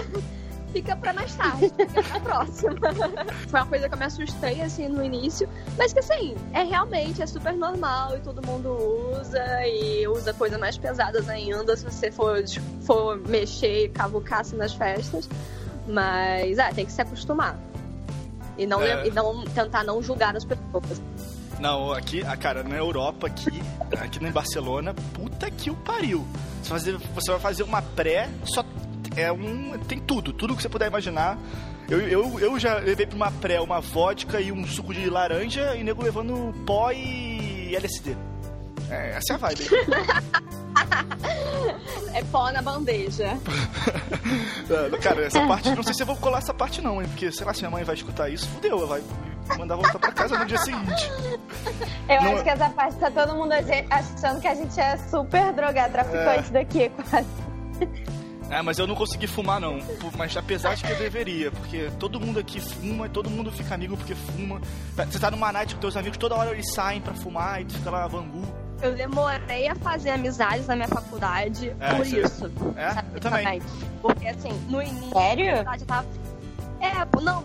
fica 0.74 0.96
pra 0.96 1.14
mais 1.14 1.34
tarde, 1.36 1.72
fica 1.78 2.04
pra 2.04 2.20
próxima. 2.20 2.76
Foi 3.48 3.60
uma 3.60 3.68
coisa 3.68 3.88
que 3.88 3.94
eu 3.94 4.00
me 4.00 4.06
assustei, 4.06 4.62
assim, 4.62 4.90
no 4.90 5.04
início, 5.04 5.48
mas 5.78 5.94
que, 5.94 6.00
assim, 6.00 6.36
é 6.52 6.64
realmente, 6.64 7.22
é 7.22 7.28
super 7.28 7.54
normal 7.54 8.18
e 8.18 8.20
todo 8.22 8.46
mundo 8.46 8.76
usa 9.20 9.68
e 9.68 10.08
usa 10.08 10.34
coisas 10.34 10.60
mais 10.60 10.78
pesadas 10.78 11.30
ainda 11.30 11.78
se 11.78 11.86
você 11.86 12.12
for, 12.12 12.44
for 12.82 13.18
mexer 13.28 13.86
e 13.86 13.90
cavucar 13.90 14.40
assim, 14.40 14.58
nas 14.58 14.74
festas. 14.74 15.30
Mas, 15.88 16.58
é, 16.58 16.72
tem 16.74 16.86
que 16.86 16.92
se 16.92 17.02
acostumar. 17.02 17.58
E 18.58 18.66
não, 18.66 18.82
é... 18.82 19.08
e 19.08 19.12
não 19.12 19.44
tentar 19.46 19.84
não 19.84 20.02
julgar 20.02 20.36
as 20.36 20.44
pessoas. 20.44 21.02
Não, 21.60 21.94
aqui, 21.94 22.24
ah, 22.24 22.36
cara, 22.36 22.64
na 22.64 22.76
Europa, 22.76 23.28
aqui, 23.28 23.62
aqui 24.02 24.24
em 24.24 24.32
Barcelona, 24.32 24.94
puta 25.14 25.50
que 25.52 25.70
o 25.70 25.76
pariu. 25.76 26.26
Você 26.62 26.70
vai 26.70 26.80
fazer, 26.80 26.98
você 26.98 27.32
vai 27.32 27.40
fazer 27.40 27.64
uma 27.64 27.82
pré, 27.82 28.30
só 28.46 28.64
é 29.16 29.32
um. 29.32 29.78
Tem 29.88 30.00
tudo, 30.00 30.34
tudo 30.34 30.56
que 30.56 30.62
você 30.62 30.70
puder 30.70 30.88
imaginar. 30.88 31.38
Eu, 31.90 32.00
eu, 32.08 32.40
eu 32.40 32.60
já 32.60 32.76
levei 32.76 33.06
pra 33.06 33.16
uma 33.16 33.32
pré 33.32 33.60
uma 33.60 33.82
vodka 33.82 34.40
e 34.40 34.52
um 34.52 34.66
suco 34.66 34.94
de 34.94 35.10
laranja 35.10 35.76
e 35.76 35.84
nego 35.84 36.02
levando 36.02 36.54
pó 36.66 36.92
e 36.92 37.76
LSD. 37.76 38.16
É, 38.90 39.18
essa 39.18 39.34
é 39.34 39.36
a 39.36 39.38
vibe. 39.38 39.68
é 42.14 42.24
pó 42.32 42.52
na 42.52 42.62
bandeja. 42.62 43.38
É, 44.70 44.98
cara, 44.98 45.26
essa 45.26 45.46
parte, 45.46 45.70
não 45.76 45.84
sei 45.84 45.94
se 45.94 46.02
eu 46.02 46.08
vou 46.08 46.16
colar 46.16 46.40
essa 46.40 46.54
parte 46.54 46.82
não, 46.82 47.02
hein? 47.02 47.08
Porque, 47.10 47.32
sei 47.32 47.46
lá, 47.46 47.54
se 47.54 47.60
minha 47.60 47.70
mãe 47.70 47.84
vai 47.84 47.94
escutar 47.94 48.30
isso, 48.30 48.48
fudeu, 48.48 48.78
ela 48.78 48.88
vai 48.88 49.04
mandar 49.58 49.76
voltar 49.76 50.00
pra 50.00 50.12
casa 50.12 50.40
no 50.40 50.46
dia 50.46 50.58
seguinte. 50.58 51.12
Eu 52.10 52.22
não... 52.22 52.34
acho 52.34 52.44
que 52.44 52.50
essa 52.50 52.70
parte 52.70 52.98
tá 52.98 53.12
todo 53.12 53.36
mundo 53.36 53.52
achando 53.52 54.42
que 54.42 54.48
a 54.48 54.56
gente 54.56 54.80
é 54.80 54.98
super 54.98 55.54
drogado, 55.54 55.92
traficante 55.92 56.50
é... 56.50 56.52
daqui, 56.52 56.90
quase. 56.90 57.28
É, 58.54 58.62
mas 58.62 58.78
eu 58.78 58.86
não 58.86 58.94
consegui 58.94 59.26
fumar, 59.26 59.60
não. 59.60 59.80
Mas 60.16 60.38
apesar 60.38 60.76
de 60.76 60.84
que 60.84 60.92
eu 60.92 60.98
deveria, 60.98 61.52
porque 61.52 61.90
todo 62.00 62.20
mundo 62.20 62.40
aqui 62.40 62.60
fuma, 62.60 63.10
todo 63.10 63.28
mundo 63.28 63.52
fica 63.52 63.74
amigo 63.74 63.98
porque 63.98 64.14
fuma. 64.14 64.62
Você 64.96 65.20
tá 65.20 65.32
numa 65.32 65.52
night 65.52 65.74
com 65.74 65.82
teus 65.82 65.98
amigos, 65.98 66.20
toda 66.20 66.36
hora 66.36 66.52
eles 66.52 66.72
saem 66.72 67.02
pra 67.02 67.16
fumar 67.16 67.62
e 67.62 67.66
tu 67.66 67.74
fica 67.74 67.90
lá 67.90 68.08
vangu. 68.08 68.44
Eu 68.80 68.94
demorei 68.94 69.68
a 69.68 69.76
fazer 69.76 70.12
amizades 70.12 70.68
na 70.68 70.76
minha 70.76 70.88
faculdade 70.88 71.74
é, 71.80 71.96
por 71.96 72.06
isso. 72.06 72.52
É? 72.78 73.04
Eu 73.16 73.20
também. 73.20 73.62
Porque 74.02 74.28
assim, 74.28 74.52
no 74.70 74.82
início. 74.82 75.14
Sério? 75.14 75.62
A 75.62 75.78
tava... 75.80 76.08
É, 76.80 77.22
não. 77.22 77.44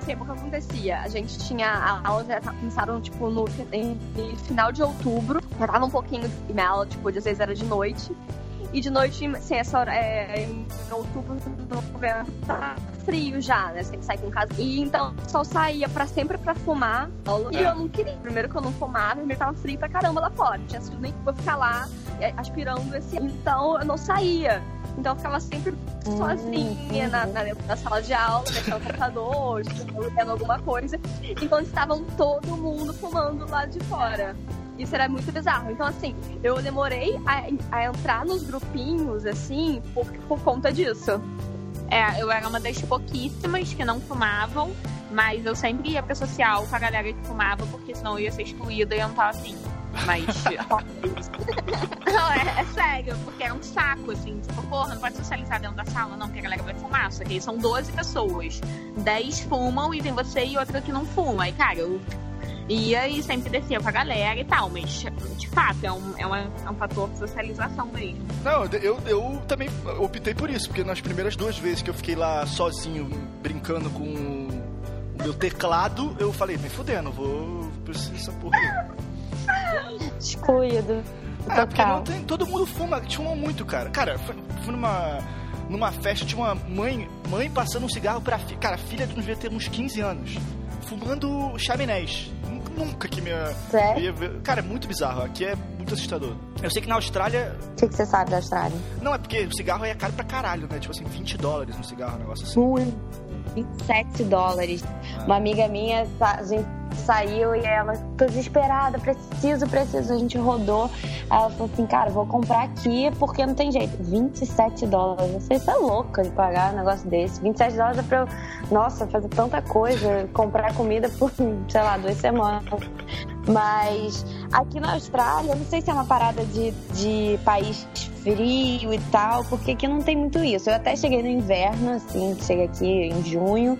Assim, 0.00 0.14
o 0.14 0.24
que 0.24 0.32
acontecia? 0.32 1.00
A 1.02 1.08
gente 1.08 1.38
tinha. 1.38 1.68
A 1.68 2.08
aula 2.08 2.24
já 2.24 2.40
começaram, 2.40 3.00
tipo, 3.00 3.28
no, 3.28 3.44
no 3.44 4.36
final 4.38 4.72
de 4.72 4.82
outubro. 4.82 5.40
Já 5.58 5.68
tava 5.68 5.84
um 5.84 5.90
pouquinho 5.90 6.28
de 6.28 6.60
aula, 6.60 6.86
tipo, 6.86 7.08
às 7.08 7.14
vezes 7.14 7.38
era 7.38 7.54
de 7.54 7.64
noite. 7.64 8.10
E 8.72 8.80
de 8.80 8.90
noite, 8.90 9.26
assim, 9.26 9.54
essa 9.54 9.78
hora, 9.78 9.94
é, 9.94 10.42
em 10.42 10.66
outubro, 10.92 11.36
tá 12.46 12.76
frio 13.04 13.40
já, 13.40 13.68
né? 13.72 13.82
Você 13.82 13.90
tem 13.92 14.00
que 14.00 14.04
sair 14.04 14.18
com 14.18 14.30
casa. 14.30 14.52
E 14.58 14.80
então 14.80 15.14
só 15.26 15.42
saía 15.42 15.88
pra 15.88 16.06
sempre 16.06 16.36
pra 16.36 16.54
fumar. 16.54 17.08
E 17.50 17.62
eu 17.62 17.74
não 17.74 17.88
queria. 17.88 18.14
Primeiro 18.16 18.48
que 18.48 18.56
eu 18.56 18.60
não 18.60 18.72
fumava, 18.72 19.16
primeiro 19.16 19.38
tava 19.38 19.54
frio 19.54 19.78
pra 19.78 19.88
caramba 19.88 20.20
lá 20.20 20.30
fora. 20.30 20.60
Tinha 20.68 20.80
sido 20.80 21.00
nem 21.00 21.12
pra 21.12 21.32
ficar 21.32 21.56
lá 21.56 21.88
é, 22.20 22.34
aspirando 22.36 22.94
esse. 22.94 23.16
Então 23.16 23.78
eu 23.78 23.86
não 23.86 23.96
saía. 23.96 24.62
Então 24.98 25.12
eu 25.12 25.16
ficava 25.16 25.40
sempre 25.40 25.74
sozinha 26.04 27.08
na, 27.08 27.26
na, 27.26 27.54
na 27.66 27.76
sala 27.76 28.02
de 28.02 28.12
aula, 28.12 28.44
mexendo 28.50 28.74
no 28.74 28.80
computador, 28.80 29.62
lendo 30.16 30.30
alguma 30.32 30.58
coisa, 30.58 30.98
enquanto 31.40 31.66
estavam 31.66 32.04
todo 32.16 32.56
mundo 32.56 32.92
fumando 32.92 33.48
lá 33.48 33.64
de 33.64 33.78
fora. 33.84 34.34
Isso 34.78 34.94
era 34.94 35.08
muito 35.08 35.30
bizarro. 35.32 35.70
Então, 35.70 35.86
assim, 35.86 36.14
eu 36.42 36.62
demorei 36.62 37.18
a, 37.26 37.76
a 37.76 37.84
entrar 37.86 38.24
nos 38.24 38.44
grupinhos, 38.44 39.26
assim, 39.26 39.82
por, 39.92 40.06
por 40.28 40.40
conta 40.40 40.72
disso. 40.72 41.20
É, 41.90 42.22
eu 42.22 42.30
era 42.30 42.46
uma 42.46 42.60
das 42.60 42.80
pouquíssimas 42.82 43.72
que 43.72 43.84
não 43.84 44.00
fumavam, 44.00 44.70
mas 45.10 45.44
eu 45.44 45.56
sempre 45.56 45.90
ia 45.90 46.02
pra 46.02 46.14
social 46.14 46.66
com 46.66 46.76
a 46.76 46.78
galera 46.78 47.12
que 47.12 47.26
fumava, 47.26 47.66
porque 47.66 47.94
senão 47.94 48.12
eu 48.18 48.24
ia 48.24 48.32
ser 48.32 48.42
excluída 48.42 48.94
e 48.94 49.00
eu 49.00 49.08
não 49.08 49.14
tava 49.14 49.30
assim. 49.30 49.56
Mas. 50.04 50.26
não, 52.06 52.32
é, 52.32 52.60
é, 52.60 52.64
sério, 52.66 53.16
porque 53.24 53.44
é 53.44 53.52
um 53.52 53.62
saco, 53.62 54.12
assim. 54.12 54.38
Tipo, 54.40 54.62
porra, 54.66 54.94
não 54.94 55.00
pode 55.00 55.16
socializar 55.16 55.60
dentro 55.60 55.76
da 55.76 55.84
sala, 55.86 56.16
não, 56.16 56.26
porque 56.26 56.40
a 56.40 56.42
galera 56.42 56.62
vai 56.62 56.74
fumar. 56.74 57.10
Só 57.10 57.24
que 57.24 57.32
aí 57.32 57.40
são 57.40 57.56
12 57.56 57.92
pessoas. 57.92 58.60
10 58.98 59.40
fumam 59.40 59.94
e 59.94 60.02
tem 60.02 60.12
você 60.12 60.44
e 60.44 60.58
outra 60.58 60.80
que 60.80 60.92
não 60.92 61.04
fuma. 61.06 61.48
E, 61.48 61.52
cara, 61.52 61.78
eu 61.78 62.00
ia 62.68 63.08
e 63.08 63.22
sempre 63.22 63.48
descia 63.48 63.80
com 63.80 63.88
a 63.88 63.92
galera 63.92 64.38
e 64.38 64.44
tal, 64.44 64.68
mas 64.68 65.04
de 65.36 65.48
fato 65.48 65.78
é 65.82 65.90
um, 65.90 66.14
é, 66.18 66.26
uma, 66.26 66.38
é 66.38 66.70
um 66.70 66.74
fator 66.74 67.08
de 67.10 67.18
socialização 67.18 67.86
mesmo. 67.86 68.26
Não, 68.44 68.64
eu, 68.66 68.98
eu 69.06 69.42
também 69.48 69.68
optei 69.98 70.34
por 70.34 70.50
isso, 70.50 70.68
porque 70.68 70.84
nas 70.84 71.00
primeiras 71.00 71.34
duas 71.34 71.58
vezes 71.58 71.82
que 71.82 71.90
eu 71.90 71.94
fiquei 71.94 72.14
lá 72.14 72.46
sozinho, 72.46 73.08
brincando 73.42 73.88
com 73.90 74.04
o 74.04 75.22
meu 75.22 75.32
teclado, 75.32 76.14
eu 76.18 76.32
falei, 76.32 76.58
me 76.58 76.68
fudendo, 76.68 77.10
vou 77.10 77.70
precisar 77.84 78.12
dessa 78.12 78.32
porra. 78.32 78.94
Excluído. 80.20 81.02
É, 81.48 81.64
porque 81.64 81.82
não 81.82 82.02
tem, 82.02 82.22
todo 82.24 82.46
mundo 82.46 82.66
fuma, 82.66 83.00
fuma 83.10 83.34
muito, 83.34 83.64
cara. 83.64 83.88
Cara, 83.88 84.18
fui, 84.18 84.36
fui 84.62 84.72
numa 84.72 85.18
numa 85.70 85.92
festa, 85.92 86.24
tinha 86.24 86.42
uma 86.42 86.54
mãe, 86.54 87.06
mãe 87.28 87.50
passando 87.50 87.84
um 87.84 87.88
cigarro 87.88 88.22
pra 88.22 88.38
filha. 88.38 88.58
Cara, 88.58 88.74
a 88.76 88.78
filha 88.78 89.06
devia 89.06 89.36
ter 89.36 89.50
uns 89.52 89.68
15 89.68 90.00
anos. 90.00 90.38
Fumando 90.86 91.58
chaminés 91.58 92.30
nunca 92.78 93.08
que 93.08 93.20
minha. 93.20 93.46
Sério? 93.70 94.40
Cara, 94.42 94.60
é 94.60 94.62
muito 94.62 94.86
bizarro. 94.88 95.22
Aqui 95.22 95.44
é 95.44 95.54
muito 95.76 95.94
assustador. 95.94 96.34
Eu 96.62 96.70
sei 96.70 96.82
que 96.82 96.88
na 96.88 96.94
Austrália. 96.94 97.56
O 97.72 97.74
que, 97.76 97.88
que, 97.88 97.94
você 97.94 98.06
sabe 98.06 98.30
da 98.30 98.36
Austrália? 98.38 98.78
Não, 99.02 99.14
é 99.14 99.18
porque 99.18 99.40
o 99.40 99.54
cigarro 99.54 99.84
é 99.84 99.94
caro 99.94 100.12
pra 100.12 100.24
caralho, 100.24 100.68
né? 100.70 100.78
Tipo 100.78 100.92
assim, 100.92 101.04
20 101.04 101.38
dólares 101.38 101.76
um 101.78 101.82
cigarro, 101.82 102.16
um 102.16 102.20
negócio 102.20 102.46
assim. 102.46 102.60
Muito. 102.60 103.27
27 103.62 104.24
dólares. 104.24 104.82
Ah. 104.84 105.24
Uma 105.24 105.36
amiga 105.36 105.68
minha, 105.68 106.06
a 106.20 106.42
gente 106.42 106.66
saiu 107.04 107.54
e 107.54 107.64
ela, 107.64 107.94
tô 108.16 108.26
desesperada, 108.26 108.98
preciso, 108.98 109.66
preciso. 109.66 110.12
A 110.12 110.18
gente 110.18 110.36
rodou. 110.38 110.90
Ela 111.30 111.50
falou 111.50 111.70
assim, 111.72 111.86
cara, 111.86 112.10
vou 112.10 112.26
comprar 112.26 112.64
aqui 112.64 113.10
porque 113.18 113.44
não 113.44 113.54
tem 113.54 113.70
jeito. 113.70 113.96
27 114.00 114.86
dólares. 114.86 115.44
Você 115.44 115.70
é 115.70 115.74
louca 115.74 116.22
de 116.22 116.30
pagar 116.30 116.72
um 116.72 116.76
negócio 116.76 117.08
desse. 117.08 117.40
27 117.40 117.76
dólares 117.76 117.98
é 117.98 118.02
pra 118.02 118.18
eu, 118.20 118.28
nossa, 118.70 119.06
fazer 119.06 119.28
tanta 119.28 119.62
coisa, 119.62 120.28
comprar 120.32 120.74
comida 120.74 121.08
por, 121.08 121.30
sei 121.30 121.82
lá, 121.82 121.96
duas 121.96 122.16
semanas. 122.16 122.64
Mas 123.48 124.26
aqui 124.52 124.78
na 124.78 124.92
Austrália, 124.92 125.52
eu 125.52 125.56
não 125.56 125.64
sei 125.64 125.80
se 125.80 125.90
é 125.90 125.92
uma 125.94 126.04
parada 126.04 126.44
de, 126.44 126.70
de 126.92 127.38
país 127.44 127.86
frio 128.22 128.92
e 128.92 128.98
tal, 129.10 129.42
porque 129.44 129.70
aqui 129.70 129.88
não 129.88 130.02
tem 130.02 130.16
muito 130.16 130.38
isso. 130.38 130.68
Eu 130.68 130.74
até 130.74 130.94
cheguei 130.94 131.22
no 131.22 131.28
inverno, 131.28 131.92
assim, 131.92 132.36
cheguei 132.42 132.66
aqui 132.66 132.86
em 132.86 133.24
junho, 133.24 133.78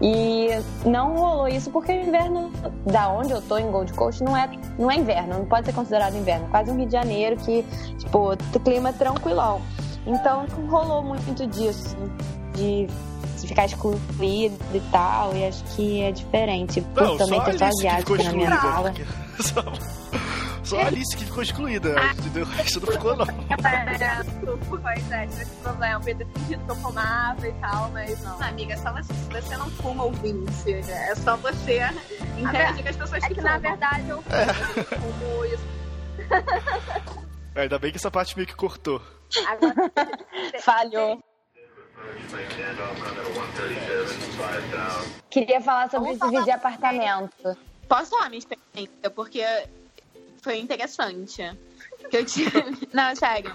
e 0.00 0.48
não 0.86 1.14
rolou 1.14 1.48
isso 1.48 1.70
porque 1.70 1.92
o 1.92 2.08
inverno 2.08 2.50
da 2.90 3.10
onde 3.10 3.32
eu 3.32 3.42
tô, 3.42 3.58
em 3.58 3.70
Gold 3.70 3.92
Coast, 3.92 4.24
não 4.24 4.36
é, 4.36 4.48
não 4.78 4.90
é 4.90 4.96
inverno, 4.96 5.38
não 5.38 5.44
pode 5.44 5.66
ser 5.66 5.74
considerado 5.74 6.16
inverno. 6.16 6.48
Quase 6.48 6.70
um 6.70 6.76
Rio 6.76 6.86
de 6.86 6.92
Janeiro 6.92 7.36
que, 7.36 7.64
tipo, 7.98 8.36
clima 8.64 8.92
tranquilão. 8.92 9.60
Então 10.06 10.46
não 10.58 10.66
rolou 10.66 11.02
muito 11.02 11.46
disso, 11.46 11.96
de 12.54 12.88
ficar 13.46 13.66
excluído 13.66 14.58
e 14.74 14.80
tal, 14.90 15.34
e 15.36 15.44
acho 15.44 15.64
que 15.76 16.02
é 16.02 16.12
diferente. 16.12 16.80
Por 16.80 17.02
não, 17.02 17.16
também 17.16 17.40
ter 17.44 17.58
só 17.58 17.64
asiático 17.66 18.16
na 18.16 18.32
minha 18.32 18.60
sala. 18.60 18.94
Só 20.64 20.80
a 20.80 20.86
Alice 20.86 21.16
que 21.16 21.24
ficou 21.24 21.42
excluída, 21.42 21.94
ah. 21.98 22.12
entendeu? 22.12 22.46
Isso 22.64 22.80
não 22.80 22.92
ficou, 22.92 23.16
não. 23.16 23.26
Pois 23.26 25.10
é, 25.10 25.26
tive 25.26 25.42
esse 25.42 25.56
problema. 25.56 26.00
Eu 26.08 26.16
ter 26.16 26.26
fingido 26.26 26.64
que 26.64 26.70
eu 26.70 26.76
fumava 26.76 27.48
e 27.48 27.52
tal, 27.54 27.90
mas 27.90 28.22
não. 28.22 28.42
Amiga, 28.42 28.74
é 28.74 28.76
só 28.76 28.92
você, 28.92 29.12
se 29.12 29.28
você 29.28 29.56
não 29.56 29.70
fuma 29.72 30.04
ouvinte, 30.04 30.72
é 30.72 31.14
só 31.16 31.36
você 31.36 31.80
interagir 32.38 32.82
com 32.82 32.88
as 32.88 32.96
pessoas 32.96 33.24
é 33.24 33.28
que, 33.28 33.34
que 33.34 33.40
na 33.40 33.58
verdade 33.58 34.08
eu 34.08 34.22
fumo, 34.22 34.36
é. 34.36 34.84
fumo 34.84 35.44
isso. 35.46 35.64
É, 37.54 37.62
ainda 37.62 37.78
bem 37.78 37.90
que 37.90 37.98
essa 37.98 38.10
parte 38.10 38.36
meio 38.36 38.46
que 38.46 38.54
cortou. 38.54 39.02
Agora, 39.46 39.74
Falhou. 40.62 41.18
Queria 45.30 45.60
falar 45.60 45.90
sobre 45.90 46.10
Vamos 46.10 46.22
esse 46.22 46.30
vídeo 46.30 46.44
de 46.44 46.50
apartamento. 46.50 47.56
Posso 47.88 48.10
falar 48.10 48.28
minha 48.28 48.38
experiência? 48.38 49.10
Porque 49.14 49.44
foi 50.40 50.58
interessante. 50.58 51.42
Que 52.10 52.18
eu 52.18 52.24
tive... 52.24 52.50
Não, 52.92 53.14
sério. 53.14 53.54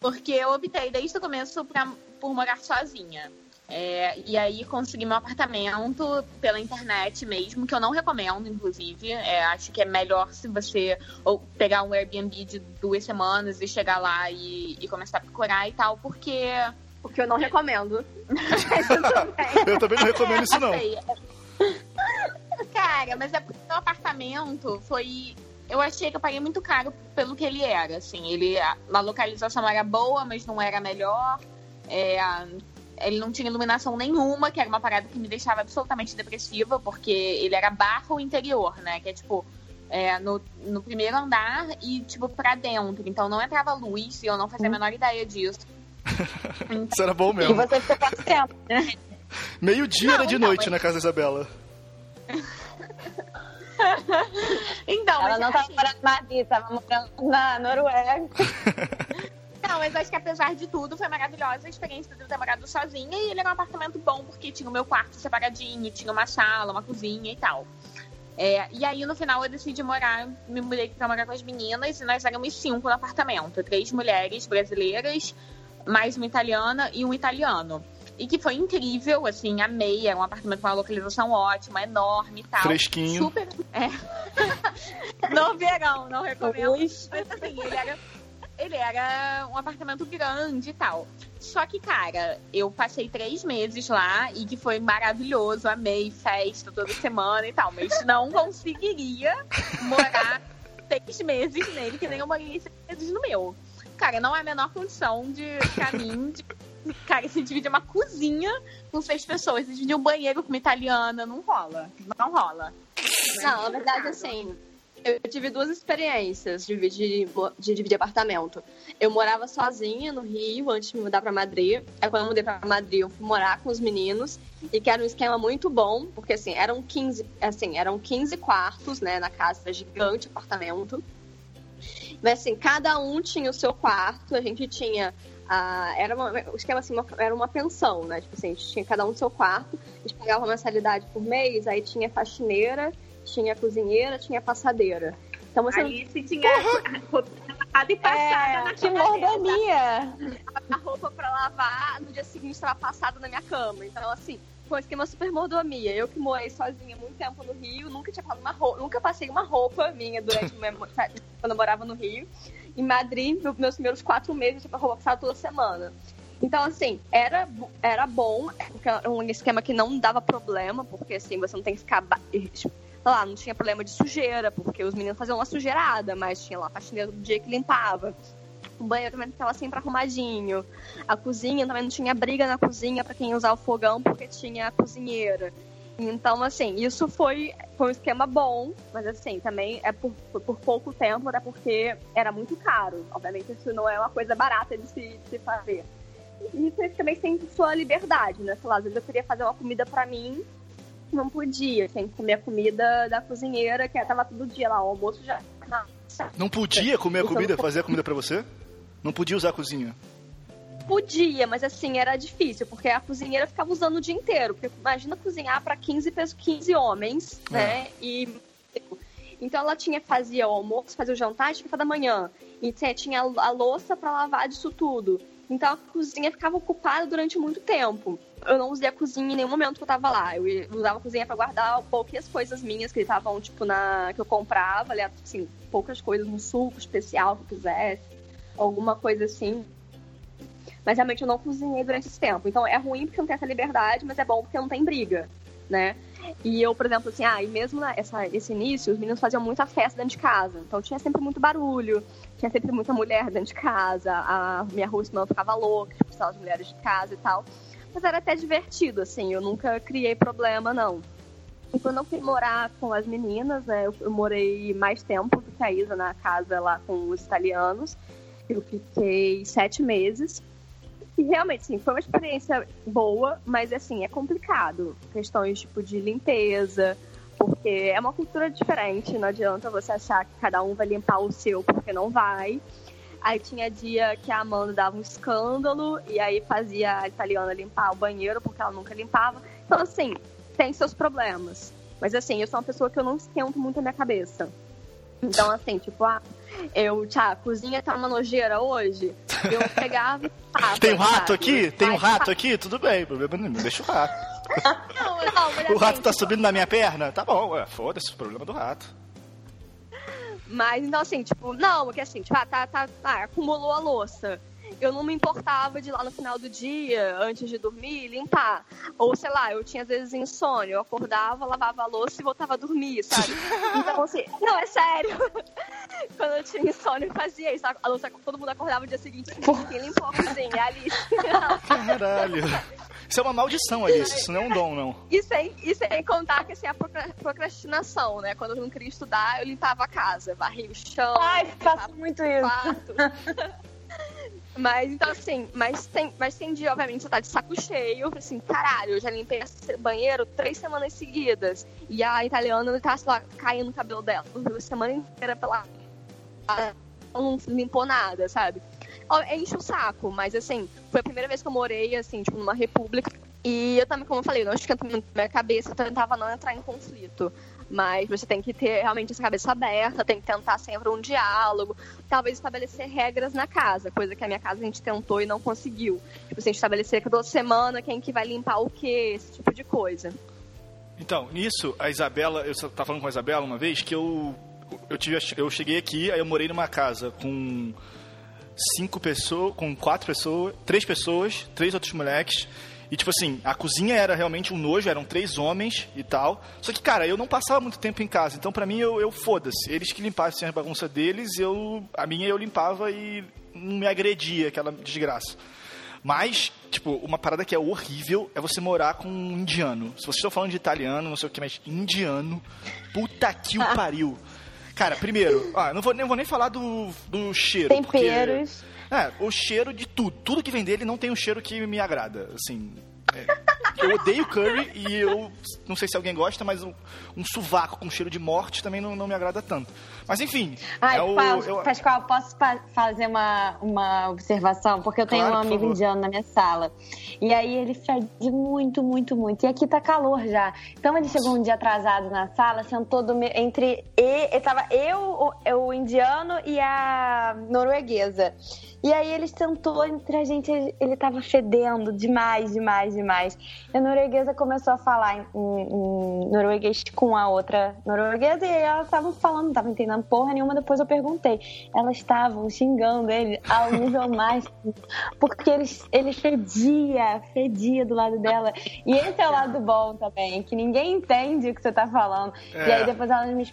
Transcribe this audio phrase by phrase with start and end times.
[0.00, 3.30] Porque eu optei desde o começo pra, por morar sozinha.
[3.66, 9.12] É, e aí consegui meu apartamento pela internet mesmo, que eu não recomendo, inclusive.
[9.12, 13.66] É, acho que é melhor se você ou pegar um Airbnb de duas semanas e
[13.66, 16.50] chegar lá e, e começar a procurar e tal, porque.
[17.04, 18.02] Porque eu não recomendo.
[19.66, 20.72] eu também não recomendo isso, não.
[22.72, 25.36] Cara, mas é porque o apartamento foi
[25.68, 28.32] eu achei que eu paguei muito caro pelo que ele era, assim.
[28.32, 31.38] Ele, a, a localização era boa, mas não era melhor.
[31.88, 32.18] É,
[33.02, 37.10] ele não tinha iluminação nenhuma, que era uma parada que me deixava absolutamente depressiva, porque
[37.10, 39.00] ele era barro interior, né?
[39.00, 39.44] Que é tipo,
[39.90, 43.02] é, no, no primeiro andar e, tipo, pra dentro.
[43.06, 45.60] Então não entrava luz e eu não fazia a menor ideia disso.
[46.90, 47.52] Isso era bom mesmo.
[47.52, 48.92] E você ficou quanto tempo, né?
[49.60, 50.72] Meio dia era de então, noite mas...
[50.72, 51.48] na casa da Isabela.
[54.86, 55.74] então, Ela não estava assim...
[55.74, 58.28] morando na Madrid, estava morando na Noruega.
[59.66, 62.66] Não, mas acho que apesar de tudo, foi maravilhosa a experiência de eu ter morado
[62.66, 63.16] sozinha.
[63.16, 66.70] E ele era um apartamento bom, porque tinha o meu quarto separadinho, tinha uma sala,
[66.70, 67.66] uma cozinha e tal.
[68.36, 72.00] É, e aí, no final, eu decidi morar, me mudei pra morar com as meninas,
[72.00, 73.62] e nós éramos cinco no apartamento.
[73.62, 75.34] Três mulheres brasileiras,
[75.86, 77.82] mais uma italiana e um italiano.
[78.16, 80.06] E que foi incrível, assim, amei.
[80.06, 82.62] É um apartamento com uma localização ótima, enorme e tal.
[82.62, 83.24] Fresquinho.
[83.24, 83.48] Super.
[83.72, 83.88] É.
[85.34, 86.78] no verão, não recomendo.
[86.78, 87.98] Mas assim, ele era.
[88.56, 91.08] Ele era um apartamento grande e tal.
[91.40, 96.92] Só que, cara, eu passei três meses lá e que foi maravilhoso, amei festa toda
[96.94, 97.72] semana e tal.
[97.72, 99.44] Mas não conseguiria
[99.82, 100.40] morar
[100.88, 103.56] seis meses nele, que nem eu morei seis meses no meu.
[103.96, 106.44] Cara, não é a menor condição de, pra mim, de
[107.06, 108.52] Cara, se divide uma cozinha
[108.90, 111.90] com seis pessoas, se dividir um banheiro com uma italiana, não rola.
[112.18, 112.74] Não rola.
[113.42, 114.54] Não, na verdade, assim,
[115.04, 117.28] eu tive duas experiências de dividir,
[117.58, 118.62] de dividir apartamento.
[119.00, 121.82] Eu morava sozinha no Rio antes de me mudar para Madrid.
[122.00, 124.38] Aí quando eu mudei para Madrid, eu fui morar com os meninos
[124.72, 129.00] e que era um esquema muito bom, porque assim, eram 15, assim, eram 15 quartos,
[129.00, 131.02] né, na casa, era gigante apartamento.
[132.24, 135.12] Mas assim, cada um tinha o seu quarto, a gente tinha
[135.46, 138.22] ah, era uma, o esquema assim, uma, era uma pensão, né?
[138.22, 141.04] Tipo assim, a gente tinha cada um no seu quarto, a gente pagava uma mensalidade
[141.12, 142.92] por mês, aí tinha faxineira,
[143.26, 145.14] tinha cozinheira, tinha passadeira.
[145.50, 145.80] Então você.
[145.80, 146.48] Aí se tinha
[147.12, 147.28] roupa
[147.88, 150.14] e passada é, na Que mordomia!
[150.70, 153.84] A roupa pra lavar, no dia seguinte estava passada na minha cama.
[153.84, 155.94] Então, assim, foi um esquema super mordomia.
[155.94, 159.28] Eu que morei sozinha muito tempo no Rio, nunca tinha passado uma roupa, nunca passei
[159.28, 162.26] uma roupa minha durante minha, quando eu morava no Rio.
[162.76, 165.92] Em Madrid, meus primeiros quatro meses, eu tinha roupa passada toda semana.
[166.42, 167.48] Então, assim, era,
[167.80, 171.74] era bom, porque era um esquema que não dava problema, porque assim, você não tem
[171.74, 172.04] que ficar.
[173.04, 176.66] Lá, não tinha problema de sujeira, porque os meninos faziam uma sujeirada, mas tinha lá
[176.66, 178.14] a faxineira do dia que limpava.
[178.78, 180.64] O banheiro também estava sempre arrumadinho.
[181.06, 184.68] A cozinha também não tinha briga na cozinha para quem usar o fogão, porque tinha
[184.68, 185.52] a cozinheira.
[185.98, 190.10] Então, assim, isso foi, foi um esquema bom, mas assim, também é por,
[190.44, 193.04] por pouco tempo, até porque era muito caro.
[193.12, 195.84] Obviamente, isso não é uma coisa barata de se, de se fazer.
[196.52, 198.56] E você também tem sua liberdade, né?
[198.56, 200.44] Sei lá, às vezes eu queria fazer uma comida para mim,
[201.12, 201.88] não podia.
[201.88, 205.40] Tinha que comer a comida da cozinheira, que tava todo dia lá, o almoço já.
[206.36, 208.44] Não podia comer a comida, fazer a comida para você?
[209.04, 209.94] Não podia usar a cozinha?
[210.88, 214.54] Podia, mas assim, era difícil, porque a cozinheira ficava usando o dia inteiro.
[214.54, 217.52] Porque imagina cozinhar para 15, 15 homens, é.
[217.52, 217.88] né?
[218.00, 218.28] E.
[219.40, 222.30] Então ela tinha, fazia o almoço, fazia o jantar e café da manhã.
[222.62, 225.20] E tinha a louça para lavar disso tudo.
[225.50, 228.18] Então a cozinha ficava ocupada durante muito tempo.
[228.46, 230.36] Eu não usei a cozinha em nenhum momento que eu tava lá.
[230.36, 230.44] Eu
[230.74, 234.12] usava a cozinha para guardar poucas coisas minhas que estavam, tipo, na.
[234.14, 238.02] que eu comprava, assim, poucas coisas, um suco especial que eu quisesse,
[238.56, 239.64] alguma coisa assim.
[240.84, 242.48] Mas realmente eu não cozinhei durante esse tempo.
[242.48, 245.28] Então é ruim porque não tem essa liberdade, mas é bom porque não tem briga,
[245.68, 245.96] né?
[246.44, 249.66] E eu, por exemplo, assim, ah, e mesmo nessa, esse início, os meninos faziam muita
[249.66, 250.58] festa dentro de casa.
[250.60, 252.02] Então tinha sempre muito barulho,
[252.38, 256.36] tinha sempre muita mulher dentro de casa, a minha rua irmã ficava louca, tipo, as
[256.36, 257.44] mulheres de casa e tal.
[257.94, 261.00] Mas era até divertido, assim, eu nunca criei problema, não.
[261.72, 265.62] E quando eu fui morar com as meninas, né, eu morei mais tempo do que
[265.62, 267.96] a Isa na casa lá com os italianos.
[268.48, 270.42] Eu fiquei sete meses.
[271.16, 274.96] E realmente, sim, foi uma experiência boa, mas assim, é complicado.
[275.12, 276.96] Questões tipo de limpeza,
[277.38, 281.30] porque é uma cultura diferente, não adianta você achar que cada um vai limpar o
[281.30, 282.60] seu, porque não vai.
[283.20, 287.92] Aí tinha dia que a Amanda dava um escândalo e aí fazia a italiana limpar
[287.92, 289.40] o banheiro porque ela nunca limpava.
[289.64, 290.14] Então, assim,
[290.56, 291.72] tem seus problemas.
[292.00, 294.50] Mas assim, eu sou uma pessoa que eu não esquento muito a minha cabeça.
[295.22, 296.20] Então, assim, tipo, ah,
[296.74, 299.14] eu, tchau, a cozinha tá uma nojeira hoje.
[299.50, 301.70] Eu pegava e passa, Tem um rato aqui?
[301.70, 302.56] Tem um rato aqui?
[302.58, 304.34] Tudo bem, problema nenhum, deixa o rato.
[304.94, 307.10] Não, não, o rato assim, tá subindo na minha perna?
[307.10, 308.86] Tá bom, ué, foda-se, o problema do rato.
[310.46, 314.40] Mas, então, assim, tipo, não, porque assim, tipo, ah, tá, tá, tá, acumulou a louça
[314.80, 318.64] eu não me importava de lá no final do dia, antes de dormir, limpar.
[318.98, 322.54] Ou, sei lá, eu tinha às vezes insônia, eu acordava, lavava a louça e voltava
[322.54, 323.32] a dormir, sabe?
[323.76, 325.10] Então, assim, não, é sério.
[326.16, 327.64] Quando eu tinha insônia, eu fazia isso.
[327.66, 329.30] A louça, todo mundo acordava no dia seguinte,
[329.68, 330.50] quem limpou a cozinha?
[330.54, 330.96] É a Alice.
[331.66, 332.44] Caralho.
[333.08, 334.18] Isso é uma maldição, Alice.
[334.18, 334.96] Isso não é um dom, não.
[335.10, 338.34] E sem, e sem contar que assim, a procrastinação, né?
[338.34, 341.14] Quando eu não queria estudar, eu limpava a casa, varria o chão.
[341.20, 343.64] Ai, faço muito isso.
[344.56, 348.38] Mas então assim, mas tem, mas tem dia, obviamente, você tá de saco cheio, assim,
[348.38, 351.66] caralho, eu já limpei esse banheiro três semanas seguidas.
[351.88, 354.24] E a italiana tá, sei lá, caindo no cabelo dela.
[354.56, 355.64] A semana inteira pela.
[357.12, 358.60] Não limpou nada, sabe?
[359.32, 362.54] Enche o saco, mas assim, foi a primeira vez que eu morei, assim, tipo, numa
[362.54, 363.12] república.
[363.44, 366.30] E eu também, como eu falei, eu não esquento muito minha cabeça, eu tentava não
[366.30, 367.30] entrar em conflito.
[367.70, 371.76] Mas você tem que ter realmente essa cabeça aberta, tem que tentar sempre um diálogo,
[372.08, 375.38] talvez estabelecer regras na casa, coisa que a minha casa a gente tentou e não
[375.38, 376.00] conseguiu.
[376.28, 379.62] Tipo, assim, estabelecer que toda semana quem que vai limpar o quê, esse tipo de
[379.62, 380.12] coisa.
[380.98, 384.34] Então, nisso, a Isabela, eu estava falando com a Isabela uma vez que eu
[384.88, 387.72] eu tive eu cheguei aqui, aí eu morei numa casa com
[388.76, 392.46] cinco pessoas, com quatro pessoas, três pessoas, três outros moleques
[392.94, 396.44] e, tipo assim, a cozinha era realmente um nojo, eram três homens e tal.
[396.60, 399.10] Só que, cara, eu não passava muito tempo em casa, então para mim eu, eu
[399.10, 399.68] foda-se.
[399.68, 404.46] Eles que limpassem a bagunça deles, eu a minha eu limpava e não me agredia
[404.48, 405.36] aquela desgraça.
[406.04, 409.94] Mas, tipo, uma parada que é horrível é você morar com um indiano.
[409.96, 412.42] Se vocês estão falando de italiano, não sei o que, mas indiano,
[412.92, 414.16] puta que o pariu.
[414.74, 417.68] Cara, primeiro, ah, não vou, não vou nem falar do, do cheiro.
[417.68, 418.64] Temperos.
[418.88, 420.10] Porque é, o cheiro de tudo.
[420.10, 422.30] Tudo que vem dele não tem um cheiro que me agrada.
[422.34, 422.72] Assim.
[423.14, 423.26] É.
[423.76, 425.30] Eu odeio curry e eu
[425.66, 426.72] não sei se alguém gosta, mas um,
[427.16, 429.72] um sovaco com cheiro de morte também não, não me agrada tanto.
[430.06, 430.54] Mas enfim.
[430.80, 431.62] Ai, é o, eu...
[431.62, 432.36] Pascoal, posso
[432.72, 434.82] fazer uma, uma observação?
[434.82, 436.72] Porque eu tenho claro, um amigo indiano na minha sala.
[437.20, 439.44] E aí ele fede muito, muito, muito.
[439.44, 440.52] E aqui tá calor já.
[440.78, 443.84] Então ele chegou um dia atrasado na sala, sentou do, entre.
[443.96, 445.32] E, tava eu, o,
[445.66, 448.34] o indiano e a norueguesa.
[448.84, 453.38] E aí eles tentou entre a gente, ele tava fedendo demais, demais, demais.
[453.72, 458.84] E a norueguesa começou a falar em, em norueguês com a outra norueguesa e elas
[458.84, 460.54] estavam falando, não tava entendendo porra nenhuma.
[460.54, 461.40] Depois eu perguntei.
[461.74, 464.44] Elas estavam xingando ele ao nível mais.
[465.18, 468.52] Porque ele, ele fedia, fedia do lado dela.
[468.86, 472.32] E esse é o lado bom também, que ninguém entende o que você tá falando.
[472.54, 472.68] É.
[472.68, 473.44] E aí depois elas me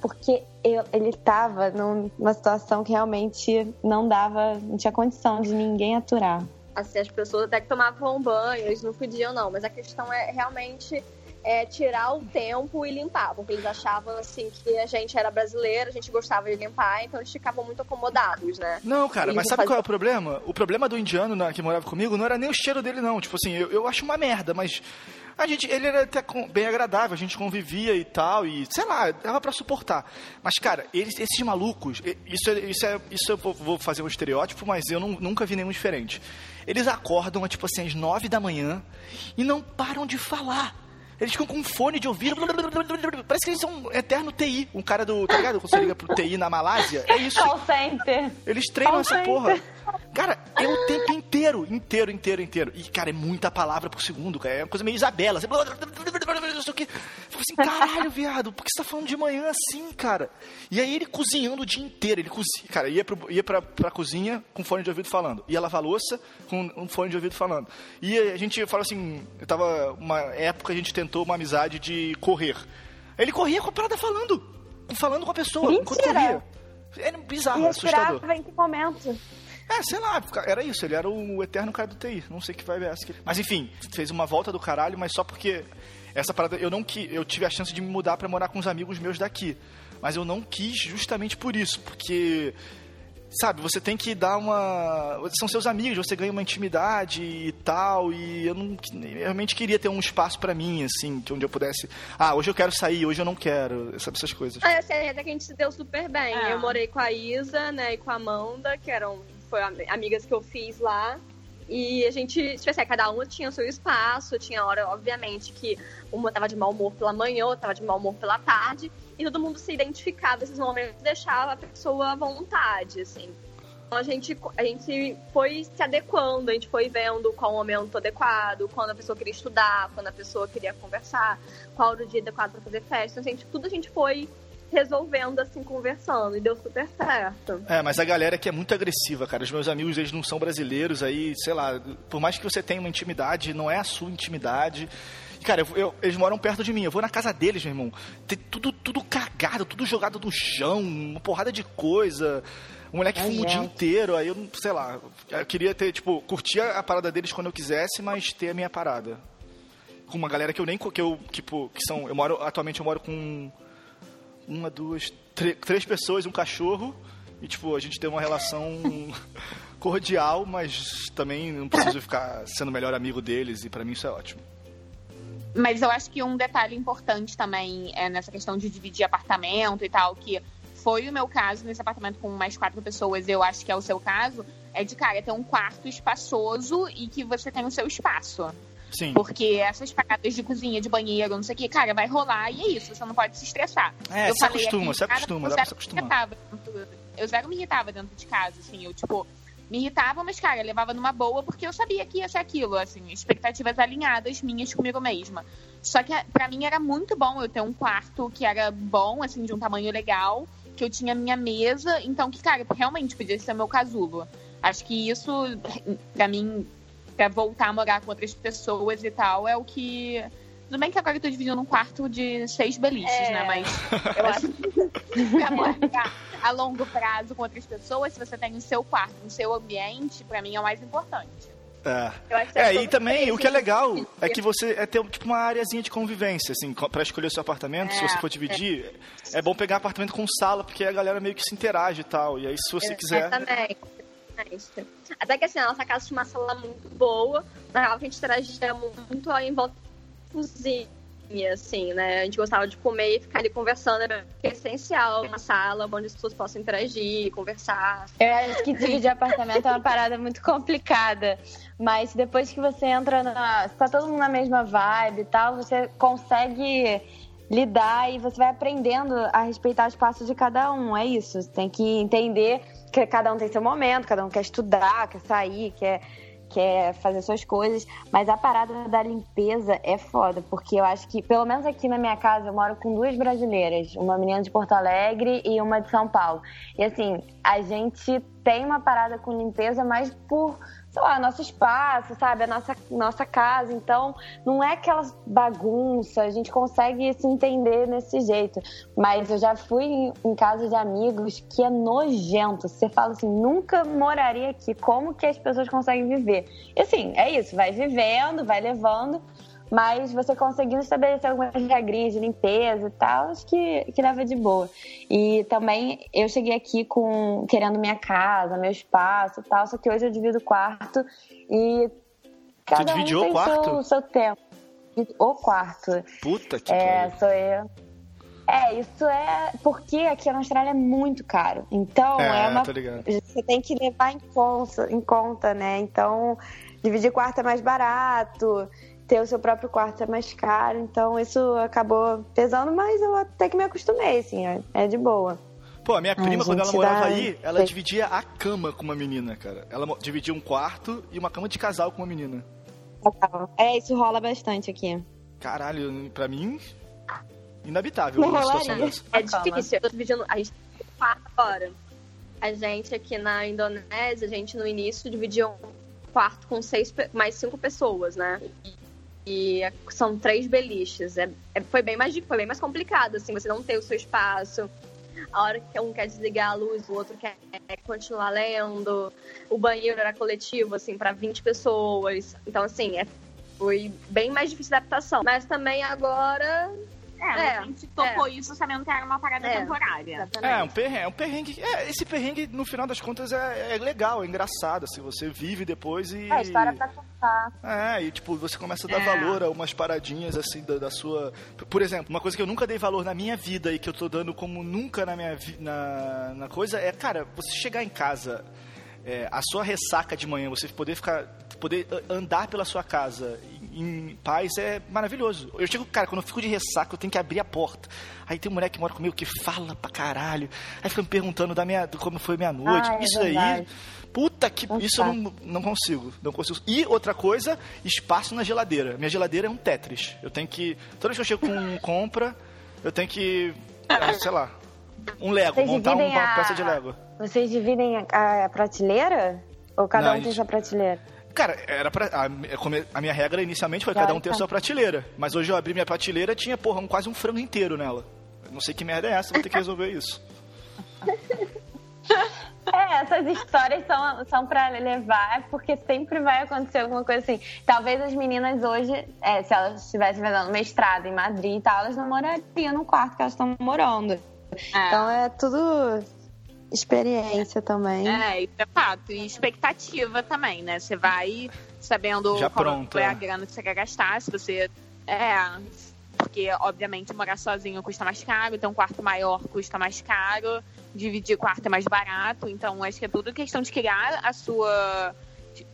[0.00, 5.96] porque eu, ele estava numa situação que realmente não dava, não tinha condição de ninguém
[5.96, 6.42] aturar.
[6.74, 10.30] Assim, as pessoas até que tomavam banho, eles não podiam não, mas a questão é
[10.30, 11.02] realmente
[11.46, 15.90] é, tirar o tempo e limpar, porque eles achavam assim que a gente era brasileiro,
[15.90, 18.80] a gente gostava de limpar, então eles ficavam muito acomodados, né?
[18.82, 20.42] Não, cara, mas sabe qual é o problema?
[20.44, 23.20] O problema do indiano que morava comigo não era nem o cheiro dele, não.
[23.20, 24.82] Tipo assim, eu, eu acho uma merda, mas
[25.38, 29.12] a gente, ele era até bem agradável, a gente convivia e tal, e sei lá,
[29.12, 30.04] dava para suportar.
[30.42, 34.66] Mas, cara, eles, esses malucos, isso, é, isso, é, isso eu vou fazer um estereótipo,
[34.66, 36.20] mas eu não, nunca vi nenhum diferente.
[36.66, 38.82] Eles acordam, tipo assim, às nove da manhã
[39.36, 40.85] e não param de falar.
[41.20, 42.36] Eles ficam com um fone de ouvido.
[43.26, 44.68] Parece que eles são um eterno TI.
[44.74, 45.26] Um cara do.
[45.26, 45.60] Tá ligado?
[45.60, 47.04] Quando você liga pro TI na Malásia.
[47.08, 47.38] É isso.
[47.42, 48.30] Call center.
[48.46, 49.24] Eles treinam Call essa center.
[49.24, 49.58] porra.
[50.14, 52.72] Cara, é o tempo inteiro, inteiro, inteiro, inteiro.
[52.74, 54.54] E, cara, é muita palavra por segundo, cara.
[54.54, 55.40] É uma coisa meio Isabela.
[55.40, 55.46] Você...
[55.46, 60.30] Fico assim, caralho, viado, por que você tá falando de manhã assim, cara?
[60.70, 62.20] E aí ele cozinhando o dia inteiro.
[62.20, 65.44] Ele cozinha, cara, ia, pro, ia pra, pra cozinha com fone de ouvido falando.
[65.48, 67.68] Ia lavar louça com um fone de ouvido falando.
[68.00, 72.16] E a gente fala assim, eu tava, uma época a gente tentou uma amizade de
[72.20, 72.56] correr.
[73.18, 74.54] Ele corria com a parada falando.
[74.94, 75.82] Falando com a pessoa, Mentira.
[75.82, 76.42] enquanto corria.
[76.98, 78.30] Era bizarro, e assustador.
[78.30, 79.18] em que momento?
[79.68, 82.24] É, sei lá, era isso, ele era o eterno cara do TI.
[82.30, 83.06] Não sei que vai ver essa.
[83.24, 85.64] Mas enfim, fez uma volta do caralho, mas só porque
[86.14, 88.58] essa parada eu não que eu tive a chance de me mudar para morar com
[88.58, 89.56] os amigos meus daqui.
[90.00, 92.54] Mas eu não quis justamente por isso, porque
[93.40, 95.20] sabe, você tem que dar uma.
[95.38, 98.12] São seus amigos, você ganha uma intimidade e tal.
[98.12, 101.88] E eu não eu realmente queria ter um espaço para mim, assim, onde eu pudesse.
[102.18, 104.62] Ah, hoje eu quero sair, hoje eu não quero, sabe, essas coisas.
[104.62, 106.34] Ah, assim, até que a gente se deu super bem.
[106.34, 106.50] Ah.
[106.50, 110.34] Eu morei com a Isa, né, e com a Amanda, que eram foi amigas que
[110.34, 111.18] eu fiz lá.
[111.68, 115.76] E a gente, tipo assim, cada uma tinha seu espaço, tinha hora, obviamente, que
[116.12, 119.24] uma tava de mau humor pela manhã, outra tava de mau humor pela tarde, e
[119.24, 123.32] todo mundo se identificava nesses momentos deixava a pessoa à vontade, assim.
[123.86, 127.96] Então a gente, a gente foi se adequando, a gente foi vendo qual o momento
[127.96, 131.38] adequado, quando a pessoa queria estudar, quando a pessoa queria conversar,
[131.74, 133.20] qual era o dia adequado para fazer festa.
[133.20, 134.28] Então, a gente, tudo a gente foi
[134.76, 136.36] resolvendo, assim, conversando.
[136.36, 137.62] E deu super certo.
[137.66, 139.42] É, mas a galera aqui é muito agressiva, cara.
[139.42, 142.80] Os meus amigos, eles não são brasileiros, aí, sei lá, por mais que você tenha
[142.80, 144.88] uma intimidade, não é a sua intimidade.
[145.42, 146.84] Cara, eu, eu, eles moram perto de mim.
[146.84, 147.92] Eu vou na casa deles, meu irmão.
[148.26, 152.42] Tem tudo, tudo cagado, tudo jogado no chão, uma porrada de coisa.
[152.92, 154.16] O moleque é fuma o dia inteiro.
[154.16, 155.00] Aí eu, sei lá,
[155.30, 158.68] eu queria ter, tipo, curtir a parada deles quando eu quisesse, mas ter a minha
[158.68, 159.18] parada.
[160.08, 160.76] Com uma galera que eu nem.
[160.76, 162.08] que eu, tipo, que são.
[162.08, 162.42] Eu moro.
[162.42, 163.50] Atualmente eu moro com
[164.46, 166.94] uma, duas, três pessoas, um cachorro.
[167.40, 168.80] E, tipo, a gente tem uma relação
[169.78, 173.64] cordial, mas também não preciso ficar sendo o melhor amigo deles.
[173.64, 174.40] E para mim isso é ótimo.
[175.54, 179.88] Mas eu acho que um detalhe importante também é nessa questão de dividir apartamento e
[179.88, 180.42] tal, que
[180.74, 183.80] foi o meu caso nesse apartamento com mais quatro pessoas, eu acho que é o
[183.80, 187.86] seu caso, é de cara ter um quarto espaçoso e que você tem o seu
[187.86, 188.46] espaço.
[188.96, 189.12] Sim.
[189.12, 192.60] Porque essas paradas de cozinha, de banheiro, não sei o que, cara, vai rolar e
[192.62, 193.94] é isso, você não pode se estressar.
[194.10, 196.28] É, eu se acostuma, se acostuma, dá pra se acostumar.
[197.16, 199.26] Eu zero me irritava dentro de casa, assim, eu, tipo,
[199.70, 203.10] me irritava, mas, cara, levava numa boa porque eu sabia que ia ser aquilo, assim,
[203.10, 205.44] expectativas alinhadas minhas comigo mesma.
[205.82, 209.44] Só que para mim era muito bom eu ter um quarto que era bom, assim,
[209.44, 213.54] de um tamanho legal, que eu tinha minha mesa, então que, cara, realmente podia ser
[213.54, 214.26] meu casulo.
[214.62, 215.30] Acho que isso,
[216.14, 216.66] para mim,
[217.16, 220.22] para voltar a morar com outras pessoas e tal, é o que.
[220.68, 223.28] Tudo bem que agora eu tô dividindo um quarto de seis beliches, né?
[223.28, 223.32] é...
[223.32, 223.44] né?
[223.46, 223.68] Mas
[224.16, 226.12] eu acho que pra morar
[226.42, 230.24] a longo prazo com outras pessoas, se você tem o seu quarto, o seu ambiente,
[230.24, 231.56] para mim é o mais importante.
[231.86, 232.12] É,
[232.56, 235.80] é e também o que é legal é que você é ter tipo uma areazinha
[235.80, 238.92] de convivência, assim, para escolher o seu apartamento, é, se você for dividir,
[239.32, 239.38] é.
[239.38, 242.40] é bom pegar apartamento com sala, porque a galera meio que se interage e tal.
[242.40, 243.30] E aí, se você quiser.
[243.30, 243.76] Também.
[245.18, 248.74] Até que assim, a nossa casa tinha uma sala muito boa, na a gente interagia
[248.74, 250.86] muito em volta da cozinha,
[251.52, 252.20] assim, né?
[252.20, 256.14] A gente gostava de comer e ficar ali conversando, era essencial uma sala onde as
[256.14, 258.06] pessoas possam interagir, conversar.
[258.20, 261.38] Eu acho que dividir apartamento é uma parada muito complicada.
[261.78, 263.68] Mas depois que você entra na.
[263.70, 267.02] Tá todo mundo na mesma vibe e tal, você consegue
[267.50, 270.96] lidar e você vai aprendendo a respeitar o espaço de cada um.
[270.96, 271.40] É isso.
[271.40, 272.60] Você tem que entender
[272.92, 276.00] que cada um tem seu momento, cada um quer estudar, quer sair, quer
[276.48, 281.22] quer fazer suas coisas, mas a parada da limpeza é foda, porque eu acho que,
[281.22, 284.72] pelo menos aqui na minha casa, eu moro com duas brasileiras, uma menina de Porto
[284.72, 286.42] Alegre e uma de São Paulo.
[286.78, 290.58] E assim, a gente tem uma parada com limpeza, mas por
[290.96, 292.44] sei lá, nosso espaço, sabe?
[292.44, 293.70] A nossa, nossa casa.
[293.70, 294.14] Então,
[294.46, 298.62] não é aquela bagunça, a gente consegue se entender nesse jeito.
[298.96, 302.66] Mas eu já fui em, em casa de amigos que é nojento.
[302.66, 304.74] Você fala assim, nunca moraria aqui.
[304.74, 306.46] Como que as pessoas conseguem viver?
[306.74, 309.20] E assim, é isso, vai vivendo, vai levando
[309.70, 314.36] mas você conseguindo estabelecer algumas regrinhas de limpeza e tal, acho que, que leva de
[314.36, 314.68] boa.
[315.10, 319.90] E também eu cheguei aqui com querendo minha casa, meu espaço e tal, só que
[319.90, 321.04] hoje eu divido o quarto
[321.50, 321.90] e
[322.64, 323.64] cada Você dividiu um tem o quarto?
[323.64, 324.40] Seu, seu tempo.
[325.18, 325.92] O quarto.
[326.22, 327.70] Puta que É, sou eu.
[328.48, 331.66] É, isso é porque aqui na Austrália é muito caro.
[331.70, 332.62] Então, é, É, uma.
[332.64, 335.80] Você tem que levar em conta, em conta, né?
[335.80, 336.38] Então,
[336.82, 338.68] dividir quarto é mais barato,
[339.06, 340.78] ter o seu próprio quarto é mais caro.
[340.80, 345.38] Então, isso acabou pesando, mas eu até que me acostumei, assim, é, é de boa.
[345.84, 347.66] Pô, a minha Ai, prima, quando ela morava dá- aí, ela Sei.
[347.66, 349.66] dividia a cama com uma menina, cara.
[349.70, 352.44] Ela dividia um quarto e uma cama de casal com uma menina.
[353.56, 355.00] É, isso rola bastante aqui.
[355.38, 356.58] Caralho, pra mim,
[357.64, 359.02] inabitável Não uma situação dessa.
[359.12, 359.76] É difícil.
[359.76, 360.24] Eu tô dividindo.
[360.28, 361.70] A gente tem um quarto agora.
[362.40, 365.54] A gente aqui na Indonésia, a gente no início dividia um
[366.12, 368.40] quarto com seis, mais cinco pessoas, né?
[369.26, 371.18] E são três beliches.
[371.18, 373.96] É, é- foi, bem mais, foi bem mais complicado, assim, você não ter o seu
[373.96, 374.70] espaço.
[375.32, 377.36] A hora que um quer desligar a luz, o outro quer
[377.84, 379.12] continuar lendo.
[379.50, 382.36] O banheiro era coletivo, assim, para 20 pessoas.
[382.46, 383.06] Então, assim, é,
[383.58, 385.22] foi bem mais difícil de adaptação.
[385.24, 386.72] Mas também agora.
[387.34, 389.60] É, É, a gente topou isso sabendo que era uma parada É.
[389.60, 390.28] temporária.
[390.42, 391.60] É, um perrengue, é um perrengue.
[391.62, 395.64] É, esse perrengue, no final das contas, é, é legal, é engraçado, assim, você vive
[395.64, 396.30] depois e.
[396.30, 397.52] É, história pra contar.
[397.62, 399.04] É, e tipo, você começa a dar É.
[399.04, 401.32] valor a umas paradinhas assim da, da sua.
[401.68, 403.92] Por exemplo, uma coisa que eu nunca dei valor na minha vida e que eu
[403.92, 405.56] tô dando como nunca na minha vi...
[405.58, 408.44] na, na coisa é, cara, você chegar em casa,
[409.04, 411.24] é, a sua ressaca de manhã, você poder ficar.
[411.60, 413.40] poder andar pela sua casa
[413.80, 415.50] em, paz é maravilhoso.
[415.58, 417.88] Eu chego, cara, quando eu fico de ressaca, eu tenho que abrir a porta.
[418.26, 420.48] Aí tem um moleque que mora comigo que fala pra caralho.
[420.82, 422.88] Aí fica me perguntando da minha, como foi minha noite.
[422.90, 423.24] Ah, é Isso aí.
[423.32, 423.66] verdade.
[424.12, 424.66] Puta que.
[424.80, 426.12] Isso eu não, não consigo.
[426.22, 426.58] Não consigo.
[426.66, 428.96] E outra coisa, espaço na geladeira.
[428.96, 430.16] Minha geladeira é um Tetris.
[430.22, 430.76] Eu tenho que.
[430.98, 432.34] Toda vez que eu chego com compra,
[432.82, 433.52] eu tenho que.
[433.88, 434.50] é, sei lá.
[435.20, 436.94] Um Lego, Vocês montar dividem uma a- peça de Lego.
[437.18, 439.40] Vocês dividem a, a prateleira?
[439.76, 440.98] Ou cada Não, um a tem gente- sua prateleira?
[441.36, 442.24] Cara, era pra, a,
[442.94, 445.06] a minha regra inicialmente foi cada um ter a sua prateleira.
[445.18, 448.06] Mas hoje eu abri minha prateleira tinha, porra, um, quase um frango inteiro nela.
[448.46, 450.24] Eu não sei que merda é essa, vou ter que resolver isso.
[452.72, 457.40] É, essas histórias são, são pra levar, porque sempre vai acontecer alguma coisa assim.
[457.64, 461.96] Talvez as meninas hoje, é, se elas estivessem fazendo mestrado em Madrid e tal, elas
[461.96, 464.18] não morariam no quarto que elas estão morando.
[464.68, 466.02] Então é tudo
[466.76, 468.08] experiência também.
[468.08, 469.10] É, isso é fato.
[469.10, 470.78] E expectativa também, né?
[470.78, 471.50] Você vai
[471.80, 473.00] sabendo Já qual pronta.
[473.00, 474.70] é a grana que você quer gastar, se você.
[475.06, 475.36] É.
[476.16, 480.64] Porque, obviamente, morar sozinho custa mais caro, ter um quarto maior custa mais caro,
[480.94, 482.48] dividir quarto é mais barato.
[482.48, 485.14] Então, acho que é tudo questão de criar a sua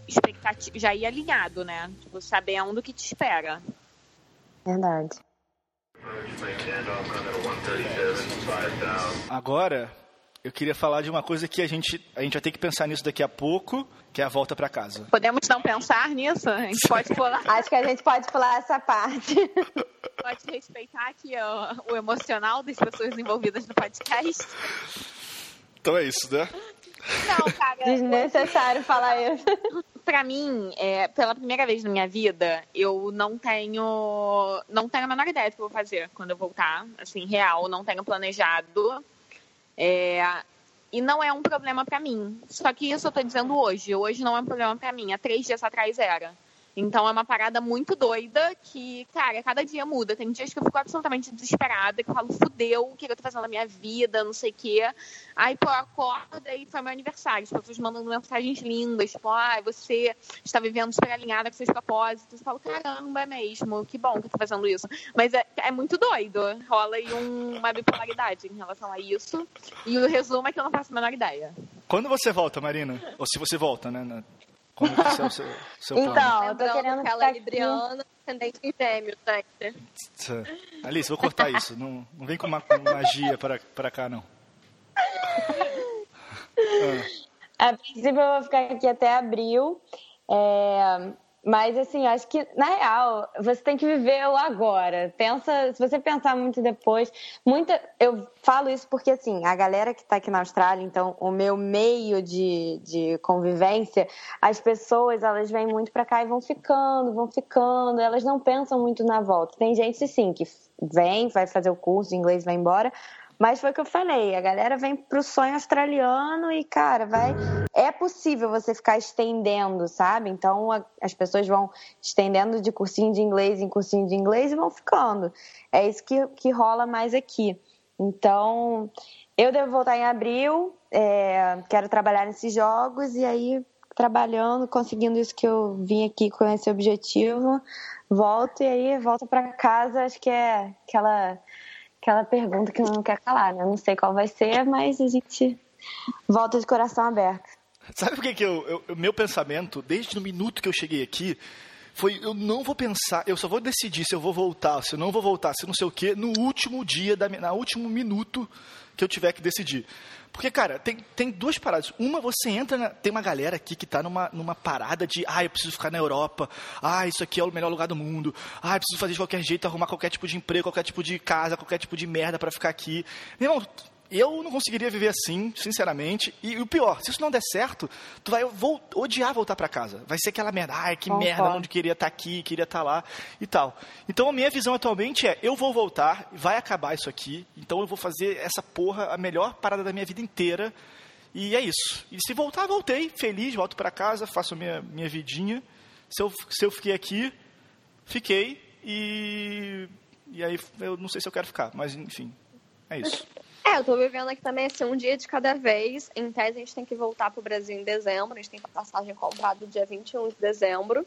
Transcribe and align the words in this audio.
expectativa, 0.07 0.79
já 0.79 0.95
ir 0.95 1.07
alinhado, 1.07 1.65
né? 1.65 1.91
Tipo, 2.01 2.21
sabendo 2.21 2.79
o 2.79 2.83
que 2.83 2.93
te 2.93 3.05
espera. 3.05 3.63
Verdade. 4.67 5.19
Agora, 9.31 9.91
eu 10.45 10.51
queria 10.51 10.75
falar 10.75 11.03
de 11.03 11.11
uma 11.11 11.23
coisa 11.23 11.47
que 11.47 11.63
a 11.63 11.69
gente, 11.69 12.05
a 12.17 12.23
gente 12.23 12.33
vai 12.33 12.43
ter 12.43 12.51
que 12.51 12.59
pensar 12.59 12.89
nisso 12.89 13.05
daqui 13.05 13.23
a 13.23 13.29
pouco, 13.29 13.87
que 14.13 14.21
é 14.21 14.25
a 14.25 14.29
volta 14.29 14.57
pra 14.57 14.69
casa. 14.69 15.07
Podemos 15.09 15.49
não 15.49 15.63
pensar 15.63 16.09
nisso? 16.11 16.51
A 16.51 16.63
gente 16.63 16.89
pode 16.89 17.15
pular, 17.15 17.41
Acho 17.47 17.69
que 17.69 17.77
a 17.77 17.85
gente 17.85 18.03
pode 18.03 18.27
pular 18.27 18.59
essa 18.59 18.81
parte. 18.81 19.37
pode 20.21 20.41
respeitar 20.51 21.09
aqui 21.09 21.35
o, 21.37 21.93
o 21.93 21.97
emocional 21.97 22.63
das 22.63 22.77
pessoas 22.77 23.17
envolvidas 23.17 23.69
no 23.69 23.75
podcast. 23.75 24.45
Então 25.81 25.97
é 25.97 26.05
isso, 26.05 26.33
né? 26.33 26.49
Não, 27.29 27.53
cara. 27.53 27.85
Desnecessário 27.87 28.83
falar 28.83 29.21
isso. 29.21 29.45
Pra 30.05 30.25
mim, 30.25 30.73
é, 30.77 31.07
pela 31.07 31.37
primeira 31.37 31.65
vez 31.65 31.85
na 31.85 31.91
minha 31.91 32.09
vida, 32.09 32.65
eu 32.75 33.13
não 33.13 33.39
tenho. 33.39 34.61
Não 34.69 34.89
tenho 34.89 35.05
a 35.05 35.09
menor 35.09 35.27
ideia 35.27 35.51
do 35.51 35.55
que 35.55 35.63
eu 35.63 35.69
vou 35.69 35.77
fazer 35.77 36.11
quando 36.15 36.31
eu 36.31 36.37
voltar. 36.37 36.85
Assim, 36.99 37.27
real, 37.27 37.69
não 37.69 37.85
tenho 37.85 38.05
planejado. 38.05 39.05
É, 39.77 40.43
e 40.93 41.01
não 41.01 41.23
é 41.23 41.33
um 41.33 41.43
problema 41.43 41.85
pra 41.85 41.99
mim. 41.99 42.41
Só 42.49 42.73
que 42.73 42.91
isso 42.91 43.07
eu 43.07 43.13
tô 43.13 43.23
dizendo 43.23 43.57
hoje. 43.57 43.95
Hoje 43.95 44.23
não 44.23 44.37
é 44.37 44.41
um 44.41 44.45
problema 44.45 44.77
pra 44.77 44.93
mim. 44.93 45.13
Há 45.13 45.19
três 45.19 45.47
dias 45.47 45.63
atrás 45.63 45.99
era. 45.99 46.35
Então 46.75 47.07
é 47.07 47.11
uma 47.13 47.25
parada 47.25 47.61
muito 47.61 47.95
doida 47.95 48.55
que, 48.63 49.07
cara, 49.13 49.43
cada 49.43 49.63
dia 49.63 49.85
muda. 49.85 50.17
Tem 50.17 50.31
dias 50.33 50.53
que 50.55 50.59
eu 50.59 50.65
fico 50.65 50.79
absolutamente 50.79 51.31
desesperada, 51.35 52.03
que 52.03 52.09
eu 52.11 52.15
falo, 52.15 52.33
fudeu, 52.33 52.89
o 52.91 52.97
que 52.97 53.05
eu 53.11 53.15
tô 53.15 53.23
fazendo 53.23 53.43
na 53.43 53.49
minha 53.49 53.67
vida, 53.67 54.25
não 54.25 54.33
sei 54.33 54.51
o 54.51 54.55
quê. 54.55 54.91
Aí, 55.37 55.55
pô, 55.57 55.69
acorda 55.69 56.55
e 56.55 56.65
foi 56.65 56.81
meu 56.81 56.91
aniversário. 56.93 57.45
As 57.45 57.51
pessoas 57.51 57.79
mandando 57.79 58.09
mensagens 58.09 58.61
lindas, 58.63 59.13
tipo, 59.13 59.29
ah, 59.29 59.61
você 59.63 60.17
está 60.43 60.61
vivendo 60.61 60.93
super 60.95 61.13
alinhada 61.13 61.51
com 61.51 61.57
seus 61.57 61.69
propósitos. 61.69 62.41
Eu 62.41 62.45
falo, 62.45 62.59
caramba, 62.59 63.21
é 63.23 63.27
mesmo, 63.27 63.85
que 63.85 63.99
bom 63.99 64.13
que 64.21 64.27
eu 64.27 64.31
tô 64.31 64.39
fazendo 64.39 64.67
isso. 64.67 64.89
Mas 65.15 65.35
é, 65.35 65.45
é 65.59 65.71
muito 65.71 65.99
doido. 65.99 66.41
Rola 66.71 66.97
aí 66.97 67.13
um- 67.13 67.59
uma 67.59 67.73
bipolaridade 67.73 68.47
em 68.47 68.57
relação 68.57 68.91
a 68.91 68.99
isso. 68.99 69.47
E 69.85 69.99
o 69.99 70.09
resumo 70.09 70.49
é 70.49 70.53
que 70.53 70.59
eu 70.59 70.65
não 70.65 70.71
faço 70.71 70.91
a 70.91 70.95
menor 70.95 71.13
ideia. 71.13 71.55
Quando 71.87 72.09
você 72.09 72.33
volta, 72.33 72.61
Marina? 72.63 72.99
Ou 73.19 73.27
se 73.27 73.39
você 73.39 73.59
volta, 73.59 73.91
né? 73.91 74.25
Como 74.75 74.95
que 74.95 75.01
é 75.01 75.25
o 75.25 75.31
seu, 75.31 75.47
seu 75.79 75.97
plano? 75.97 76.11
Então, 76.13 76.45
eu 76.45 76.57
tô 76.57 76.73
querendo 76.73 77.03
que 77.03 77.09
ela 77.09 77.25
é 77.25 77.27
ficar 77.27 77.27
aqui. 77.29 77.39
libriana, 77.39 78.07
ascendente 78.27 78.61
em 78.63 78.75
gêmeos, 78.81 79.19
gente. 79.61 79.77
Alice, 80.85 81.09
vou 81.09 81.19
cortar 81.19 81.51
isso. 81.51 81.77
Não, 81.79 82.07
não 82.15 82.27
vem 82.27 82.37
com, 82.39 82.49
ma- 82.49 82.61
com 82.61 82.79
magia 82.79 83.37
para, 83.37 83.61
para 83.75 83.91
cá, 83.91 84.09
não. 84.09 84.25
Ah. 87.59 87.67
A 87.69 87.73
princípio 87.77 88.21
eu 88.21 88.33
vou 88.35 88.43
ficar 88.43 88.73
aqui 88.73 88.87
até 88.87 89.17
abril. 89.17 89.81
É, 90.31 91.13
mas, 91.45 91.77
assim, 91.77 92.07
acho 92.07 92.29
que, 92.29 92.47
na 92.57 92.67
real, 92.67 93.29
você 93.41 93.61
tem 93.61 93.77
que 93.77 93.85
viver 93.85 94.29
o 94.29 94.37
agora. 94.37 95.13
Pensa, 95.17 95.73
se 95.75 95.81
você 95.89 95.99
pensar 95.99 96.37
muito 96.37 96.63
depois, 96.63 97.13
muita. 97.45 97.81
Eu 97.99 98.29
falo 98.43 98.71
isso 98.71 98.87
porque, 98.89 99.11
assim, 99.11 99.45
a 99.45 99.57
galera 99.57 99.93
que 99.93 100.03
está 100.03 100.17
aqui 100.17 100.31
na 100.31 100.39
Austrália, 100.39 100.85
então, 100.85 101.17
o 101.19 101.33
meu 101.33 101.57
meio 101.57 102.23
de, 102.23 102.81
de 102.85 103.19
convivência, 103.19 104.07
as 104.41 104.61
pessoas, 104.61 105.25
elas 105.25 105.51
vêm 105.51 105.67
muito 105.67 105.91
para 105.91 106.05
cá 106.05 106.23
e 106.23 106.27
vão 106.27 106.41
ficando, 106.41 107.13
vão 107.13 107.27
ficando, 107.27 108.01
elas 108.01 108.23
não 108.23 108.39
pensam 108.39 108.81
muito 108.81 109.03
na 109.03 109.21
volta. 109.21 109.57
Tem 109.59 109.75
gente, 109.75 110.07
sim, 110.07 110.33
que 110.33 110.45
vem, 110.81 111.29
vai 111.29 111.49
fazer 111.49 111.71
o 111.71 111.77
curso 111.77 112.11
de 112.11 112.17
inglês, 112.17 112.45
vai 112.45 112.55
embora, 112.55 112.93
mas 113.43 113.61
foi 113.61 113.73
o 113.73 113.75
que 113.75 113.81
eu 113.81 113.85
falei, 113.85 114.37
a 114.37 114.41
galera 114.41 114.77
vem 114.77 114.95
pro 114.95 115.21
sonho 115.21 115.55
australiano 115.55 116.53
e, 116.53 116.63
cara, 116.63 117.07
vai. 117.07 117.35
É 117.75 117.91
possível 117.91 118.49
você 118.49 118.73
ficar 118.73 118.97
estendendo, 118.97 119.89
sabe? 119.89 120.31
Então 120.31 120.71
a, 120.71 120.85
as 121.03 121.13
pessoas 121.13 121.49
vão 121.49 121.69
estendendo 122.01 122.61
de 122.61 122.71
cursinho 122.71 123.13
de 123.13 123.21
inglês 123.21 123.61
em 123.61 123.69
cursinho 123.69 124.07
de 124.07 124.15
inglês 124.15 124.53
e 124.53 124.55
vão 124.55 124.71
ficando. 124.71 125.33
É 125.73 125.89
isso 125.89 126.05
que, 126.05 126.25
que 126.37 126.53
rola 126.53 126.87
mais 126.87 127.15
aqui. 127.15 127.61
Então, 127.99 128.89
eu 129.37 129.51
devo 129.51 129.73
voltar 129.73 129.97
em 129.97 130.05
abril, 130.05 130.77
é, 130.89 131.65
quero 131.69 131.89
trabalhar 131.89 132.25
nesses 132.27 132.55
jogos 132.55 133.17
e 133.17 133.25
aí 133.25 133.67
trabalhando, 133.97 134.69
conseguindo 134.69 135.19
isso 135.19 135.35
que 135.35 135.49
eu 135.49 135.75
vim 135.81 136.07
aqui 136.07 136.31
com 136.31 136.45
esse 136.45 136.71
objetivo, 136.71 137.61
volto 138.09 138.63
e 138.63 138.69
aí 138.69 138.99
volto 139.01 139.27
para 139.27 139.53
casa, 139.55 140.05
acho 140.05 140.21
que 140.21 140.31
é 140.31 140.73
aquela 140.87 141.37
aquela 142.03 142.25
pergunta 142.25 142.73
que 142.73 142.83
não 142.83 143.01
quer 143.01 143.21
calar, 143.21 143.55
né? 143.55 143.65
Não 143.65 143.77
sei 143.77 143.95
qual 143.95 144.13
vai 144.13 144.27
ser, 144.27 144.65
mas 144.65 145.01
a 145.01 145.07
gente 145.07 145.57
volta 146.29 146.59
de 146.59 146.67
coração 146.67 147.05
aberto. 147.05 147.49
Sabe 147.95 148.17
por 148.17 148.23
que, 148.23 148.35
que 148.35 148.45
eu, 148.45 148.83
eu, 148.89 148.97
meu 148.97 149.13
pensamento, 149.13 149.81
desde 149.81 150.19
o 150.19 150.21
minuto 150.21 150.61
que 150.61 150.69
eu 150.69 150.73
cheguei 150.73 151.03
aqui, 151.03 151.39
foi 151.95 152.19
eu 152.23 152.35
não 152.35 152.65
vou 152.65 152.75
pensar, 152.75 153.23
eu 153.27 153.37
só 153.37 153.47
vou 153.47 153.61
decidir 153.61 154.05
se 154.05 154.15
eu 154.15 154.21
vou 154.21 154.33
voltar, 154.33 154.83
se 154.83 154.95
eu 154.95 154.99
não 154.99 155.13
vou 155.13 155.23
voltar, 155.23 155.53
se 155.55 155.67
não 155.67 155.75
sei 155.75 155.87
o 155.87 155.91
quê, 155.91 156.15
no 156.17 156.33
último 156.39 156.85
dia, 156.85 157.17
da, 157.17 157.29
no 157.29 157.53
último 157.53 157.89
minuto 157.89 158.49
que 158.97 159.05
eu 159.05 159.09
tiver 159.09 159.33
que 159.33 159.41
decidir. 159.41 159.87
Porque, 160.33 160.51
cara, 160.51 160.79
tem, 160.79 160.97
tem 161.15 161.31
duas 161.31 161.59
paradas. 161.59 161.93
Uma, 161.99 162.21
você 162.21 162.49
entra, 162.49 162.79
na, 162.79 162.89
tem 162.89 163.11
uma 163.11 163.21
galera 163.21 163.57
aqui 163.57 163.77
que 163.77 163.85
está 163.85 164.03
numa, 164.03 164.31
numa 164.33 164.55
parada 164.55 165.07
de, 165.07 165.25
ah, 165.27 165.45
eu 165.45 165.51
preciso 165.51 165.73
ficar 165.73 165.91
na 165.91 165.99
Europa, 165.99 166.49
ah, 166.81 167.07
isso 167.07 167.23
aqui 167.23 167.39
é 167.39 167.45
o 167.45 167.53
melhor 167.53 167.69
lugar 167.69 167.87
do 167.87 167.95
mundo, 167.95 168.35
ah, 168.63 168.77
eu 168.77 168.81
preciso 168.81 168.99
fazer 168.99 169.13
de 169.13 169.19
qualquer 169.19 169.43
jeito, 169.43 169.67
arrumar 169.67 169.87
qualquer 169.87 170.09
tipo 170.09 170.27
de 170.27 170.37
emprego, 170.37 170.65
qualquer 170.65 170.85
tipo 170.85 171.03
de 171.03 171.19
casa, 171.19 171.57
qualquer 171.57 171.79
tipo 171.79 171.97
de 171.97 172.07
merda 172.07 172.39
para 172.39 172.51
ficar 172.51 172.71
aqui. 172.71 173.05
Meu 173.39 173.53
irmão, 173.53 173.67
eu 174.19 174.43
não 174.43 174.51
conseguiria 174.51 174.91
viver 174.91 175.09
assim, 175.09 175.53
sinceramente. 175.57 176.35
E, 176.43 176.53
e, 176.53 176.61
o 176.61 176.67
pior, 176.67 177.01
se 177.03 177.11
isso 177.11 177.21
não 177.21 177.31
der 177.31 177.41
certo, 177.41 177.89
tu 178.23 178.31
vai 178.31 178.43
odiar 178.95 179.33
voltar 179.33 179.57
para 179.57 179.69
casa. 179.69 180.03
Vai 180.07 180.19
ser 180.23 180.31
aquela 180.31 180.53
merda, 180.53 180.75
ai, 180.75 180.97
que 180.97 181.09
Concordo. 181.09 181.25
merda, 181.25 181.57
onde 181.57 181.69
queria 181.69 181.93
estar 181.93 182.09
tá 182.09 182.15
aqui, 182.15 182.43
queria 182.43 182.65
estar 182.65 182.81
tá 182.81 182.85
lá 182.85 183.05
e 183.41 183.47
tal. 183.47 183.77
Então 184.09 184.29
a 184.29 184.33
minha 184.33 184.51
visão 184.51 184.75
atualmente 184.75 185.27
é, 185.27 185.39
eu 185.43 185.57
vou 185.57 185.73
voltar, 185.73 186.29
vai 186.33 186.57
acabar 186.57 186.95
isso 186.95 187.09
aqui, 187.09 187.47
então 187.57 187.81
eu 187.81 187.87
vou 187.87 187.97
fazer 187.97 188.37
essa 188.37 188.63
porra 188.63 189.07
a 189.07 189.19
melhor 189.19 189.55
parada 189.55 189.83
da 189.83 189.93
minha 189.93 190.05
vida 190.05 190.21
inteira. 190.21 190.73
E 191.35 191.57
é 191.57 191.61
isso. 191.61 192.05
E 192.13 192.19
se 192.27 192.35
voltar, 192.35 192.67
voltei, 192.67 193.09
feliz, 193.09 193.55
volto 193.55 193.75
para 193.75 193.91
casa, 193.91 194.27
faço 194.27 194.55
minha, 194.55 194.83
minha 194.83 195.09
vidinha. 195.09 195.63
Se 196.11 196.23
eu, 196.23 196.31
se 196.51 196.65
eu 196.65 196.71
fiquei 196.71 196.93
aqui, 196.93 197.33
fiquei. 198.05 198.61
E, 198.85 199.89
e 200.31 200.45
aí 200.45 200.59
eu 200.81 200.97
não 200.97 201.09
sei 201.09 201.21
se 201.21 201.29
eu 201.29 201.33
quero 201.33 201.47
ficar, 201.47 201.71
mas 201.73 201.95
enfim, 201.95 202.33
é 202.91 202.99
isso. 202.99 203.27
É, 203.65 203.79
eu 203.79 203.85
tô 203.85 203.97
vivendo 203.97 204.29
aqui 204.29 204.43
também 204.43 204.67
assim, 204.67 204.85
um 204.85 204.97
dia 204.97 205.17
de 205.17 205.27
cada 205.29 205.55
vez. 205.55 206.11
Em 206.17 206.33
tese, 206.33 206.57
a 206.57 206.61
gente 206.61 206.75
tem 206.75 206.85
que 206.85 206.95
voltar 206.95 207.31
pro 207.31 207.43
Brasil 207.43 207.79
em 207.79 207.85
dezembro. 207.85 208.35
A 208.35 208.37
gente 208.37 208.51
tem 208.51 208.61
passagem 208.61 209.15
comprada 209.15 209.67
dia 209.67 209.87
21 209.87 210.29
de 210.29 210.37
dezembro. 210.37 211.07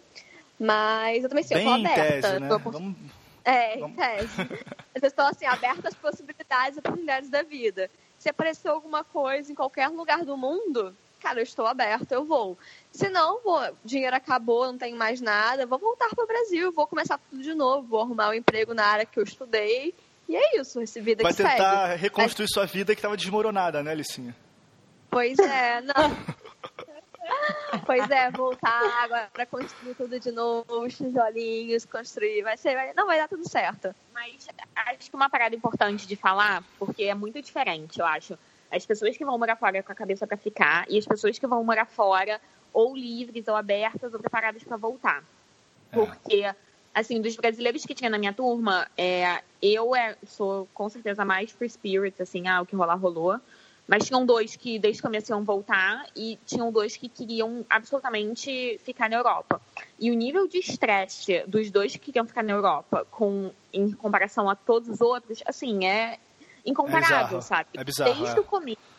Mas 0.59 1.23
eu 1.23 1.29
também 1.29 1.43
sim, 1.43 1.55
Bem 1.55 1.65
eu 1.65 1.69
tô 1.69 1.87
aberta. 1.87 2.21
Tese, 2.21 2.39
né? 2.39 2.47
tô. 2.47 2.59
Vamos... 2.59 2.95
É, 3.43 3.79
em 3.79 3.93
tese. 3.93 4.35
Eu 4.95 5.07
estou 5.07 5.25
assim, 5.25 5.45
aberta 5.45 5.89
às 5.89 5.93
possibilidades 5.93 6.77
e 6.77 6.79
oportunidades 6.79 7.29
da 7.29 7.43
vida. 7.43 7.91
Se 8.17 8.29
aparecer 8.29 8.69
alguma 8.69 9.03
coisa 9.03 9.51
em 9.51 9.55
qualquer 9.55 9.89
lugar 9.89 10.23
do 10.23 10.37
mundo, 10.37 10.95
cara, 11.19 11.39
eu 11.39 11.43
estou 11.43 11.67
aberta, 11.67 12.15
eu 12.15 12.23
vou. 12.23 12.57
Se 12.91 13.09
não, 13.09 13.41
vou, 13.43 13.59
dinheiro 13.83 14.15
acabou, 14.15 14.65
não 14.67 14.77
tenho 14.77 14.97
mais 14.97 15.19
nada, 15.19 15.65
vou 15.65 15.77
voltar 15.77 16.07
para 16.09 16.23
o 16.23 16.27
Brasil, 16.27 16.71
vou 16.71 16.87
começar 16.87 17.19
tudo 17.29 17.43
de 17.43 17.53
novo, 17.53 17.87
vou 17.87 18.01
arrumar 18.01 18.29
um 18.29 18.33
emprego 18.33 18.73
na 18.73 18.85
área 18.85 19.05
que 19.05 19.19
eu 19.19 19.23
estudei 19.23 19.93
e 20.27 20.35
é 20.35 20.59
isso, 20.59 20.81
esse 20.81 20.99
vida 20.99 21.23
Vai 21.23 21.31
que 21.33 21.37
tentar 21.37 21.89
segue. 21.89 22.01
reconstruir 22.01 22.47
sua 22.47 22.65
vida 22.65 22.93
que 22.95 22.99
estava 22.99 23.15
desmoronada, 23.15 23.83
né, 23.83 23.93
Licinha? 23.93 24.35
Pois 25.09 25.37
é, 25.39 25.81
não. 25.81 25.93
pois 27.85 28.09
é, 28.09 28.31
voltar 28.31 29.03
agora 29.03 29.29
para 29.31 29.45
construir 29.45 29.95
tudo 29.95 30.19
de 30.19 30.31
novo, 30.31 30.85
os 30.85 30.97
tijolinhos, 30.97 31.85
construir, 31.85 32.41
vai 32.41 32.57
ser, 32.57 32.75
vai, 32.75 32.93
não 32.93 33.05
vai 33.05 33.19
dar 33.19 33.27
tudo 33.27 33.47
certo. 33.47 33.93
Mas 34.13 34.47
acho 34.75 35.09
que 35.09 35.15
uma 35.15 35.29
parada 35.29 35.55
importante 35.55 36.07
de 36.07 36.15
falar, 36.15 36.63
porque 36.79 37.03
é 37.03 37.15
muito 37.15 37.41
diferente, 37.41 37.99
eu 37.99 38.05
acho. 38.05 38.37
As 38.71 38.85
pessoas 38.85 39.15
que 39.15 39.23
vão 39.23 39.37
morar 39.37 39.55
fora 39.55 39.81
com 39.83 39.91
a 39.91 39.95
cabeça 39.95 40.25
para 40.25 40.37
ficar 40.37 40.85
e 40.89 40.97
as 40.97 41.05
pessoas 41.05 41.37
que 41.37 41.47
vão 41.47 41.63
morar 41.63 41.85
fora 41.85 42.41
ou 42.73 42.95
livres 42.95 43.47
ou 43.47 43.55
abertas 43.55 44.13
ou 44.13 44.19
preparadas 44.19 44.63
para 44.63 44.75
voltar. 44.75 45.23
É. 45.91 45.95
Porque 45.95 46.53
assim, 46.95 47.21
dos 47.21 47.35
brasileiros 47.35 47.85
que 47.85 47.93
tinha 47.93 48.09
na 48.09 48.17
minha 48.17 48.33
turma, 48.33 48.87
é, 48.97 49.41
eu 49.61 49.93
é, 49.93 50.15
sou 50.25 50.65
com 50.73 50.87
certeza 50.87 51.25
mais 51.25 51.51
free 51.51 51.69
spirit, 51.69 52.21
assim, 52.21 52.47
ah, 52.47 52.61
o 52.61 52.65
que 52.65 52.75
rolar 52.75 52.95
rolou. 52.95 53.37
Mas 53.87 54.07
tinham 54.07 54.25
dois 54.25 54.55
que 54.55 54.79
desde 54.79 54.99
o 54.99 55.03
começo 55.03 55.31
iam 55.31 55.43
voltar 55.43 56.07
e 56.15 56.39
tinham 56.43 56.71
dois 56.71 56.97
que 56.97 57.07
queriam 57.07 57.63
absolutamente 57.69 58.79
ficar 58.83 59.07
na 59.07 59.17
Europa. 59.17 59.61
E 59.99 60.09
o 60.09 60.15
nível 60.15 60.47
de 60.47 60.57
estresse 60.57 61.43
dos 61.45 61.69
dois 61.69 61.91
que 61.91 61.99
queriam 61.99 62.25
ficar 62.25 62.41
na 62.41 62.53
Europa, 62.53 63.05
com, 63.11 63.51
em 63.71 63.91
comparação 63.91 64.49
a 64.49 64.55
todos 64.55 64.89
os 64.89 65.01
outros, 65.01 65.43
assim, 65.45 65.85
é 65.85 66.17
incomparável, 66.65 67.37
é 67.37 67.41
sabe? 67.41 67.69
É 67.75 67.83
bizarro, 67.83 68.15
desde 68.15 68.37
é. 68.37 68.39
o 68.39 68.43
começo 68.43 68.94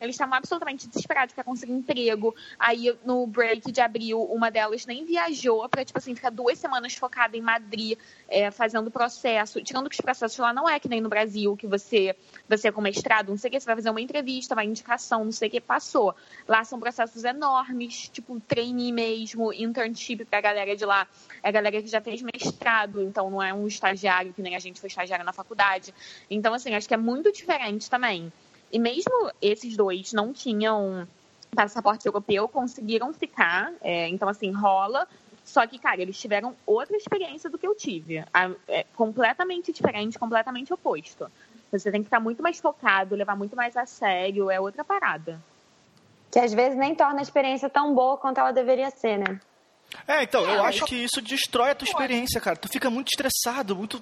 eles 0.00 0.14
estavam 0.14 0.34
absolutamente 0.34 0.88
desesperados 0.88 1.34
para 1.34 1.44
conseguir 1.44 1.72
emprego. 1.72 2.34
Aí, 2.58 2.96
no 3.04 3.26
break 3.26 3.70
de 3.70 3.80
abril, 3.80 4.22
uma 4.22 4.50
delas 4.50 4.86
nem 4.86 5.04
viajou 5.04 5.68
para, 5.68 5.84
tipo 5.84 5.98
assim, 5.98 6.14
ficar 6.14 6.30
duas 6.30 6.58
semanas 6.58 6.94
focada 6.94 7.36
em 7.36 7.40
Madrid, 7.40 7.98
é, 8.28 8.50
fazendo 8.50 8.90
processo. 8.90 9.62
Tirando 9.62 9.88
que 9.88 9.94
os 9.94 10.00
processos 10.00 10.38
lá 10.38 10.52
não 10.52 10.68
é 10.68 10.80
que 10.80 10.88
nem 10.88 11.00
no 11.00 11.08
Brasil, 11.08 11.56
que 11.56 11.66
você, 11.66 12.16
você 12.48 12.72
com 12.72 12.80
mestrado, 12.80 13.28
não 13.28 13.36
sei 13.36 13.48
o 13.48 13.52
que, 13.52 13.60
você 13.60 13.66
vai 13.66 13.76
fazer 13.76 13.90
uma 13.90 14.00
entrevista, 14.00 14.54
vai 14.54 14.66
indicação, 14.66 15.24
não 15.24 15.32
sei 15.32 15.48
o 15.48 15.50
que, 15.50 15.60
passou. 15.60 16.14
Lá 16.48 16.64
são 16.64 16.80
processos 16.80 17.24
enormes, 17.24 18.08
tipo 18.08 18.40
trainee 18.40 18.92
mesmo, 18.92 19.52
internship 19.52 20.24
pra 20.24 20.40
galera 20.40 20.74
de 20.74 20.84
lá. 20.84 21.06
É 21.42 21.48
a 21.48 21.52
galera 21.52 21.82
que 21.82 21.88
já 21.88 22.00
fez 22.00 22.22
mestrado, 22.22 23.02
então 23.02 23.30
não 23.30 23.42
é 23.42 23.52
um 23.52 23.66
estagiário 23.66 24.32
que 24.32 24.42
nem 24.42 24.56
a 24.56 24.58
gente 24.58 24.80
foi 24.80 24.88
estagiário 24.88 25.24
na 25.24 25.32
faculdade. 25.32 25.94
Então, 26.30 26.54
assim, 26.54 26.74
acho 26.74 26.88
que 26.88 26.94
é 26.94 26.96
muito 26.96 27.30
diferente 27.32 27.90
também. 27.90 28.32
E 28.72 28.78
mesmo 28.78 29.30
esses 29.40 29.76
dois 29.76 30.12
não 30.12 30.32
tinham 30.32 31.06
passaporte 31.54 32.06
europeu, 32.06 32.48
conseguiram 32.48 33.12
ficar. 33.12 33.72
É, 33.80 34.08
então, 34.08 34.28
assim, 34.28 34.50
rola. 34.52 35.06
Só 35.44 35.66
que, 35.66 35.78
cara, 35.78 36.00
eles 36.00 36.18
tiveram 36.18 36.54
outra 36.64 36.96
experiência 36.96 37.50
do 37.50 37.58
que 37.58 37.66
eu 37.66 37.74
tive. 37.74 38.24
É 38.68 38.84
completamente 38.94 39.72
diferente, 39.72 40.18
completamente 40.18 40.72
oposto. 40.72 41.30
Você 41.72 41.90
tem 41.90 42.02
que 42.02 42.06
estar 42.06 42.20
muito 42.20 42.42
mais 42.42 42.60
focado, 42.60 43.16
levar 43.16 43.36
muito 43.36 43.56
mais 43.56 43.76
a 43.76 43.86
sério, 43.86 44.50
é 44.50 44.60
outra 44.60 44.84
parada. 44.84 45.40
Que 46.30 46.38
às 46.38 46.52
vezes 46.52 46.78
nem 46.78 46.94
torna 46.94 47.18
a 47.18 47.22
experiência 47.22 47.68
tão 47.68 47.94
boa 47.94 48.16
quanto 48.16 48.38
ela 48.38 48.52
deveria 48.52 48.90
ser, 48.90 49.18
né? 49.18 49.40
É, 50.06 50.22
então, 50.22 50.44
eu 50.48 50.62
acho 50.62 50.84
que 50.84 50.94
isso 50.94 51.20
destrói 51.20 51.70
a 51.70 51.74
tua 51.74 51.86
experiência, 51.86 52.40
cara. 52.40 52.56
Tu 52.56 52.68
fica 52.68 52.88
muito 52.88 53.08
estressado, 53.08 53.74
muito 53.74 54.00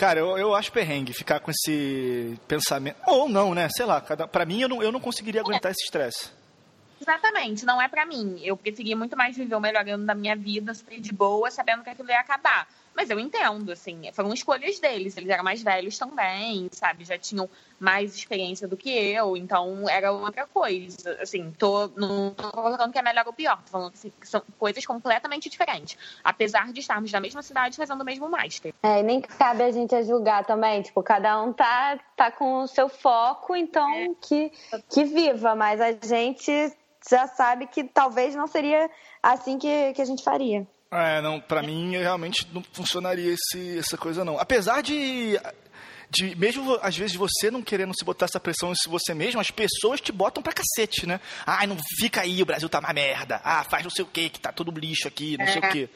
Cara, 0.00 0.18
eu, 0.18 0.38
eu 0.38 0.54
acho 0.54 0.72
perrengue 0.72 1.12
ficar 1.12 1.40
com 1.40 1.50
esse 1.50 2.34
pensamento. 2.48 2.96
Ou 3.06 3.28
não, 3.28 3.54
né? 3.54 3.68
Sei 3.68 3.84
lá, 3.84 4.00
cada, 4.00 4.26
pra 4.26 4.46
mim 4.46 4.62
eu 4.62 4.68
não, 4.70 4.82
eu 4.82 4.90
não 4.90 4.98
conseguiria 4.98 5.42
aguentar 5.42 5.70
esse 5.70 5.84
estresse. 5.84 6.30
Exatamente, 6.98 7.66
não 7.66 7.82
é 7.82 7.86
para 7.86 8.06
mim. 8.06 8.40
Eu 8.42 8.56
preferia 8.56 8.96
muito 8.96 9.14
mais 9.14 9.36
viver 9.36 9.54
o 9.54 9.60
melhor 9.60 9.86
ano 9.86 10.06
da 10.06 10.14
minha 10.14 10.34
vida, 10.34 10.72
super 10.72 10.98
de 10.98 11.12
boa, 11.12 11.50
sabendo 11.50 11.82
que 11.84 11.90
aquilo 11.90 12.08
ia 12.08 12.18
acabar. 12.18 12.66
Mas 12.94 13.08
eu 13.08 13.18
entendo, 13.18 13.70
assim, 13.72 14.10
foram 14.12 14.32
escolhas 14.32 14.78
deles. 14.78 15.16
Eles 15.16 15.30
eram 15.30 15.44
mais 15.44 15.62
velhos 15.62 15.96
também, 15.98 16.68
sabe? 16.72 17.04
Já 17.04 17.18
tinham 17.18 17.48
mais 17.78 18.14
experiência 18.14 18.68
do 18.68 18.76
que 18.76 18.90
eu, 18.90 19.36
então 19.36 19.88
era 19.88 20.12
outra 20.12 20.46
coisa. 20.46 21.18
Assim, 21.20 21.50
tô, 21.52 21.88
não 21.96 22.34
tô 22.34 22.50
colocando 22.50 22.92
que 22.92 22.98
é 22.98 23.02
melhor 23.02 23.26
ou 23.26 23.32
pior, 23.32 23.56
tô 23.62 23.70
falando 23.70 23.94
assim, 23.94 24.12
que 24.20 24.28
são 24.28 24.42
coisas 24.58 24.84
completamente 24.84 25.48
diferentes. 25.48 25.96
Apesar 26.22 26.72
de 26.72 26.80
estarmos 26.80 27.10
na 27.10 27.20
mesma 27.20 27.42
cidade 27.42 27.76
fazendo 27.76 28.02
o 28.02 28.04
mesmo 28.04 28.28
master. 28.28 28.74
É, 28.82 29.00
e 29.00 29.02
nem 29.02 29.20
cabe 29.20 29.62
a 29.62 29.70
gente 29.70 29.94
a 29.94 30.02
julgar 30.02 30.44
também, 30.44 30.82
tipo, 30.82 31.02
cada 31.02 31.40
um 31.40 31.52
tá, 31.52 31.98
tá 32.14 32.30
com 32.30 32.62
o 32.62 32.66
seu 32.66 32.88
foco, 32.88 33.56
então 33.56 33.90
é. 33.90 34.08
que, 34.20 34.52
que 34.90 35.04
viva, 35.04 35.54
mas 35.54 35.80
a 35.80 35.92
gente 35.92 36.72
já 37.08 37.26
sabe 37.26 37.66
que 37.66 37.84
talvez 37.84 38.34
não 38.34 38.46
seria 38.46 38.90
assim 39.22 39.58
que, 39.58 39.94
que 39.94 40.02
a 40.02 40.04
gente 40.04 40.22
faria. 40.22 40.66
É, 40.92 41.20
não, 41.20 41.40
pra 41.40 41.62
mim 41.62 41.96
realmente 41.96 42.48
não 42.52 42.64
funcionaria 42.72 43.32
esse, 43.32 43.78
essa 43.78 43.96
coisa 43.96 44.24
não. 44.24 44.38
Apesar 44.38 44.82
de 44.82 45.38
de 46.10 46.34
mesmo 46.34 46.76
às 46.82 46.96
vezes 46.96 47.14
você 47.14 47.48
não 47.48 47.62
querendo 47.62 47.94
se 47.96 48.04
botar 48.04 48.24
essa 48.24 48.40
pressão 48.40 48.72
em 48.72 48.90
você 48.90 49.14
mesmo, 49.14 49.40
as 49.40 49.52
pessoas 49.52 50.00
te 50.00 50.10
botam 50.10 50.42
pra 50.42 50.52
cacete, 50.52 51.06
né? 51.06 51.20
Ai, 51.46 51.68
não 51.68 51.76
fica 52.00 52.22
aí, 52.22 52.42
o 52.42 52.46
Brasil 52.46 52.68
tá 52.68 52.80
uma 52.80 52.92
merda. 52.92 53.40
Ah, 53.44 53.62
faz 53.62 53.84
não 53.84 53.90
sei 53.90 54.04
o 54.04 54.08
que, 54.08 54.28
que 54.28 54.40
tá 54.40 54.50
tudo 54.50 54.72
lixo 54.72 55.06
aqui, 55.06 55.38
não 55.38 55.44
é. 55.44 55.52
sei 55.52 55.60
o 55.60 55.70
que. 55.70 55.88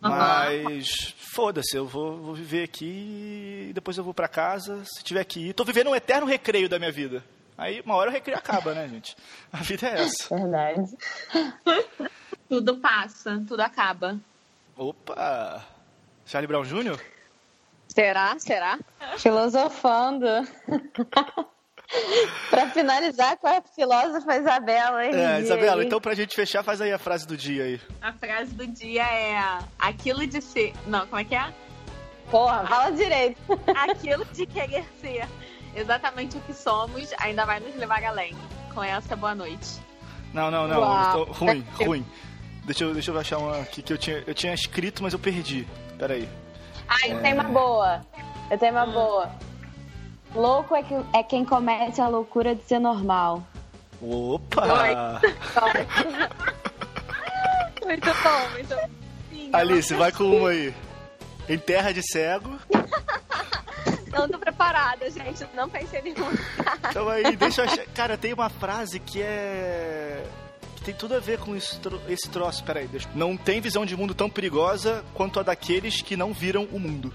Mas 0.00 1.14
foda-se, 1.34 1.76
eu 1.76 1.86
vou, 1.86 2.16
vou, 2.16 2.34
viver 2.34 2.64
aqui 2.64 3.66
e 3.68 3.72
depois 3.74 3.98
eu 3.98 4.04
vou 4.04 4.14
para 4.14 4.26
casa, 4.28 4.82
se 4.86 5.04
tiver 5.04 5.24
que 5.24 5.48
ir. 5.48 5.52
Tô 5.52 5.62
vivendo 5.62 5.90
um 5.90 5.94
eterno 5.94 6.26
recreio 6.26 6.70
da 6.70 6.78
minha 6.78 6.90
vida. 6.90 7.22
Aí 7.60 7.82
uma 7.84 7.94
hora 7.94 8.08
o 8.08 8.12
recreio 8.12 8.38
acaba, 8.38 8.72
né, 8.72 8.88
gente? 8.88 9.14
A 9.52 9.58
vida 9.58 9.86
é 9.86 10.00
essa. 10.00 10.34
Verdade. 10.34 10.96
tudo 12.48 12.78
passa, 12.78 13.44
tudo 13.46 13.60
acaba. 13.60 14.18
Opa! 14.74 15.62
Charlie 16.24 16.46
Brown 16.46 16.64
Jr.? 16.64 16.98
Será? 17.86 18.38
Será? 18.38 18.78
Filosofando. 19.18 20.26
pra 22.48 22.70
finalizar 22.70 23.36
com 23.36 23.46
a 23.46 23.60
filósofa 23.60 24.38
Isabela, 24.38 25.04
hein? 25.04 25.14
É, 25.14 25.40
Isabela, 25.40 25.84
então 25.84 26.00
pra 26.00 26.14
gente 26.14 26.34
fechar, 26.34 26.62
faz 26.62 26.80
aí 26.80 26.94
a 26.94 26.98
frase 26.98 27.26
do 27.26 27.36
dia 27.36 27.64
aí. 27.64 27.80
A 28.00 28.14
frase 28.14 28.54
do 28.54 28.66
dia 28.66 29.04
é 29.04 29.38
aquilo 29.78 30.26
de 30.26 30.40
ser. 30.40 30.72
Não, 30.86 31.06
como 31.06 31.20
é 31.20 31.24
que 31.24 31.34
é? 31.34 31.52
Porra, 32.30 32.66
fala 32.66 32.90
direito. 32.92 33.38
Aquilo 33.76 34.24
de 34.26 34.46
querer 34.46 34.84
ser 35.00 35.28
exatamente 35.74 36.36
o 36.36 36.40
que 36.40 36.52
somos 36.52 37.12
ainda 37.18 37.44
vai 37.44 37.60
nos 37.60 37.74
levar 37.76 38.02
além. 38.04 38.36
Com 38.74 38.82
essa, 38.82 39.16
boa 39.16 39.34
noite. 39.34 39.80
Não, 40.32 40.50
não, 40.50 40.68
não. 40.68 41.12
Tô... 41.12 41.32
Ruim, 41.32 41.64
ruim. 41.84 42.06
Deixa 42.64 42.84
eu, 42.84 42.94
deixa 42.94 43.10
eu 43.10 43.18
achar 43.18 43.38
uma 43.38 43.58
aqui 43.60 43.82
que 43.82 43.92
eu 43.92 43.98
tinha, 43.98 44.22
eu 44.26 44.34
tinha 44.34 44.54
escrito, 44.54 45.02
mas 45.02 45.12
eu 45.12 45.18
perdi. 45.18 45.66
Peraí. 45.98 46.28
Ah, 46.88 47.08
eu 47.08 47.18
é... 47.18 47.22
tenho 47.22 47.34
uma 47.34 47.44
boa. 47.44 48.00
Eu 48.50 48.58
tenho 48.58 48.72
uma 48.72 48.86
boa. 48.86 49.30
Louco 50.34 50.76
é, 50.76 50.82
que, 50.82 50.94
é 51.12 51.22
quem 51.22 51.44
comete 51.44 52.00
a 52.00 52.08
loucura 52.08 52.54
de 52.54 52.62
ser 52.62 52.78
normal. 52.78 53.42
Opa! 54.00 55.20
muito 57.84 58.06
bom, 58.06 58.48
muito 58.52 58.74
bom. 58.74 58.88
Alice, 59.52 59.92
vai 59.94 60.12
com 60.12 60.24
uma 60.24 60.50
aí. 60.50 60.74
Em 61.48 61.58
terra 61.58 61.92
de 61.92 62.02
cego. 62.02 62.56
Não 64.12 64.28
tô 64.28 64.38
preparada, 64.38 65.10
gente. 65.10 65.46
Não 65.54 65.68
pensei 65.68 66.00
em 66.00 66.02
nenhuma. 66.04 66.32
Então 66.88 67.08
aí, 67.08 67.36
deixa 67.36 67.62
eu 67.62 67.64
achar. 67.66 67.86
Cara, 67.94 68.18
tem 68.18 68.32
uma 68.32 68.48
frase 68.48 68.98
que 68.98 69.22
é. 69.22 70.24
que 70.76 70.82
tem 70.82 70.94
tudo 70.94 71.14
a 71.14 71.20
ver 71.20 71.38
com 71.38 71.54
esse, 71.56 71.78
tro... 71.78 72.00
esse 72.08 72.28
troço. 72.28 72.64
Peraí, 72.64 72.86
deixa. 72.86 73.08
Não 73.14 73.36
tem 73.36 73.60
visão 73.60 73.86
de 73.86 73.96
mundo 73.96 74.14
tão 74.14 74.28
perigosa 74.28 75.04
quanto 75.14 75.38
a 75.40 75.42
daqueles 75.42 76.02
que 76.02 76.16
não 76.16 76.32
viram 76.32 76.64
o 76.72 76.78
mundo. 76.78 77.12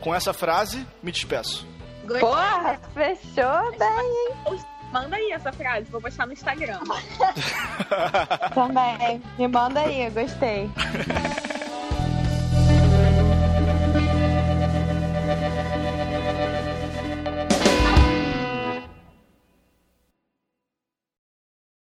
Com 0.00 0.14
essa 0.14 0.32
frase, 0.32 0.86
me 1.02 1.10
despeço. 1.10 1.66
Gostei. 2.02 2.20
Porra, 2.20 2.80
fechou 2.94 3.78
bem, 3.78 4.52
hein? 4.52 4.58
Manda 4.92 5.16
aí 5.16 5.32
essa 5.32 5.52
frase, 5.52 5.90
vou 5.90 6.00
postar 6.00 6.26
no 6.26 6.32
Instagram. 6.32 6.80
Também. 8.54 9.22
Me 9.38 9.46
manda 9.46 9.80
aí, 9.80 10.08
gostei. 10.10 10.70